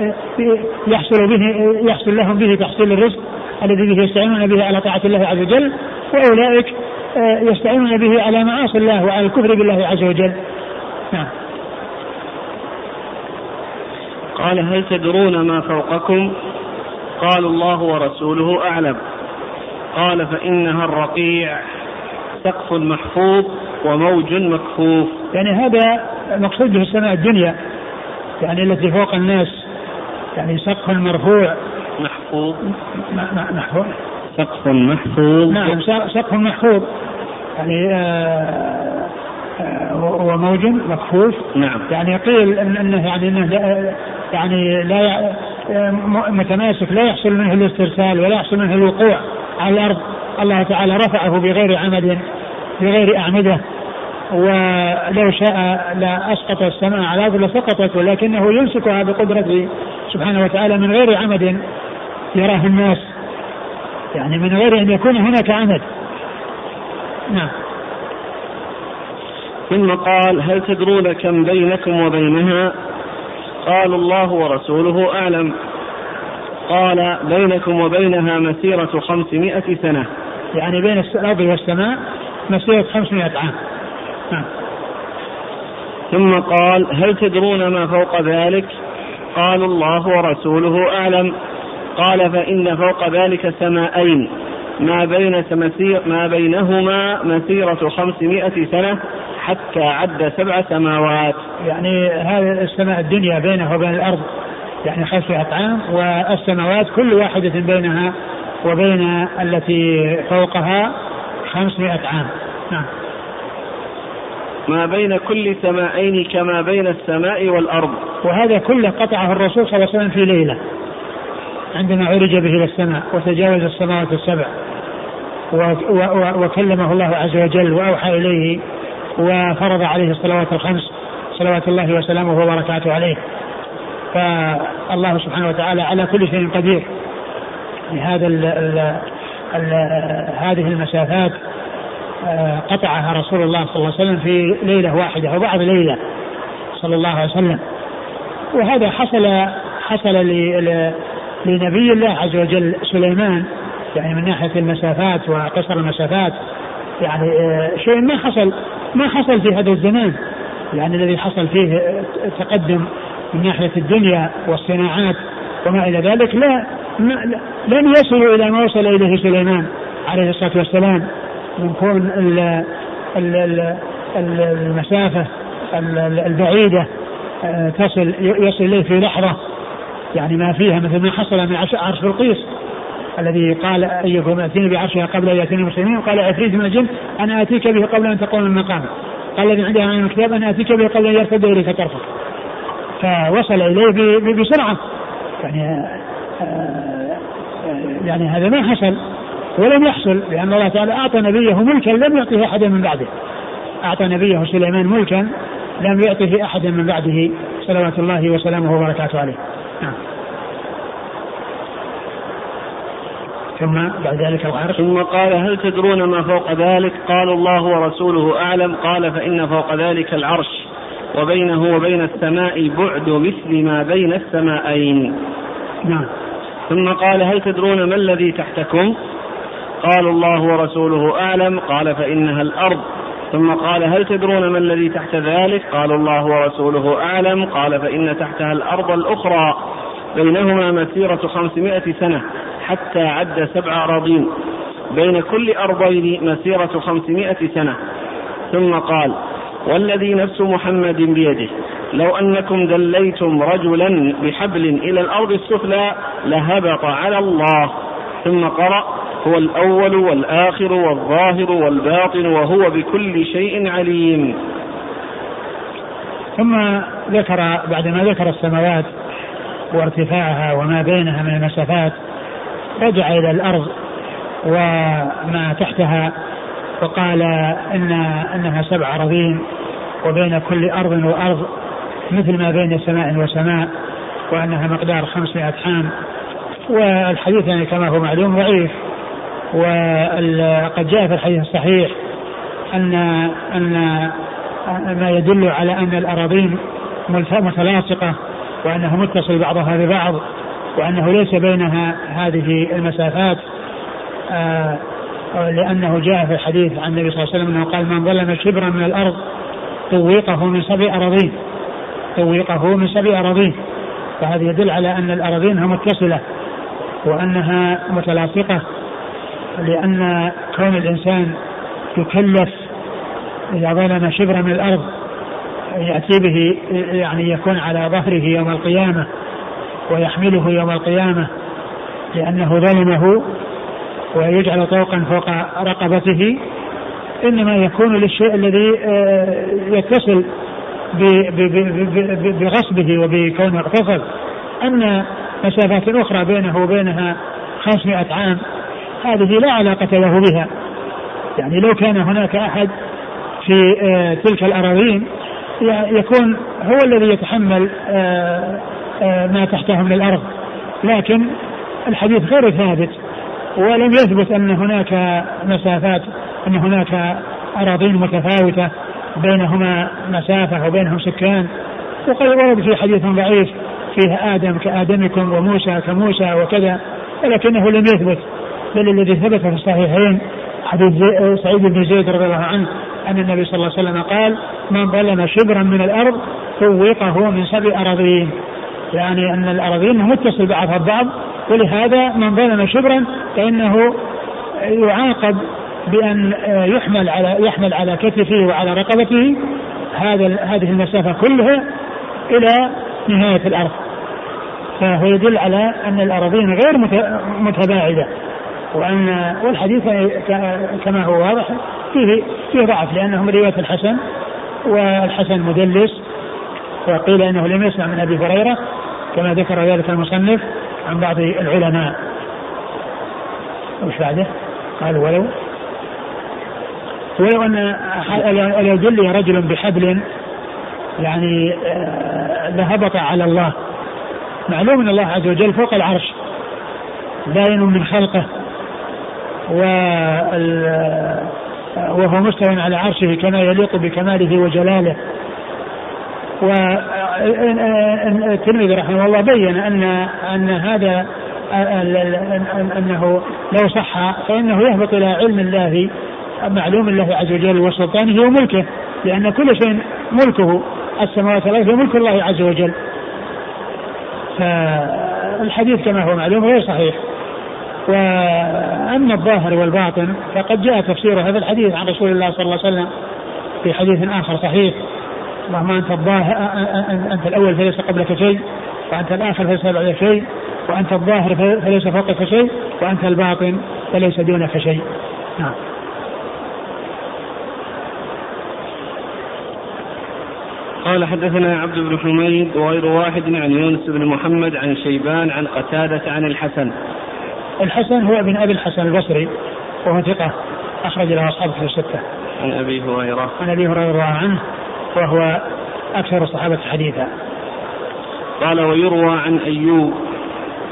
يحصل 0.87 1.27
به 1.27 1.43
يحصل 1.89 2.17
لهم 2.17 2.37
به 2.37 2.55
تحصيل 2.55 2.91
الرزق 2.91 3.19
الذي 3.63 3.95
به 3.95 4.03
يستعينون 4.03 4.47
به 4.47 4.63
على 4.63 4.81
طاعة 4.81 5.01
الله 5.05 5.27
عز 5.27 5.37
وجل. 5.37 5.71
وأولئك 6.13 6.73
آه، 7.17 7.39
يستعينون 7.39 7.97
به 7.97 8.21
على 8.21 8.43
معاصي 8.43 8.77
الله 8.77 9.05
وعلى 9.05 9.25
الكفر 9.25 9.55
بالله 9.55 9.87
عز 9.87 10.03
وجل. 10.03 10.31
نعم. 11.13 11.25
قال 14.45 14.59
هل 14.59 14.83
تدرون 14.89 15.47
ما 15.47 15.61
فوقكم؟ 15.61 16.33
قالوا 17.21 17.49
الله 17.49 17.81
ورسوله 17.81 18.65
أعلم. 18.65 18.95
قال 19.95 20.27
فإنها 20.27 20.85
الرقيع 20.85 21.57
سقف 22.43 22.73
محفوظ 22.73 23.45
وموج 23.85 24.33
مكفوف. 24.33 25.07
يعني 25.33 25.51
هذا 25.51 26.03
مقصود 26.37 26.73
به 26.73 26.81
السماء 26.81 27.13
الدنيا 27.13 27.55
يعني 28.41 28.63
التي 28.63 28.91
فوق 28.91 29.13
الناس 29.13 29.65
يعني 30.37 30.57
سقف 30.57 30.89
مرفوع. 30.89 31.53
محفوظ. 31.99 32.55
محفوظ 33.53 33.85
سقف 34.37 34.67
محفوظ 34.67 35.51
نعم 35.51 35.81
سقف 36.07 36.33
محفوظ 36.33 36.83
يعني 37.57 37.93
آه 37.93 39.09
وموج 40.03 40.65
مكفوف 40.65 41.35
نعم 41.55 41.81
يعني 41.91 42.17
قيل 42.17 42.59
انه 42.59 43.07
يعني 43.07 43.27
انه 43.27 43.45
يعني 44.35 44.83
لا 44.83 45.33
متماسك 46.29 46.91
لا 46.91 47.03
يحصل 47.03 47.31
منه 47.33 47.53
الاسترسال 47.53 48.19
ولا 48.19 48.35
يحصل 48.35 48.57
منه 48.57 48.73
الوقوع 48.73 49.19
على 49.59 49.75
الأرض. 49.75 49.97
الله 50.39 50.63
تعالى 50.63 50.95
رفعه 50.95 51.39
بغير 51.39 51.77
عمد 51.77 52.17
بغير 52.81 53.17
أعمدة. 53.17 53.59
ولو 54.31 55.31
شاء 55.31 55.55
لا 55.99 56.33
أسقط 56.33 56.61
السماء 56.61 57.01
على 57.01 57.25
الأرض 57.25 57.43
لسقطت 57.43 57.95
ولكنه 57.95 58.53
يمسكها 58.53 59.03
بقدرته 59.03 59.67
سبحانه 60.13 60.43
وتعالى 60.43 60.77
من 60.77 60.91
غير 60.91 61.17
عمد 61.17 61.57
يراه 62.35 62.65
الناس. 62.65 62.97
يعني 64.15 64.37
من 64.37 64.57
غير 64.57 64.77
أن 64.77 64.91
يكون 64.91 65.17
هناك 65.17 65.49
عمد. 65.49 65.81
نعم. 67.31 67.49
ثم 69.69 69.91
قال 69.91 70.41
هل 70.41 70.61
تدرون 70.61 71.13
كم 71.13 71.43
بينكم 71.43 72.01
وبينها؟ 72.01 72.71
قالوا 73.65 73.97
الله 73.97 74.31
ورسوله 74.31 75.15
أعلم. 75.15 75.53
قال 76.69 77.17
بينكم 77.23 77.81
وبينها 77.81 78.39
مسيرة 78.39 78.99
خمسمائة 78.99 79.75
سنة. 79.81 80.05
يعني 80.55 80.81
بين 80.81 80.99
الأرض 80.99 81.39
والسماء 81.39 81.97
مسيرة 82.49 82.83
خمسمائة 82.83 83.37
عام. 83.37 83.53
نعم. 84.31 84.43
ثم 86.11 86.31
قال 86.31 87.03
هل 87.03 87.15
تدرون 87.15 87.67
ما 87.67 87.87
فوق 87.87 88.21
ذلك؟ 88.21 88.65
قالوا 89.35 89.67
الله 89.67 90.07
ورسوله 90.07 90.97
أعلم. 90.97 91.33
قال 91.97 92.31
فإن 92.31 92.75
فوق 92.75 93.09
ذلك 93.09 93.53
سماءين. 93.59 94.29
ما 94.79 95.05
بين 95.05 95.43
مسير 95.51 96.01
ما 96.05 96.27
بينهما 96.27 97.23
مسيرة 97.23 97.89
خمسمائة 97.89 98.65
سنة 98.71 98.99
حتى 99.39 99.83
عد 99.83 100.33
سبع 100.37 100.61
سماوات. 100.61 101.35
يعني 101.67 102.07
هذه 102.07 102.61
السماء 102.61 102.99
الدنيا 102.99 103.39
بينها 103.39 103.75
وبين 103.75 103.95
الأرض 103.95 104.19
يعني 104.85 105.05
خمسمائة 105.05 105.47
عام 105.51 105.79
والسماوات 105.93 106.87
كل 106.95 107.13
واحدة 107.13 107.59
بينها 107.59 108.13
وبين 108.65 109.27
التي 109.41 110.17
فوقها 110.29 110.91
خمسمائة 111.51 112.07
عام. 112.07 112.27
نعم. 112.71 112.85
ما 114.67 114.85
بين 114.85 115.17
كل 115.17 115.55
سماءين 115.61 116.23
كما 116.23 116.61
بين 116.61 116.87
السماء 116.87 117.49
والأرض. 117.49 117.89
وهذا 118.23 118.57
كله 118.57 118.89
قطعه 118.89 119.31
الرسول 119.31 119.67
صلى 119.67 119.75
الله 119.75 119.87
عليه 119.87 119.97
وسلم 119.97 120.09
في 120.09 120.25
ليلة. 120.25 120.57
عندما 121.75 122.05
عرج 122.05 122.35
به 122.35 122.49
إلى 122.49 122.63
السماء 122.63 123.01
وتجاوز 123.13 123.63
السماوات 123.63 124.13
السبع 124.13 124.45
وكلمه 126.35 126.91
الله 126.91 127.15
عز 127.15 127.35
وجل 127.35 127.73
وأوحى 127.73 128.09
إليه 128.09 128.59
وفرض 129.19 129.81
عليه 129.81 130.11
الصلوات 130.11 130.53
الخمس 130.53 130.91
صلوات 131.33 131.67
الله 131.67 131.93
وسلامه 131.93 132.43
وبركاته 132.43 132.93
عليه. 132.93 133.15
فالله 134.13 135.17
سبحانه 135.17 135.49
وتعالى 135.49 135.81
على 135.81 136.05
كل 136.05 136.27
شيء 136.27 136.49
قدير. 136.49 136.83
هذا 138.01 138.27
ال 138.27 138.45
ال 138.45 138.95
ال 139.55 139.73
هذه 140.37 140.67
المسافات 140.67 141.31
آه، 142.27 142.59
قطعها 142.59 143.13
رسول 143.13 143.41
الله 143.41 143.65
صلى 143.65 143.75
الله 143.75 143.93
عليه 143.93 143.95
وسلم 143.95 144.17
في 144.17 144.57
ليلة 144.63 144.95
واحدة 144.95 145.29
أو 145.29 145.39
بعض 145.39 145.61
ليلة 145.61 145.97
صلى 146.81 146.95
الله 146.95 147.09
عليه 147.09 147.31
وسلم. 147.31 147.59
وهذا 148.53 148.89
حصل 148.89 149.45
حصل 149.87 150.15
لنبي 151.45 151.93
الله 151.93 152.09
عز 152.09 152.35
وجل 152.35 152.75
سليمان 152.91 153.43
يعني 153.95 154.15
من 154.15 154.25
ناحية 154.25 154.51
المسافات 154.55 155.29
وقصر 155.29 155.73
المسافات 155.73 156.33
يعني 157.01 157.29
آه، 157.29 157.77
شيء 157.77 158.01
ما 158.01 158.17
حصل 158.17 158.53
ما 158.95 159.07
حصل 159.07 159.41
في 159.41 159.55
هذا 159.55 159.69
الزمان 159.71 160.13
يعني 160.73 160.95
الذي 160.95 161.17
حصل 161.17 161.47
فيه 161.47 162.01
تقدم 162.39 162.85
من 163.33 163.43
ناحية 163.43 163.71
الدنيا 163.77 164.29
والصناعات 164.47 165.15
وما 165.65 165.87
إلى 165.87 165.99
ذلك 165.99 166.35
لا 166.35 166.65
لن 167.67 167.89
يصلوا 167.89 168.35
إلى 168.35 168.51
ما 168.51 168.63
وصل 168.63 168.79
إليه 168.79 169.15
سليمان 169.17 169.65
عليه 170.07 170.29
الصلاة 170.29 170.51
والسلام 170.55 171.07
من 171.59 171.73
كون 171.73 172.11
المسافة 174.15 175.25
البعيدة 176.25 176.87
آه، 177.43 177.69
تصل 177.69 178.13
يصل 178.19 178.63
إليه 178.63 178.83
في 178.83 178.99
لحظة. 178.99 179.35
يعني 180.15 180.37
ما 180.37 180.53
فيها 180.53 180.79
مثل 180.79 180.99
ما 180.99 181.11
حصل 181.11 181.37
من 181.37 181.55
عرش 181.73 181.99
بلقيس 182.01 182.37
الذي 183.19 183.53
قال 183.53 183.83
أيكم 183.83 184.39
أتيني 184.39 184.69
بعرشها 184.69 185.05
قبل 185.05 185.29
أن 185.29 185.35
يأتيني 185.35 185.61
المسلمين؟ 185.61 186.01
قال 186.01 186.19
عفريت 186.19 186.53
من 186.53 186.65
الجن 186.65 186.87
أنا 187.19 187.41
أتيك 187.41 187.67
به 187.67 187.85
قبل 187.85 188.05
أن 188.05 188.19
تقوم 188.19 188.41
من 188.41 188.55
مقامك 188.55 188.89
قال 189.37 189.51
الذي 189.51 189.63
عنده 189.63 189.85
من 189.85 190.05
الكتاب 190.05 190.33
أنا 190.33 190.49
أتيك 190.49 190.71
به 190.71 190.87
قبل 190.87 191.07
أن 191.07 191.13
يرتد 191.13 191.45
إليك 191.45 191.77
طرفك. 191.77 192.01
فوصل 193.01 193.61
إليه 193.61 194.33
بسرعة. 194.33 194.77
يعني 195.43 195.87
آه، 196.41 197.17
يعني 198.05 198.27
هذا 198.27 198.49
ما 198.49 198.75
حصل 198.75 198.95
ولم 199.57 199.83
يحصل 199.85 200.23
لأن 200.31 200.53
الله 200.53 200.67
تعالى 200.67 200.91
أعطى 200.91 201.21
نبيه 201.21 201.63
ملكا 201.63 201.89
لم 201.89 202.17
يعطه 202.17 202.45
احدا 202.45 202.67
من 202.67 202.81
بعده. 202.81 203.05
أعطى 203.83 204.05
نبيه 204.05 204.43
سليمان 204.43 204.87
ملكا 204.87 205.27
لم 205.81 206.01
يعطه 206.07 206.43
احدا 206.43 206.71
من 206.71 206.85
بعده. 206.85 207.29
صلوات 207.67 207.99
الله 207.99 208.29
وسلامه 208.29 208.75
وبركاته 208.75 209.19
عليه. 209.19 209.35
نعم. 209.81 209.93
ثم 213.59 213.73
بعد 214.03 214.21
ذلك 214.21 214.45
العرش 214.45 214.75
ثم 214.75 215.01
قال 215.01 215.33
هل 215.33 215.57
تدرون 215.57 216.03
ما 216.03 216.21
فوق 216.21 216.51
ذلك؟ 216.51 216.93
قالوا 217.07 217.33
الله 217.33 217.63
ورسوله 217.63 218.41
أعلم. 218.41 218.75
قال 218.75 219.11
فإن 219.11 219.47
فوق 219.47 219.75
ذلك 219.75 220.13
العرش 220.13 220.65
وبينه 221.15 221.75
وبين 221.75 222.01
السماء 222.01 222.69
بعد 222.77 223.09
مثل 223.09 223.63
ما 223.63 223.83
بين 223.83 224.13
السماءين. 224.13 225.15
نعم. 225.83 226.05
ثم 226.69 226.89
قال 226.93 227.23
هل 227.23 227.41
تدرون 227.41 227.83
ما 227.83 227.95
الذي 227.95 228.31
تحتكم؟ 228.31 228.95
قالوا 229.83 230.11
الله 230.11 230.41
ورسوله 230.41 231.19
أعلم. 231.19 231.59
قال 231.59 231.95
فإنها 231.95 232.41
الأرض. 232.41 232.79
ثم 233.31 233.53
قال 233.53 233.83
هل 233.83 234.05
تدرون 234.05 234.49
ما 234.49 234.57
الذي 234.57 234.89
تحت 234.89 235.15
ذلك؟ 235.15 235.65
قالوا 235.71 235.97
الله 235.97 236.25
ورسوله 236.25 237.01
أعلم. 237.03 237.45
قال 237.45 237.81
فإن 237.81 238.17
تحتها 238.19 238.51
الأرض 238.51 238.91
الأخرى 238.91 239.55
بينهما 240.15 240.71
مسيرة 240.71 241.15
خمسمائة 241.27 241.93
سنة 241.99 242.21
حتى 242.65 243.01
عد 243.01 243.49
سبع 243.53 243.83
أراضين. 243.83 244.29
بين 244.91 245.21
كل 245.21 245.51
أرضين 245.51 246.31
مسيرة 246.31 246.79
خمسمائة 246.79 247.47
سنة. 247.53 247.75
ثم 248.51 248.73
قال 248.73 249.11
والذي 249.67 250.13
نفس 250.13 250.41
محمد 250.41 250.95
بيده 250.95 251.49
لو 251.93 252.15
أنكم 252.15 252.67
دليتم 252.67 253.43
رجلا 253.43 254.13
بحبل 254.23 254.65
إلى 254.65 255.01
الأرض 255.01 255.31
السفلى 255.31 255.95
لهبط 256.25 256.85
على 256.85 257.17
الله. 257.19 257.71
ثم 258.23 258.45
قرأ 258.45 258.94
هو 259.27 259.37
الأول 259.37 259.95
والآخر 259.95 260.73
والظاهر 260.73 261.51
والباطن 261.51 262.25
وهو 262.25 262.69
بكل 262.69 263.25
شيء 263.25 263.69
عليم. 263.69 264.35
ثم 266.37 266.79
ذكر 267.11 267.59
بعدما 267.67 268.03
ذكر 268.03 268.29
السماوات 268.29 268.85
وارتفاعها 269.73 270.53
وما 270.53 270.81
بينها 270.81 271.23
من 271.23 271.35
المسافات 271.35 271.93
رجع 272.81 273.07
إلى 273.07 273.31
الأرض 273.31 273.67
وما 274.45 275.55
تحتها 275.59 276.11
وقال 276.81 277.21
إن 277.73 277.91
أنها 278.35 278.61
سبع 278.61 278.95
أراضين 278.95 279.39
وبين 280.05 280.39
كل 280.49 280.69
أرض 280.69 280.91
وأرض 280.91 281.45
مثل 282.11 282.37
ما 282.37 282.51
بين 282.51 282.79
سماء 282.79 283.15
وسماء 283.15 283.67
وأنها 284.31 284.67
مقدار 284.67 285.05
500 285.05 285.53
عام. 285.65 285.89
والحديث 286.69 287.47
يعني 287.47 287.65
كما 287.65 287.87
هو 287.87 287.99
معلوم 287.99 288.35
ضعيف. 288.35 288.71
وقد 289.53 290.87
جاء 290.87 291.07
في 291.07 291.13
الحديث 291.13 291.41
الصحيح 291.41 291.91
أن 292.73 292.93
أن 293.55 293.71
ما 294.99 295.09
يدل 295.09 295.49
على 295.49 295.73
أن 295.73 295.93
الأراضين 295.97 296.57
متلاصقة 297.09 298.13
وأنها 298.65 298.95
متصل 298.95 299.39
بعضها 299.39 299.77
ببعض 299.77 300.15
وأنه 300.77 301.11
ليس 301.11 301.35
بينها 301.35 301.95
هذه 302.09 302.75
المسافات. 302.75 303.37
آه 304.31 304.77
لأنه 305.35 305.99
جاء 305.99 306.25
في 306.25 306.33
الحديث 306.33 306.79
عن 306.79 306.89
النبي 306.97 307.11
صلى 307.11 307.23
الله 307.23 307.33
عليه 307.33 307.43
وسلم 307.43 307.55
أنه 307.55 307.65
قال 307.65 307.85
من 307.85 308.05
ظلم 308.05 308.35
شبرا 308.35 308.69
من 308.69 308.83
الأرض 308.83 309.15
طوقه 309.91 310.45
من 310.45 310.61
سبع 310.61 310.95
أراضين. 310.95 311.31
طوقه 312.17 312.75
من 312.75 312.87
سبع 312.87 313.19
أراضين. 313.19 313.53
فهذا 314.21 314.43
يدل 314.43 314.69
على 314.69 314.91
أن 314.91 315.11
الأراضين 315.11 315.67
متصلة 315.67 316.19
وأنها 317.05 317.79
متلاصقة. 317.89 318.61
لأن 319.59 320.31
كون 320.55 320.75
الإنسان 320.75 321.33
يكلف 321.97 322.49
إذا 323.53 323.73
ظلم 323.73 324.11
شبرا 324.11 324.41
من 324.41 324.51
الأرض 324.51 324.81
يأتي 325.77 326.19
به 326.19 326.57
يعني 326.91 327.29
يكون 327.29 327.57
على 327.57 327.89
ظهره 327.91 328.23
يوم 328.23 328.51
القيامة 328.51 329.05
ويحمله 329.91 330.49
يوم 330.49 330.71
القيامة 330.71 331.27
لأنه 332.15 332.59
ظلمه 332.59 333.23
ويجعل 334.15 334.67
طوقا 334.67 335.03
فوق 335.09 335.29
رقبته 335.63 336.37
إنما 337.23 337.55
يكون 337.55 337.95
للشيء 337.95 338.35
الذي 338.35 338.79
آه، 338.85 339.45
يتصل 339.71 340.23
بغصبه 342.39 342.99
وبكونه 342.99 343.59
اغتصب. 343.59 344.01
أما 344.63 345.05
مسافات 345.43 345.89
أخرى 345.89 346.25
بينه 346.25 346.63
وبينها 346.63 347.15
500 347.63 348.13
عام 348.13 348.37
هذه 349.05 349.39
لا 349.39 349.51
علاقة 349.51 349.97
له 349.97 350.19
بها. 350.19 350.47
يعني 351.37 351.59
لو 351.59 351.75
كان 351.75 351.97
هناك 351.97 352.35
أحد 352.35 352.69
في 353.45 353.75
آه، 353.81 354.13
تلك 354.13 354.43
الأراضين 354.43 355.07
يكون 355.91 356.37
هو 356.63 356.77
الذي 356.85 357.13
يتحمل 357.13 357.69
آه، 357.89 358.59
آه، 359.01 359.27
ما 359.27 359.45
تحته 359.45 359.81
من 359.81 359.91
الأرض 359.91 360.21
لكن 360.83 361.25
الحديث 361.87 362.23
غير 362.23 362.51
ثابت 362.51 362.89
ولم 363.57 363.91
يثبت 363.91 364.31
أن 364.31 364.49
هناك 364.49 365.23
مسافات 365.45 366.01
أن 366.47 366.55
هناك 366.55 367.17
أراضين 367.57 367.95
متفاوتة 367.95 368.69
بينهما 369.17 369.87
مسافة 370.09 370.67
وبينهم 370.67 370.99
سكان. 370.99 371.47
وقد 372.07 372.27
ورد 372.27 372.61
في 372.61 372.75
حديث 372.75 373.05
ضعيف 373.05 373.49
فيه 373.95 374.35
آدم 374.35 374.57
كآدمكم 374.57 375.33
وموسى 375.33 375.81
كموسى 375.87 376.33
وكذا 376.33 376.79
ولكنه 377.23 377.71
لم 377.71 377.85
يثبت. 377.85 378.17
بل 378.75 378.89
الذي 378.89 379.15
ثبت 379.15 379.41
في 379.41 379.49
الصحيحين 379.49 380.19
حديث 380.65 380.93
سعيد 381.43 381.61
بن 381.61 381.83
زيد 381.83 382.09
رضي 382.09 382.25
الله 382.25 382.35
عنه 382.35 382.67
أن 383.07 383.19
النبي 383.19 383.45
صلى 383.45 383.55
الله 383.55 383.71
عليه 383.77 383.89
وسلم 383.89 384.01
قال 384.01 384.37
من 384.71 384.91
ظلم 384.91 385.27
شبرا 385.27 385.63
من 385.63 385.81
الأرض 385.81 386.19
فوقه 386.59 387.29
من 387.29 387.45
سبع 387.45 387.81
أراضين. 387.81 388.29
يعني 388.93 389.33
أن 389.33 389.49
الأراضين 389.49 389.97
متصل 389.97 390.45
بعضها 390.45 390.75
البعض 390.75 391.07
ولهذا 391.49 392.09
من 392.09 392.35
ظلم 392.35 392.67
شبرا 392.67 393.05
فإنه 393.35 393.95
يعاقب 394.61 395.37
بأن 395.87 396.33
يحمل 396.47 397.09
على 397.09 397.37
يحمل 397.39 397.73
على 397.73 397.97
كتفه 397.97 398.45
وعلى 398.47 398.73
رقبته 398.73 399.35
هذا 399.95 400.39
هذه 400.41 400.69
المسافة 400.69 401.11
كلها 401.11 401.63
إلى 402.29 402.69
نهاية 403.07 403.47
الأرض. 403.47 403.71
فهو 404.79 405.05
يدل 405.05 405.37
على 405.37 405.73
أن 405.87 405.99
الأراضين 405.99 406.53
غير 406.53 406.77
متباعدة. 407.39 408.07
وأن 408.75 409.35
والحديث 409.43 409.83
كما 410.85 411.03
هو 411.03 411.19
واضح 411.19 411.47
فيه 411.93 412.23
فيه 412.51 412.65
ضعف 412.65 412.93
لأنه 412.93 413.23
من 413.23 413.29
رواية 413.29 413.53
الحسن 413.57 413.97
والحسن 414.65 415.39
مدلس 415.39 416.01
وقيل 416.87 417.21
إنه 417.21 417.47
لم 417.47 417.63
يسمع 417.63 417.85
من 417.85 417.99
أبي 417.99 418.17
هريرة 418.17 418.57
كما 419.15 419.33
ذكر 419.33 419.63
ذلك 419.63 419.89
المصنف 419.89 420.41
عن 420.89 420.99
بعض 420.99 421.19
العلماء. 421.19 421.95
وش 423.83 423.97
بعده؟ 423.99 424.25
قال 424.81 424.97
ولو 424.97 425.25
ولو 427.19 427.43
أن 427.43 427.75
لو 428.61 428.75
جلي 428.75 429.11
رجل 429.11 429.41
بحبل 429.41 429.99
يعني 430.99 431.53
آه، 431.65 432.49
لهبط 432.49 432.95
على 432.95 433.23
الله. 433.23 433.51
معلوم 434.49 434.81
أن 434.81 434.89
الله 434.89 435.07
عز 435.07 435.27
وجل 435.27 435.53
فوق 435.53 435.73
العرش 435.73 436.13
باين 437.27 437.59
من 437.59 437.83
خلقه. 437.83 438.25
وهو 441.89 442.21
مستوى 442.21 442.61
على 442.61 442.75
عرشه 442.75 443.15
كما 443.15 443.41
يليق 443.41 443.75
بكماله 443.75 444.37
وجلاله. 444.37 444.95
والترمذي 448.31 448.75
رحمه 448.75 449.05
الله 449.05 449.21
بين 449.21 449.57
ان 449.57 449.83
أن 450.33 450.49
هذا 450.49 451.05
أنه 452.77 453.21
لو 453.51 453.67
صح 453.67 454.15
فإنه 454.27 454.61
يهبط 454.61 454.93
إلى 454.93 455.05
علم 455.05 455.39
الله 455.39 455.89
معلوم 456.47 456.89
الله 456.89 457.15
عز 457.15 457.31
وجل 457.31 457.59
وسلطانه 457.59 458.21
وملكه 458.21 458.65
لأن 459.05 459.29
كل 459.29 459.55
شيء 459.55 459.79
ملكه 460.11 460.61
السماوات 461.01 461.45
والأرض 461.45 461.69
ملك 461.69 461.95
الله 461.95 462.23
عز 462.23 462.41
وجل. 462.41 462.71
فالحديث 464.39 465.85
كما 465.85 466.03
هو 466.03 466.15
معلوم 466.15 466.45
غير 466.45 466.61
صحيح. 466.61 466.95
واما 467.87 469.13
الظاهر 469.13 469.53
والباطن 469.53 470.13
فقد 470.35 470.61
جاء 470.61 470.81
تفسير 470.81 471.19
هذا 471.19 471.37
الحديث 471.37 471.75
عن 471.75 471.87
رسول 471.87 472.11
الله 472.11 472.31
صلى 472.31 472.41
الله 472.41 472.59
عليه 472.63 472.75
وسلم 472.75 472.87
في 473.63 473.73
حديث 473.73 474.09
آخر 474.09 474.37
صحيح. 474.37 474.73
اللهم 475.47 475.71
أنت 475.71 475.91
الظاهر 475.91 476.35
أنت 477.11 477.27
الأول 477.27 477.55
فليس 477.55 477.81
قبلك 477.81 478.17
شيء 478.17 478.39
وأنت 478.91 479.11
الآخر 479.11 479.47
فليس 479.47 479.65
بعدك 479.65 479.97
شيء 479.97 480.23
وأنت 480.69 480.93
الظاهر 480.93 481.35
فليس 481.61 481.87
فوقك 481.87 482.23
شيء 482.23 482.51
وأنت 482.81 483.05
الباطن 483.05 483.57
فليس 483.93 484.19
دونك 484.19 484.57
شيء. 484.57 484.81
نعم. 485.39 485.53
قال 490.85 491.05
حدثنا 491.05 491.59
عبد 491.59 491.79
بن 491.79 491.99
حميد 491.99 492.55
وغير 492.55 492.85
واحد 492.85 493.35
عن 493.35 493.51
يونس 493.51 493.79
بن 493.87 494.05
محمد 494.05 494.55
عن 494.55 494.75
شيبان 494.75 495.31
عن 495.31 495.47
قتادة 495.47 496.11
عن 496.11 496.25
الحسن. 496.25 496.71
الحسن 497.61 498.05
هو 498.05 498.19
ابن 498.19 498.37
أبي 498.37 498.51
الحسن 498.51 498.81
البصري 498.81 499.27
وهو 499.85 500.01
ثقة 500.01 500.31
أخرج 500.83 501.07
له 501.07 501.29
أصحابه 501.29 501.53
في 501.53 501.65
الستة. 501.65 501.99
عن 502.41 502.51
أبي 502.51 502.81
هريرة. 502.81 503.31
عن 503.41 503.49
أبي 503.49 503.67
هريرة 503.67 504.03
عنه 504.03 504.39
وهو 504.95 505.41
أكثر 505.95 506.23
الصحابة 506.23 506.57
حديثا 506.57 507.07
قال 508.41 508.61
ويروى 508.61 509.19
عن 509.25 509.37
أيوب 509.37 509.93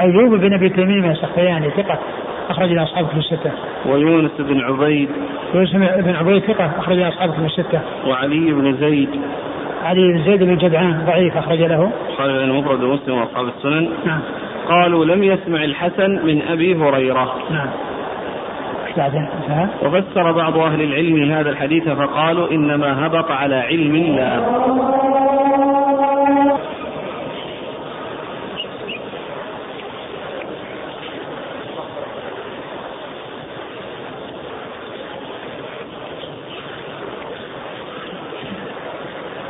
أيوب 0.01 0.33
بن 0.35 0.53
أبي 0.53 0.69
تميم 0.69 1.05
السختياني 1.05 1.69
ثقة 1.69 1.99
أخرج 2.49 2.71
له 2.71 2.83
أصحابه 2.83 3.07
في 3.07 3.17
الستة. 3.17 3.51
ويونس 3.85 4.31
بن 4.39 4.61
عبيد. 4.61 5.09
يونس 5.53 5.73
بن 5.75 6.15
عبيد 6.15 6.43
ثقة 6.43 6.71
أخرج 6.79 6.97
له 6.97 7.07
أصحابه 7.07 7.33
في 7.33 7.45
الستة. 7.45 7.81
وعلي 8.07 8.51
بن 8.51 8.77
زيد. 8.77 9.09
علي 9.83 10.13
بن 10.13 10.23
زيد 10.23 10.43
بن 10.43 10.57
جدعان 10.57 11.03
ضعيف 11.05 11.37
أخرج 11.37 11.61
له. 11.61 11.91
قال 12.17 12.29
المفرد 12.29 12.83
ومسلم 12.83 13.17
وأصحاب 13.17 13.45
السنن. 13.47 13.89
نعم. 14.05 14.19
قالوا 14.69 15.05
لم 15.05 15.23
يسمع 15.23 15.63
الحسن 15.63 16.25
من 16.25 16.41
أبي 16.41 16.75
هريرة. 16.75 17.35
نعم. 17.51 17.69
وفسر 19.83 20.31
بعض 20.31 20.57
أهل 20.57 20.81
العلم 20.81 21.31
هذا 21.31 21.49
الحديث 21.49 21.89
فقالوا 21.89 22.51
إنما 22.51 23.07
هبط 23.07 23.31
على 23.31 23.55
علم 23.55 23.95
الله 23.95 24.43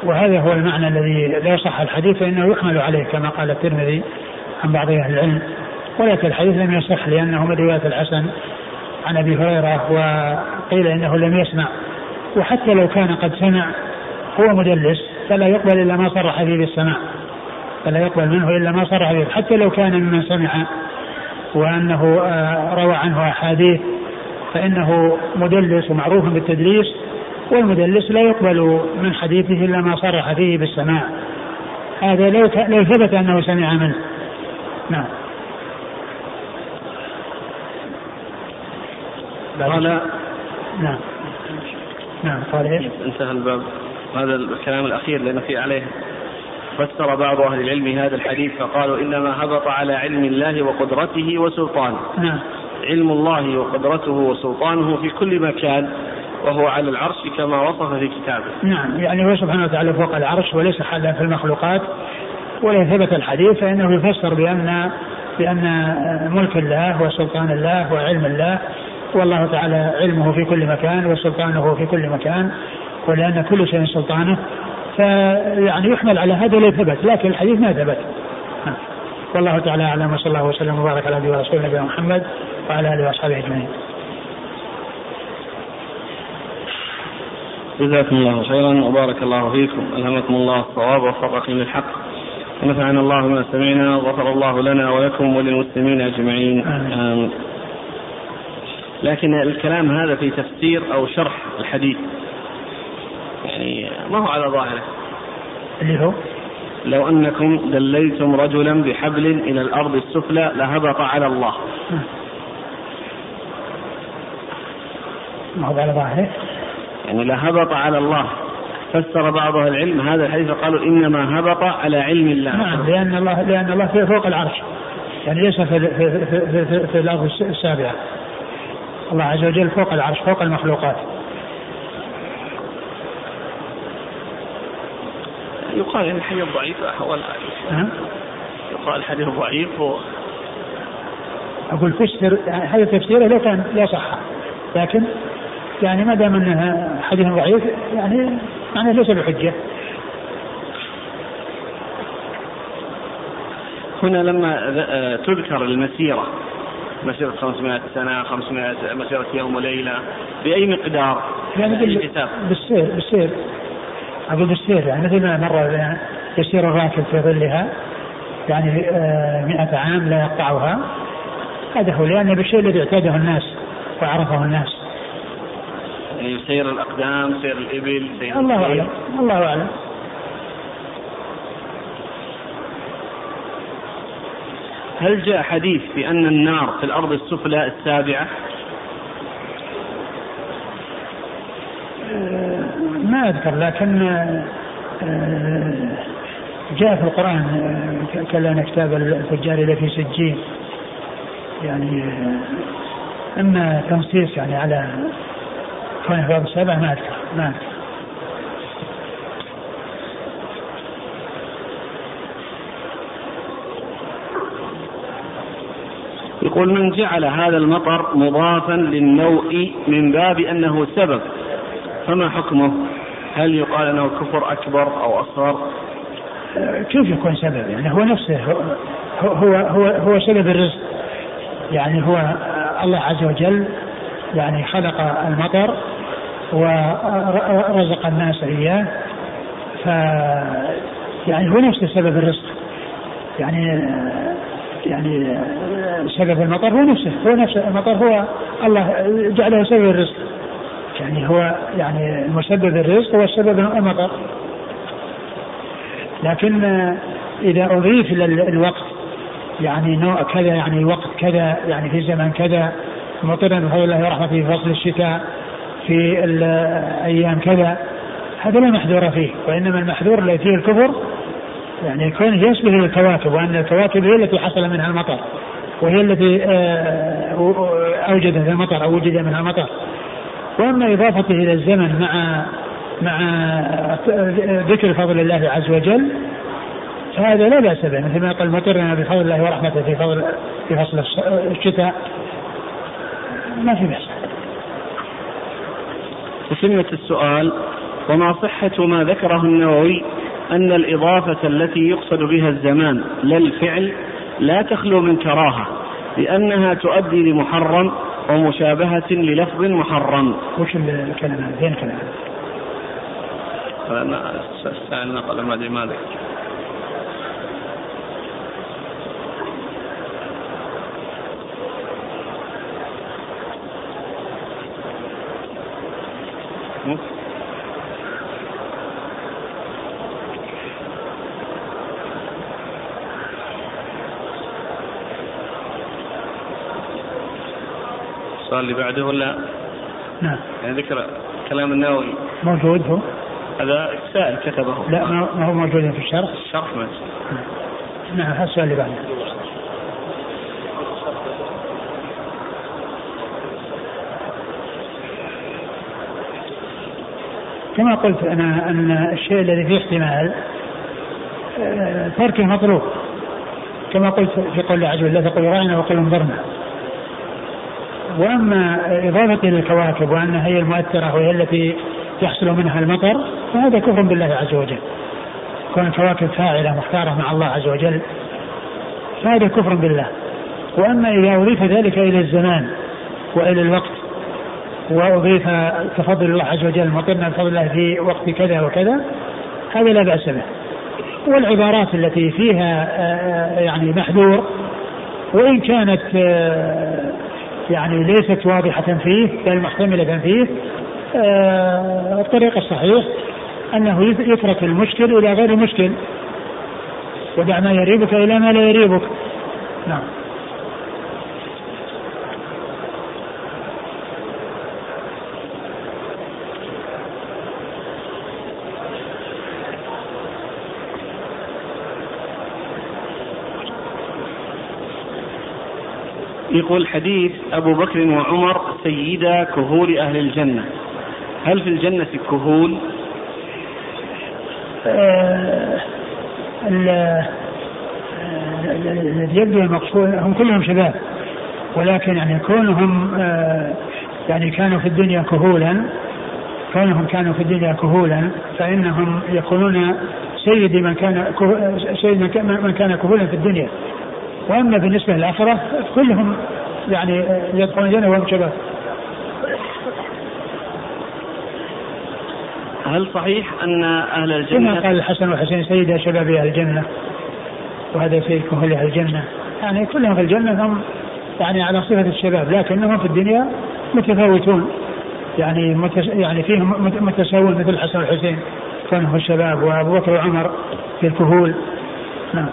وهذا 0.03 0.39
هو 0.39 0.53
المعنى 0.53 0.87
الذي 0.87 1.27
لا 1.27 1.53
يصح 1.53 1.79
الحديث 1.79 2.17
فإنه 2.17 2.51
يحمل 2.51 2.77
عليه 2.77 3.03
كما 3.03 3.29
قال 3.29 3.51
الترمذي 3.51 4.03
عن 4.63 4.71
بعض 4.71 4.91
أهل 4.91 5.13
العلم 5.13 5.39
ولكن 5.99 6.27
الحديث 6.27 6.55
لم 6.55 6.73
يصح 6.73 7.07
لأنه 7.07 7.45
من 7.45 7.55
رواية 7.55 7.81
الحسن 7.85 8.25
عن 9.05 9.17
أبي 9.17 9.35
هريرة 9.35 9.91
وقيل 9.91 10.87
إنه 10.87 11.17
لم 11.17 11.39
يسمع. 11.39 11.65
وحتى 12.37 12.73
لو 12.73 12.87
كان 12.87 13.15
قد 13.15 13.33
سمع 13.35 13.65
هو 14.39 14.55
مدلس 14.55 14.97
فلا 15.29 15.47
يقبل 15.47 15.79
إلا 15.81 15.97
ما 15.97 16.09
صرح 16.09 16.43
به 16.43 16.57
بالسماع. 16.57 16.95
فلا 17.85 17.99
يقبل 17.99 18.29
منه 18.29 18.49
إلا 18.49 18.71
ما 18.71 18.85
صرح 18.85 19.13
به. 19.13 19.25
حتى 19.25 19.55
لو 19.55 19.69
كان 19.69 19.93
ممن 19.93 20.21
سمع 20.21 20.49
وأنه 21.55 22.21
آه، 22.23 22.73
روى 22.83 22.93
عنه 22.93 23.29
أحاديث 23.29 23.81
فإنه 24.53 25.17
مدلس 25.35 25.91
ومعروف 25.91 26.25
بالتدليس 26.25 26.85
والمدلس 27.51 28.11
لا 28.11 28.21
يقبل 28.21 28.79
من 29.01 29.13
حديثه 29.13 29.65
إلا 29.65 29.81
ما 29.81 29.95
صرح 29.95 30.33
فيه 30.33 30.57
بالسماع. 30.57 31.01
هذا 32.01 32.29
لو 32.29 32.49
لو 32.67 32.83
ثبت 32.83 33.13
أنه 33.13 33.41
سمع 33.41 33.73
منه. 33.73 33.95
نعم 34.93 35.05
قال 39.59 39.83
نعم 40.81 40.97
نعم 42.23 42.43
قال 42.51 42.67
إيش؟ 42.67 42.85
انتهى 43.05 43.31
الباب 43.31 43.61
هذا 44.15 44.35
الكلام 44.35 44.85
الأخير 44.85 45.21
لأن 45.21 45.39
في 45.39 45.57
عليه 45.57 45.83
فسر 46.77 47.15
بعض 47.15 47.41
أهل 47.41 47.61
العلم 47.61 47.87
هذا 47.87 48.15
الحديث 48.15 48.51
فقالوا 48.59 48.97
إنما 48.97 49.43
هبط 49.43 49.67
على 49.67 49.93
علم 49.93 50.23
الله 50.23 50.61
وقدرته 50.61 51.37
وسلطانه. 51.37 51.99
نعم. 52.17 52.39
علم 52.83 53.11
الله 53.11 53.57
وقدرته 53.57 54.11
وسلطانه 54.11 54.97
في 54.97 55.09
كل 55.09 55.39
مكان 55.39 55.89
وهو 56.45 56.67
على 56.67 56.89
العرش 56.89 57.15
كما 57.37 57.69
وصف 57.69 57.93
في 57.93 58.07
كتابه. 58.07 58.45
نعم 58.63 58.99
يعني 58.99 59.25
هو 59.25 59.35
سبحانه 59.35 59.63
وتعالى 59.63 59.93
فوق 59.93 60.15
العرش 60.15 60.53
وليس 60.53 60.81
حالا 60.81 61.11
في 61.11 61.21
المخلوقات 61.21 61.81
ولا 62.63 62.83
ثبت 62.83 63.13
الحديث 63.13 63.59
فإنه 63.59 63.95
يفسر 63.95 64.33
بان 64.33 64.89
بأن 65.39 65.95
ملك 66.31 66.57
الله 66.57 67.01
وسلطان 67.01 67.51
الله 67.51 67.93
وعلم 67.93 68.25
الله 68.25 68.59
والله 69.15 69.45
تعالى 69.45 69.91
علمه 70.01 70.31
في 70.31 70.45
كل 70.45 70.65
مكان 70.65 71.05
وسلطانه 71.05 71.73
في 71.73 71.85
كل 71.85 72.09
مكان 72.09 72.51
ولأن 73.07 73.45
كل 73.49 73.67
شيء 73.67 73.85
سلطانه 73.85 74.37
فيعني 74.97 75.89
يحمل 75.89 76.17
على 76.17 76.33
هذا 76.33 76.57
لو 76.57 76.71
ثبت 76.71 76.97
لكن 77.03 77.29
الحديث 77.29 77.59
ما 77.59 77.73
ثبت 77.73 77.97
والله 79.35 79.59
تعالى 79.59 79.83
أعلم 79.83 80.13
وصلى 80.13 80.27
الله 80.27 80.43
وسلم 80.43 80.79
وبارك 80.79 81.07
على 81.07 81.15
نبينا 81.15 81.37
ورسوله 81.37 81.67
نبينا 81.67 81.83
محمد 81.83 82.23
وعلى 82.69 82.93
آله 82.93 83.07
وأصحابه 83.07 83.37
أجمعين. 83.37 83.67
جزاكم 87.79 88.15
الله 88.15 88.43
خيرا 88.43 88.83
وبارك 88.83 89.23
الله 89.23 89.51
فيكم 89.51 89.83
ألهمكم 89.97 90.33
الله 90.33 90.59
الصواب 90.59 91.03
ووفقكم 91.03 91.51
للحق 91.51 92.02
ونفعنا 92.63 92.99
الله 92.99 93.27
ما 93.27 93.45
سمعنا 93.51 93.95
وغفر 93.95 94.31
الله 94.31 94.61
لنا 94.61 94.91
ولكم 94.91 95.35
وللمسلمين 95.35 96.01
أجمعين. 96.01 96.67
آمين. 96.67 97.29
لكن 99.03 99.41
الكلام 99.41 99.91
هذا 99.91 100.15
في 100.15 100.29
تفسير 100.29 100.81
أو 100.93 101.07
شرح 101.07 101.33
الحديث. 101.59 101.97
يعني 103.45 103.89
ما 104.09 104.17
هو 104.17 104.27
على 104.27 104.47
ظاهره؟ 104.47 104.83
اللي 105.81 105.99
هو؟ 105.99 106.13
لو 106.85 107.09
أنكم 107.09 107.71
دليتم 107.71 108.35
رجلا 108.35 108.83
بحبل 108.83 109.25
إلى 109.25 109.61
الأرض 109.61 109.95
السفلى 109.95 110.51
لهبط 110.55 111.01
على 111.01 111.27
الله. 111.27 111.53
ما 115.55 115.67
هو 115.67 115.79
على 115.79 115.91
ظاهره؟ 115.91 116.29
يعني 117.05 117.23
لهبط 117.23 117.73
على 117.73 117.97
الله. 117.97 118.25
فسر 118.93 119.31
بعض 119.31 119.55
أهل 119.55 119.67
العلم 119.67 120.01
هذا 120.01 120.25
الحديث 120.25 120.49
وقالوا 120.49 120.83
إنما 120.83 121.39
هبط 121.39 121.63
على 121.63 121.97
علم 121.97 122.27
الله. 122.27 122.55
نعم 122.55 122.89
لأن 122.89 123.15
الله 123.15 123.41
لأن 123.41 123.71
الله 123.71 124.05
فوق 124.05 124.27
العرش. 124.27 124.61
يعني 125.25 125.41
ليس 125.41 125.61
في, 125.61 125.79
في, 125.79 126.25
في, 126.25 126.65
في, 126.65 126.87
في 126.87 126.99
الأرض 126.99 127.31
السابعة. 127.41 127.91
الله 129.11 129.23
عز 129.23 129.43
وجل 129.43 129.69
فوق 129.69 129.93
العرش 129.93 130.19
فوق 130.19 130.41
المخلوقات. 130.41 130.95
يقال 135.75 136.05
إن 136.05 136.15
الحديث 136.15 136.43
ضعيف 136.55 136.77
ولا 137.07 137.23
يقال 138.71 138.95
الحديث 138.95 139.27
ضعيف 139.27 139.79
و... 139.79 139.97
أقول 141.71 141.93
فسر 141.93 142.37
هذا 142.47 142.85
تفسيره 142.85 143.27
لو 143.27 143.39
كان 143.39 143.63
لا 143.75 143.85
صح 143.85 144.05
لكن 144.75 145.03
يعني 145.81 146.05
ما 146.05 146.15
دام 146.15 146.35
أنه 146.35 146.89
حديث 147.01 147.27
ضعيف 147.27 147.63
يعني 147.95 148.37
معناه 148.75 148.91
ليس 148.91 149.11
بحجة. 149.11 149.53
هنا 154.03 154.17
لما 154.17 154.55
تذكر 155.25 155.63
المسيرة 155.63 156.27
مسيرة 157.03 157.31
500 157.31 157.81
سنة 157.95 158.23
500 158.23 158.75
مسيرة 158.93 159.25
يوم 159.33 159.55
وليلة 159.55 159.93
بأي 160.43 160.67
مقدار؟ 160.67 161.23
يعني 161.57 161.75
بالسير 162.49 162.85
بالسير. 162.85 163.29
أقول 164.29 164.45
بالسير 164.45 164.87
يعني 164.87 165.05
مثل 165.05 165.21
ما 165.21 165.37
مر 165.37 165.97
يسير 166.37 166.69
الراكب 166.69 167.03
في 167.11 167.19
ظلها 167.19 167.67
يعني 168.49 168.89
آه، 168.89 169.45
مئة 169.45 169.77
عام 169.77 170.09
لا 170.09 170.19
يقطعها. 170.21 170.79
هذا 171.75 171.93
هو 171.93 172.05
لأن 172.05 172.35
بالشيء 172.35 172.59
الذي 172.59 172.79
اعتاده 172.79 173.15
الناس 173.15 173.43
وعرفه 174.01 174.43
الناس. 174.43 174.82
يعني 176.23 176.39
سير 176.47 176.69
الأقدام 176.69 177.41
سير 177.41 177.57
الإبل 177.57 178.07
سير 178.19 178.39
الله 178.39 178.63
أعلم 178.63 178.87
الله 179.19 179.45
أعلم. 179.45 179.67
هل 184.99 185.23
جاء 185.23 185.41
حديث 185.41 185.81
بأن 185.95 186.25
النار 186.25 186.73
في 186.79 186.85
الأرض 186.85 187.11
السفلى 187.11 187.65
السابعة؟ 187.65 188.27
آه، 192.13 192.63
ما 193.03 193.29
أذكر 193.29 193.55
لكن 193.55 194.01
آه، 195.03 195.97
جاء 196.77 196.95
في 196.95 197.03
القرآن 197.03 197.45
آه، 198.15 198.23
كلنا 198.31 198.63
كتاب 198.63 198.93
الفجار 198.93 199.57
إلى 199.57 199.75
في 199.75 199.89
سجين. 199.89 200.37
يعني 201.63 202.03
أما 203.39 203.81
تنصيص 203.89 204.37
يعني 204.37 204.55
على 204.55 204.89
كونه 206.07 206.27
في 206.27 206.37
السابعة 206.37 206.79
ما 206.79 206.93
أذكر 206.93 207.15
ما 207.37 207.47
أذكر 207.47 207.73
يقول 216.41 216.73
من 216.73 216.91
جعل 216.91 217.25
هذا 217.25 217.57
المطر 217.57 218.15
مضافا 218.15 218.73
للنوء 218.73 219.71
من 219.87 220.11
باب 220.11 220.39
أنه 220.39 220.87
سبب 220.95 221.21
فما 222.07 222.29
حكمه؟ 222.29 222.73
هل 223.35 223.55
يقال 223.55 223.87
أنه 223.87 224.09
كفر 224.09 224.51
أكبر 224.51 225.03
أو 225.03 225.19
أصغر؟ 225.19 225.67
كيف 226.89 227.09
يكون 227.09 227.35
سبب؟ 227.35 227.69
يعني 227.69 227.93
هو 227.93 227.99
نفسه 227.99 228.39
هو 229.21 229.27
هو 229.27 229.55
هو, 229.55 229.85
هو 229.85 230.19
سبب 230.19 230.47
الرزق 230.47 230.79
يعني 231.71 232.07
هو 232.07 232.35
الله 232.83 232.99
عز 232.99 233.23
وجل 233.23 233.65
يعني 234.35 234.63
خلق 234.63 235.01
المطر 235.27 235.75
ورزق 236.53 238.05
الناس 238.05 238.43
إياه. 238.43 238.87
ف 239.83 239.87
يعني 241.27 241.49
هو 241.49 241.59
نفسه 241.59 241.87
سبب 241.87 242.17
الرزق. 242.17 242.45
يعني 243.39 243.89
يعني 244.85 245.37
سبب 246.17 246.41
المطر 246.41 246.69
هو 246.69 246.81
نفسه. 246.83 247.11
هو 247.27 247.35
نفسه 247.35 247.67
المطر 247.67 247.91
هو 247.91 248.23
الله 248.63 248.93
جعله 249.37 249.63
سبب 249.63 249.89
الرزق. 249.89 250.15
يعني 250.99 251.29
هو 251.29 251.55
يعني 251.77 252.27
مسبب 252.27 252.77
الرزق 252.77 253.15
هو 253.15 253.23
السبب 253.23 253.59
المطر. 253.59 254.11
لكن 256.23 256.63
إذا 257.41 257.65
أضيف 257.65 258.11
إلى 258.11 258.25
الوقت 258.25 258.83
يعني 259.61 259.95
نوع 259.95 260.23
كذا 260.23 260.47
يعني 260.47 260.85
وقت 260.85 261.09
كذا 261.19 261.57
يعني 261.67 261.89
في 261.89 262.01
زمن 262.01 262.31
كذا 262.31 262.71
مطرا 263.23 263.59
بفضل 263.59 263.83
الله 263.83 263.99
ورحمته 263.99 264.27
في 264.27 264.43
فصل 264.43 264.69
الشتاء 264.69 265.21
في 265.87 266.23
الأيام 266.23 267.39
كذا 267.39 267.77
هذا 268.41 268.59
لا 268.59 268.71
محذور 268.71 269.09
فيه 269.09 269.29
وإنما 269.47 269.79
المحذور 269.79 270.19
الذي 270.19 270.37
فيه 270.37 270.55
الكفر 270.55 270.91
يعني 271.85 272.11
كونه 272.11 272.47
يشبه 272.47 272.69
الكواكب 272.69 273.33
وأن 273.33 273.55
الكواكب 273.55 274.03
هي 274.03 274.15
التي 274.15 274.39
حصل 274.39 274.69
منها 274.69 274.87
المطر 274.87 275.17
وهي 275.81 276.01
التي 276.01 276.43
آه، 276.45 277.53
أوجدت 278.09 278.47
المطر 278.47 278.83
أو 278.83 278.93
وجد 278.93 279.17
منها 279.17 279.39
المطر 279.39 279.69
وأما 280.59 280.93
إضافته 280.93 281.31
إلى 281.31 281.53
الزمن 281.53 281.99
مع 281.99 282.43
مع 283.01 283.19
ذكر 284.67 284.93
فضل 284.93 285.19
الله 285.19 285.49
عز 285.49 285.69
وجل 285.69 286.07
فهذا 287.17 287.49
لا 287.49 287.59
بأس 287.59 287.85
به 287.85 287.99
مثل 287.99 288.19
ما 288.19 288.31
قال 288.31 288.51
مطرنا 288.51 288.93
بفضل 288.93 289.21
الله 289.21 289.43
ورحمته 289.43 289.81
في 289.81 289.95
فضل 289.95 290.23
في 290.67 290.75
فصل 290.75 291.03
الشتاء 291.51 291.93
ما 293.63 293.75
في 293.75 293.85
بأس. 293.85 294.12
وسمة 296.53 296.85
السؤال 296.93 297.53
وما 298.09 298.33
صحة 298.33 298.85
ما 298.85 299.03
ذكره 299.03 299.43
النووي 299.43 300.03
أن 300.51 300.71
الإضافة 300.71 301.47
التي 301.47 301.79
يقصد 301.79 302.19
بها 302.19 302.49
الزمان 302.49 303.03
لا 303.23 303.37
الفعل 303.37 303.93
لا 304.39 304.61
تخلو 304.61 305.01
من 305.01 305.17
كراهة 305.17 305.67
لأنها 306.17 306.73
تؤدي 306.73 307.31
لمحرم 307.31 307.91
ومشابهة 308.29 309.11
للفظ 309.11 309.61
محرم 309.61 310.35
وش 310.59 310.75
الكلام 310.75 311.39
هذا؟ 311.39 311.55
فين 311.59 311.73
الكلام 311.73 311.97
هذا؟ 311.97 312.13
أنا 314.01 314.41
سألنا 314.89 315.19
قال 315.19 315.45
ما 315.45 315.53
أدري 315.53 315.69
ما 315.69 315.89
السؤال 338.53 338.69
اللي 338.69 338.83
بعده 338.83 339.05
ولا؟ 339.05 339.35
نعم. 340.21 340.37
يعني 340.63 340.81
ذكر 340.81 341.05
كلام 341.49 341.71
النووي. 341.71 342.05
موجود 342.43 342.87
هو؟ 342.87 342.99
هذا 343.59 343.89
سائل 344.13 344.35
كتبه. 344.35 344.75
لا 344.89 345.05
ما 345.05 345.45
هو 345.45 345.53
موجود 345.53 345.91
في 345.91 345.97
الشرح؟ 345.97 346.29
الشرح 346.45 346.75
ما 346.75 346.87
نعم 348.15 348.31
هذا 348.31 348.43
السؤال 348.43 348.63
اللي 348.63 348.75
بعده. 348.75 348.93
كما 357.77 357.95
قلت 357.95 358.23
أنا 358.23 358.69
أن 358.69 359.09
الشيء 359.13 359.39
الذي 359.39 359.65
فيه 359.65 359.77
احتمال 359.77 360.33
آه، 361.59 362.11
تركه 362.17 362.43
مطلوب. 362.43 362.81
كما 363.93 364.09
قلت 364.09 364.29
في 364.55 364.61
قول 364.61 364.77
الله 364.77 364.89
عز 364.89 365.03
وجل 365.03 365.13
لا 365.13 365.21
تقول 365.21 365.43
رأينا 365.43 365.77
وقل 365.77 365.97
انظرنا. 365.97 366.52
وأما 368.19 368.79
اضافته 369.09 369.47
للكواكب 369.47 370.09
وأنها 370.09 370.47
هي 370.47 370.59
المؤثرة 370.59 371.15
وهي 371.15 371.31
التي 371.31 371.75
يحصل 372.21 372.45
منها 372.45 372.79
المطر 372.79 373.21
فهذا 373.53 373.79
كفر 373.79 374.01
بالله 374.01 374.37
عز 374.41 374.53
وجل. 374.53 374.77
كون 375.73 375.87
الكواكب 375.87 376.27
فاعلة 376.27 376.77
مختارة 376.77 377.17
مع 377.19 377.31
الله 377.31 377.45
عز 377.45 377.67
وجل 377.67 377.99
فهذا 379.23 379.47
كفر 379.47 379.75
بالله. 379.75 380.07
وأما 380.77 381.09
إذا 381.09 381.35
أضيف 381.35 381.63
ذلك 381.63 381.97
إلى 381.97 382.19
الزمان 382.19 382.67
وإلى 383.35 383.61
الوقت 383.61 383.91
وأضيف 384.89 385.49
تفضل 385.97 386.25
الله 386.25 386.43
عز 386.43 386.65
وجل 386.65 386.89
مطرنا 386.89 387.29
بفضل 387.29 387.47
الله 387.47 387.67
في 387.67 387.99
وقت 387.99 388.29
كذا 388.29 388.61
وكذا 388.61 389.01
هذا 389.73 389.89
لا 389.89 390.03
بأس 390.03 390.29
به. 390.29 390.41
والعبارات 391.27 391.95
التي 391.95 392.31
فيها 392.31 392.83
آه، 392.83 393.57
آه، 393.57 393.59
يعني 393.59 393.91
محذور 393.91 394.43
وإن 395.33 395.59
كانت 395.59 396.01
آه، 396.15 397.02
يعني 397.69 398.03
ليست 398.03 398.45
واضحة 398.45 398.97
فيه 399.03 399.27
بل 399.45 399.57
محتملة 399.57 400.19
فيه. 400.23 400.47
آه 401.15 402.21
الطريق 402.21 402.57
الصحيح 402.57 403.05
أنه 403.73 404.03
يترك 404.03 404.63
المشكل 404.63 405.17
إلى 405.17 405.33
غير 405.33 405.55
مشكل. 405.55 405.91
ودع 407.37 407.59
ما 407.59 407.71
يريبك 407.71 408.13
إلى 408.13 408.39
ما 408.39 408.51
لا 408.51 408.61
يريبك. 408.61 409.01
نعم. 409.87 410.01
يقول 426.53 426.87
حديث 426.87 427.31
أبو 427.53 427.73
بكر 427.73 428.07
وعمر 428.07 428.61
سيدا 428.83 429.43
كهول 429.43 429.97
أهل 429.97 430.17
الجنة. 430.17 430.65
هل 431.45 431.61
في 431.61 431.69
الجنة 431.69 432.07
كهول؟ 432.29 432.77
آه 434.87 435.81
الذي 438.71 439.41
يبدو 439.41 439.59
المقصود 439.59 440.15
هم 440.15 440.33
كلهم 440.33 440.63
شباب. 440.63 440.93
ولكن 441.75 442.17
يعني 442.17 442.39
كونهم 442.39 443.13
آه 443.19 443.73
يعني 444.29 444.51
كانوا 444.51 444.79
في 444.79 444.87
الدنيا 444.87 445.21
كهولا 445.21 445.83
كونهم 446.73 447.05
كانوا 447.05 447.33
في 447.33 447.41
الدنيا 447.43 447.73
كهولا 447.73 448.29
فإنهم 448.57 449.19
يكونون 449.29 449.95
سيد 450.45 450.75
من 450.75 450.93
كان 450.93 451.33
سيد 452.01 452.21
من 452.43 452.73
كان 452.77 452.95
كهولا 452.95 453.25
في 453.25 453.35
الدنيا. 453.35 453.69
وأما 454.49 454.77
بالنسبة 454.77 455.13
للاخره 455.13 455.59
كلهم 455.95 456.35
يعني 456.89 457.25
يدخلون 457.53 457.87
الجنة 457.87 458.09
وهم 458.09 458.27
شباب. 458.27 458.51
هل 462.85 463.07
صحيح 463.13 463.47
أن 463.63 463.83
أهل 463.83 464.31
الجنة 464.31 464.71
كما 464.71 464.87
قال 464.87 464.95
الحسن 464.95 465.29
والحسين 465.29 465.63
سيدا 465.63 465.97
شباب 465.97 466.29
أهل 466.29 466.47
الجنة 466.47 466.83
وهذا 467.93 468.19
سيد 468.19 468.41
كهول 468.51 468.73
أهل 468.73 468.85
الجنة. 468.85 469.23
يعني 469.61 469.85
كلهم 469.85 470.15
في 470.15 470.21
الجنة 470.21 470.65
هم 470.65 470.81
يعني 471.39 471.63
على 471.63 471.81
صفة 471.81 472.01
الشباب 472.01 472.51
لكنهم 472.51 472.97
في 472.97 473.05
الدنيا 473.05 473.47
متفاوتون. 473.93 474.69
يعني 475.37 475.75
متس 475.75 476.07
يعني 476.07 476.43
فيهم 476.43 476.91
متساوون 477.01 477.55
مثل 477.55 477.69
الحسن 477.69 477.99
والحسين 477.99 478.39
كونهم 478.89 479.15
الشباب 479.15 479.63
وأبو 479.63 479.93
بكر 479.93 480.11
وعمر 480.11 480.51
في 481.01 481.07
الكهول 481.07 481.53
نعم. 482.33 482.49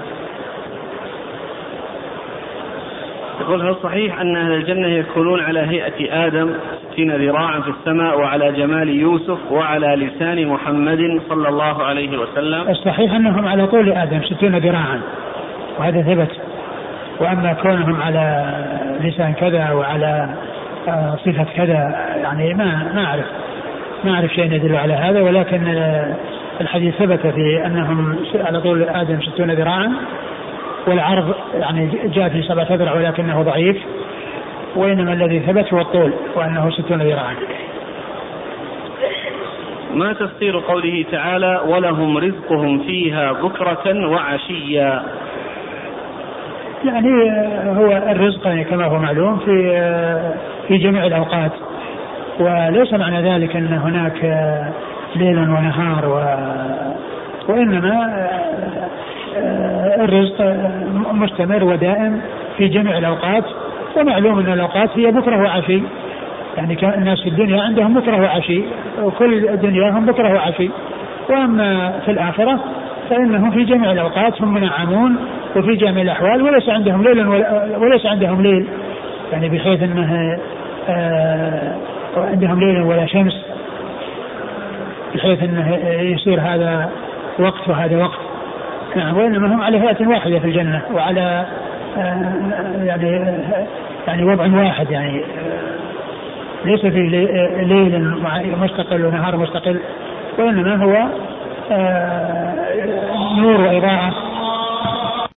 يقول 3.51 3.69
هل 3.69 3.77
صحيح 3.83 4.21
أن 4.21 4.37
أهل 4.37 4.53
الجنة 4.53 4.89
يكونون 4.89 5.41
على 5.41 5.61
هيئة 5.61 6.27
آدم 6.27 6.51
ستين 6.93 7.17
ذراعا 7.17 7.61
في 7.61 7.71
السماء 7.71 8.19
وعلى 8.19 8.53
جمال 8.53 8.89
يوسف 8.89 9.39
وعلى 9.51 9.87
لسان 9.87 10.47
محمد 10.47 11.21
صلى 11.29 11.49
الله 11.49 11.83
عليه 11.83 12.19
وسلم. 12.19 12.69
الصحيح 12.69 13.13
أنهم 13.13 13.49
على 13.49 13.67
طول 13.67 13.93
آدم 13.93 14.23
ستين 14.23 14.59
ذراعا 14.59 15.01
وهذا 15.79 16.03
ثبت. 16.03 16.31
وأما 17.21 17.53
كونهم 17.53 18.03
على 18.03 18.55
لسان 19.01 19.33
كذا 19.33 19.71
وعلى 19.71 20.29
آه، 20.89 21.17
صفة 21.17 21.47
كذا 21.57 22.07
يعني 22.23 22.55
ما 22.55 22.93
ما 22.95 23.05
أعرف 23.05 23.27
ما 24.05 24.15
أعرف 24.15 24.33
شيء 24.33 24.53
يدل 24.53 24.77
على 24.77 24.95
هذا 24.95 25.21
ولكن 25.21 25.63
الحديث 26.61 26.95
ثبت 26.95 27.27
في 27.27 27.67
أنهم 27.67 28.17
على 28.35 28.61
طول 28.61 28.83
آدم 28.83 29.21
ستون 29.21 29.51
ذراعا. 29.51 29.93
والعرض 30.91 31.35
يعني 31.55 31.91
جاء 32.05 32.29
في 32.29 32.43
سبعة 32.43 32.67
أذرع 32.71 32.95
ولكنه 32.95 33.43
ضعيف 33.43 33.77
وإنما 34.77 35.13
الذي 35.13 35.41
ثبت 35.41 35.75
هو 35.75 35.81
الطول 35.81 36.13
وأنه 36.37 36.71
ستون 36.71 37.03
ذراعا. 37.03 37.35
ما 39.95 40.13
تفسير 40.13 40.59
قوله 40.59 41.05
تعالى 41.13 41.61
ولهم 41.67 42.19
رزقهم 42.19 42.79
فيها 42.79 43.33
بكرة 43.33 44.09
وعشيا 44.09 45.03
يعني 46.85 47.31
هو 47.79 47.93
الرزق 47.93 48.47
يعني 48.47 48.65
كما 48.65 48.85
هو 48.85 48.99
معلوم 48.99 49.39
في 49.39 49.71
في 50.69 50.79
جميع 50.79 51.07
الأوقات 51.07 51.53
وليس 52.41 52.93
معنى 52.93 53.31
ذلك 53.31 53.57
أن 53.57 53.73
هناك 53.73 54.25
ليل 55.17 55.39
ونهار 55.39 56.09
و 56.09 56.21
وإنما 57.53 58.29
الرزق 60.05 60.57
مستمر 61.13 61.65
ودائم 61.65 62.21
في 62.57 62.69
جميع 62.69 62.99
الأوقات 62.99 63.45
ومعلوم 63.97 64.39
أن 64.39 64.53
الأوقات 64.53 64.91
هي 64.95 65.11
بكرة 65.11 65.43
وعشي. 65.43 65.83
يعني 66.57 66.75
كان 66.75 66.93
الناس 66.95 67.23
في 67.23 67.29
الدنيا 67.29 67.63
عندهم 67.63 67.95
بكرة 67.95 68.23
وعشي 68.23 68.63
وكل 69.03 69.57
دنياهم 69.57 70.07
بكرة 70.07 70.35
وعشي. 70.35 70.71
وأما 71.31 71.93
في 72.05 72.11
الآخرة 72.11 72.61
فإنهم 73.11 73.51
في 73.51 73.65
جميع 73.65 73.93
الأوقات 73.93 74.43
هم 74.43 74.55
منعمون 74.55 75.17
وفي 75.57 75.77
جميع 75.77 76.03
الأحوال 76.03 76.43
وليس 76.43 76.69
عندهم 76.69 77.03
ليل 77.03 77.27
وليس 77.79 78.07
عندهم 78.07 78.43
ليل. 78.43 78.67
يعني 79.33 79.49
بحيث 79.49 79.83
أنه 79.83 80.39
آه 80.89 81.75
عندهم 82.17 82.61
ليل 82.61 82.83
ولا 82.83 83.07
شمس 83.07 83.35
بحيث 85.15 85.43
أنه 85.43 85.77
يصير 86.01 86.41
هذا 86.41 86.91
وقت 87.39 87.69
وهذا 87.69 87.97
وقت. 87.97 88.30
وإنما 88.97 89.55
هم 89.55 89.61
على 89.61 89.79
هيئة 89.79 90.07
واحدة 90.07 90.39
في 90.39 90.45
الجنة 90.45 90.83
وعلى 90.95 91.47
آه، 91.99 92.33
يعني 92.85 93.27
يعني 94.07 94.25
وضع 94.25 94.63
واحد 94.65 94.91
يعني 94.91 95.25
ليس 96.65 96.81
في 96.81 97.09
ليل 97.63 98.15
مستقل 98.61 99.05
ونهار 99.05 99.37
مستقل 99.37 99.81
وإنما 100.39 100.85
هو 100.85 101.07
آه، 101.71 102.55
نور 103.39 103.61
وإضاءة. 103.61 104.30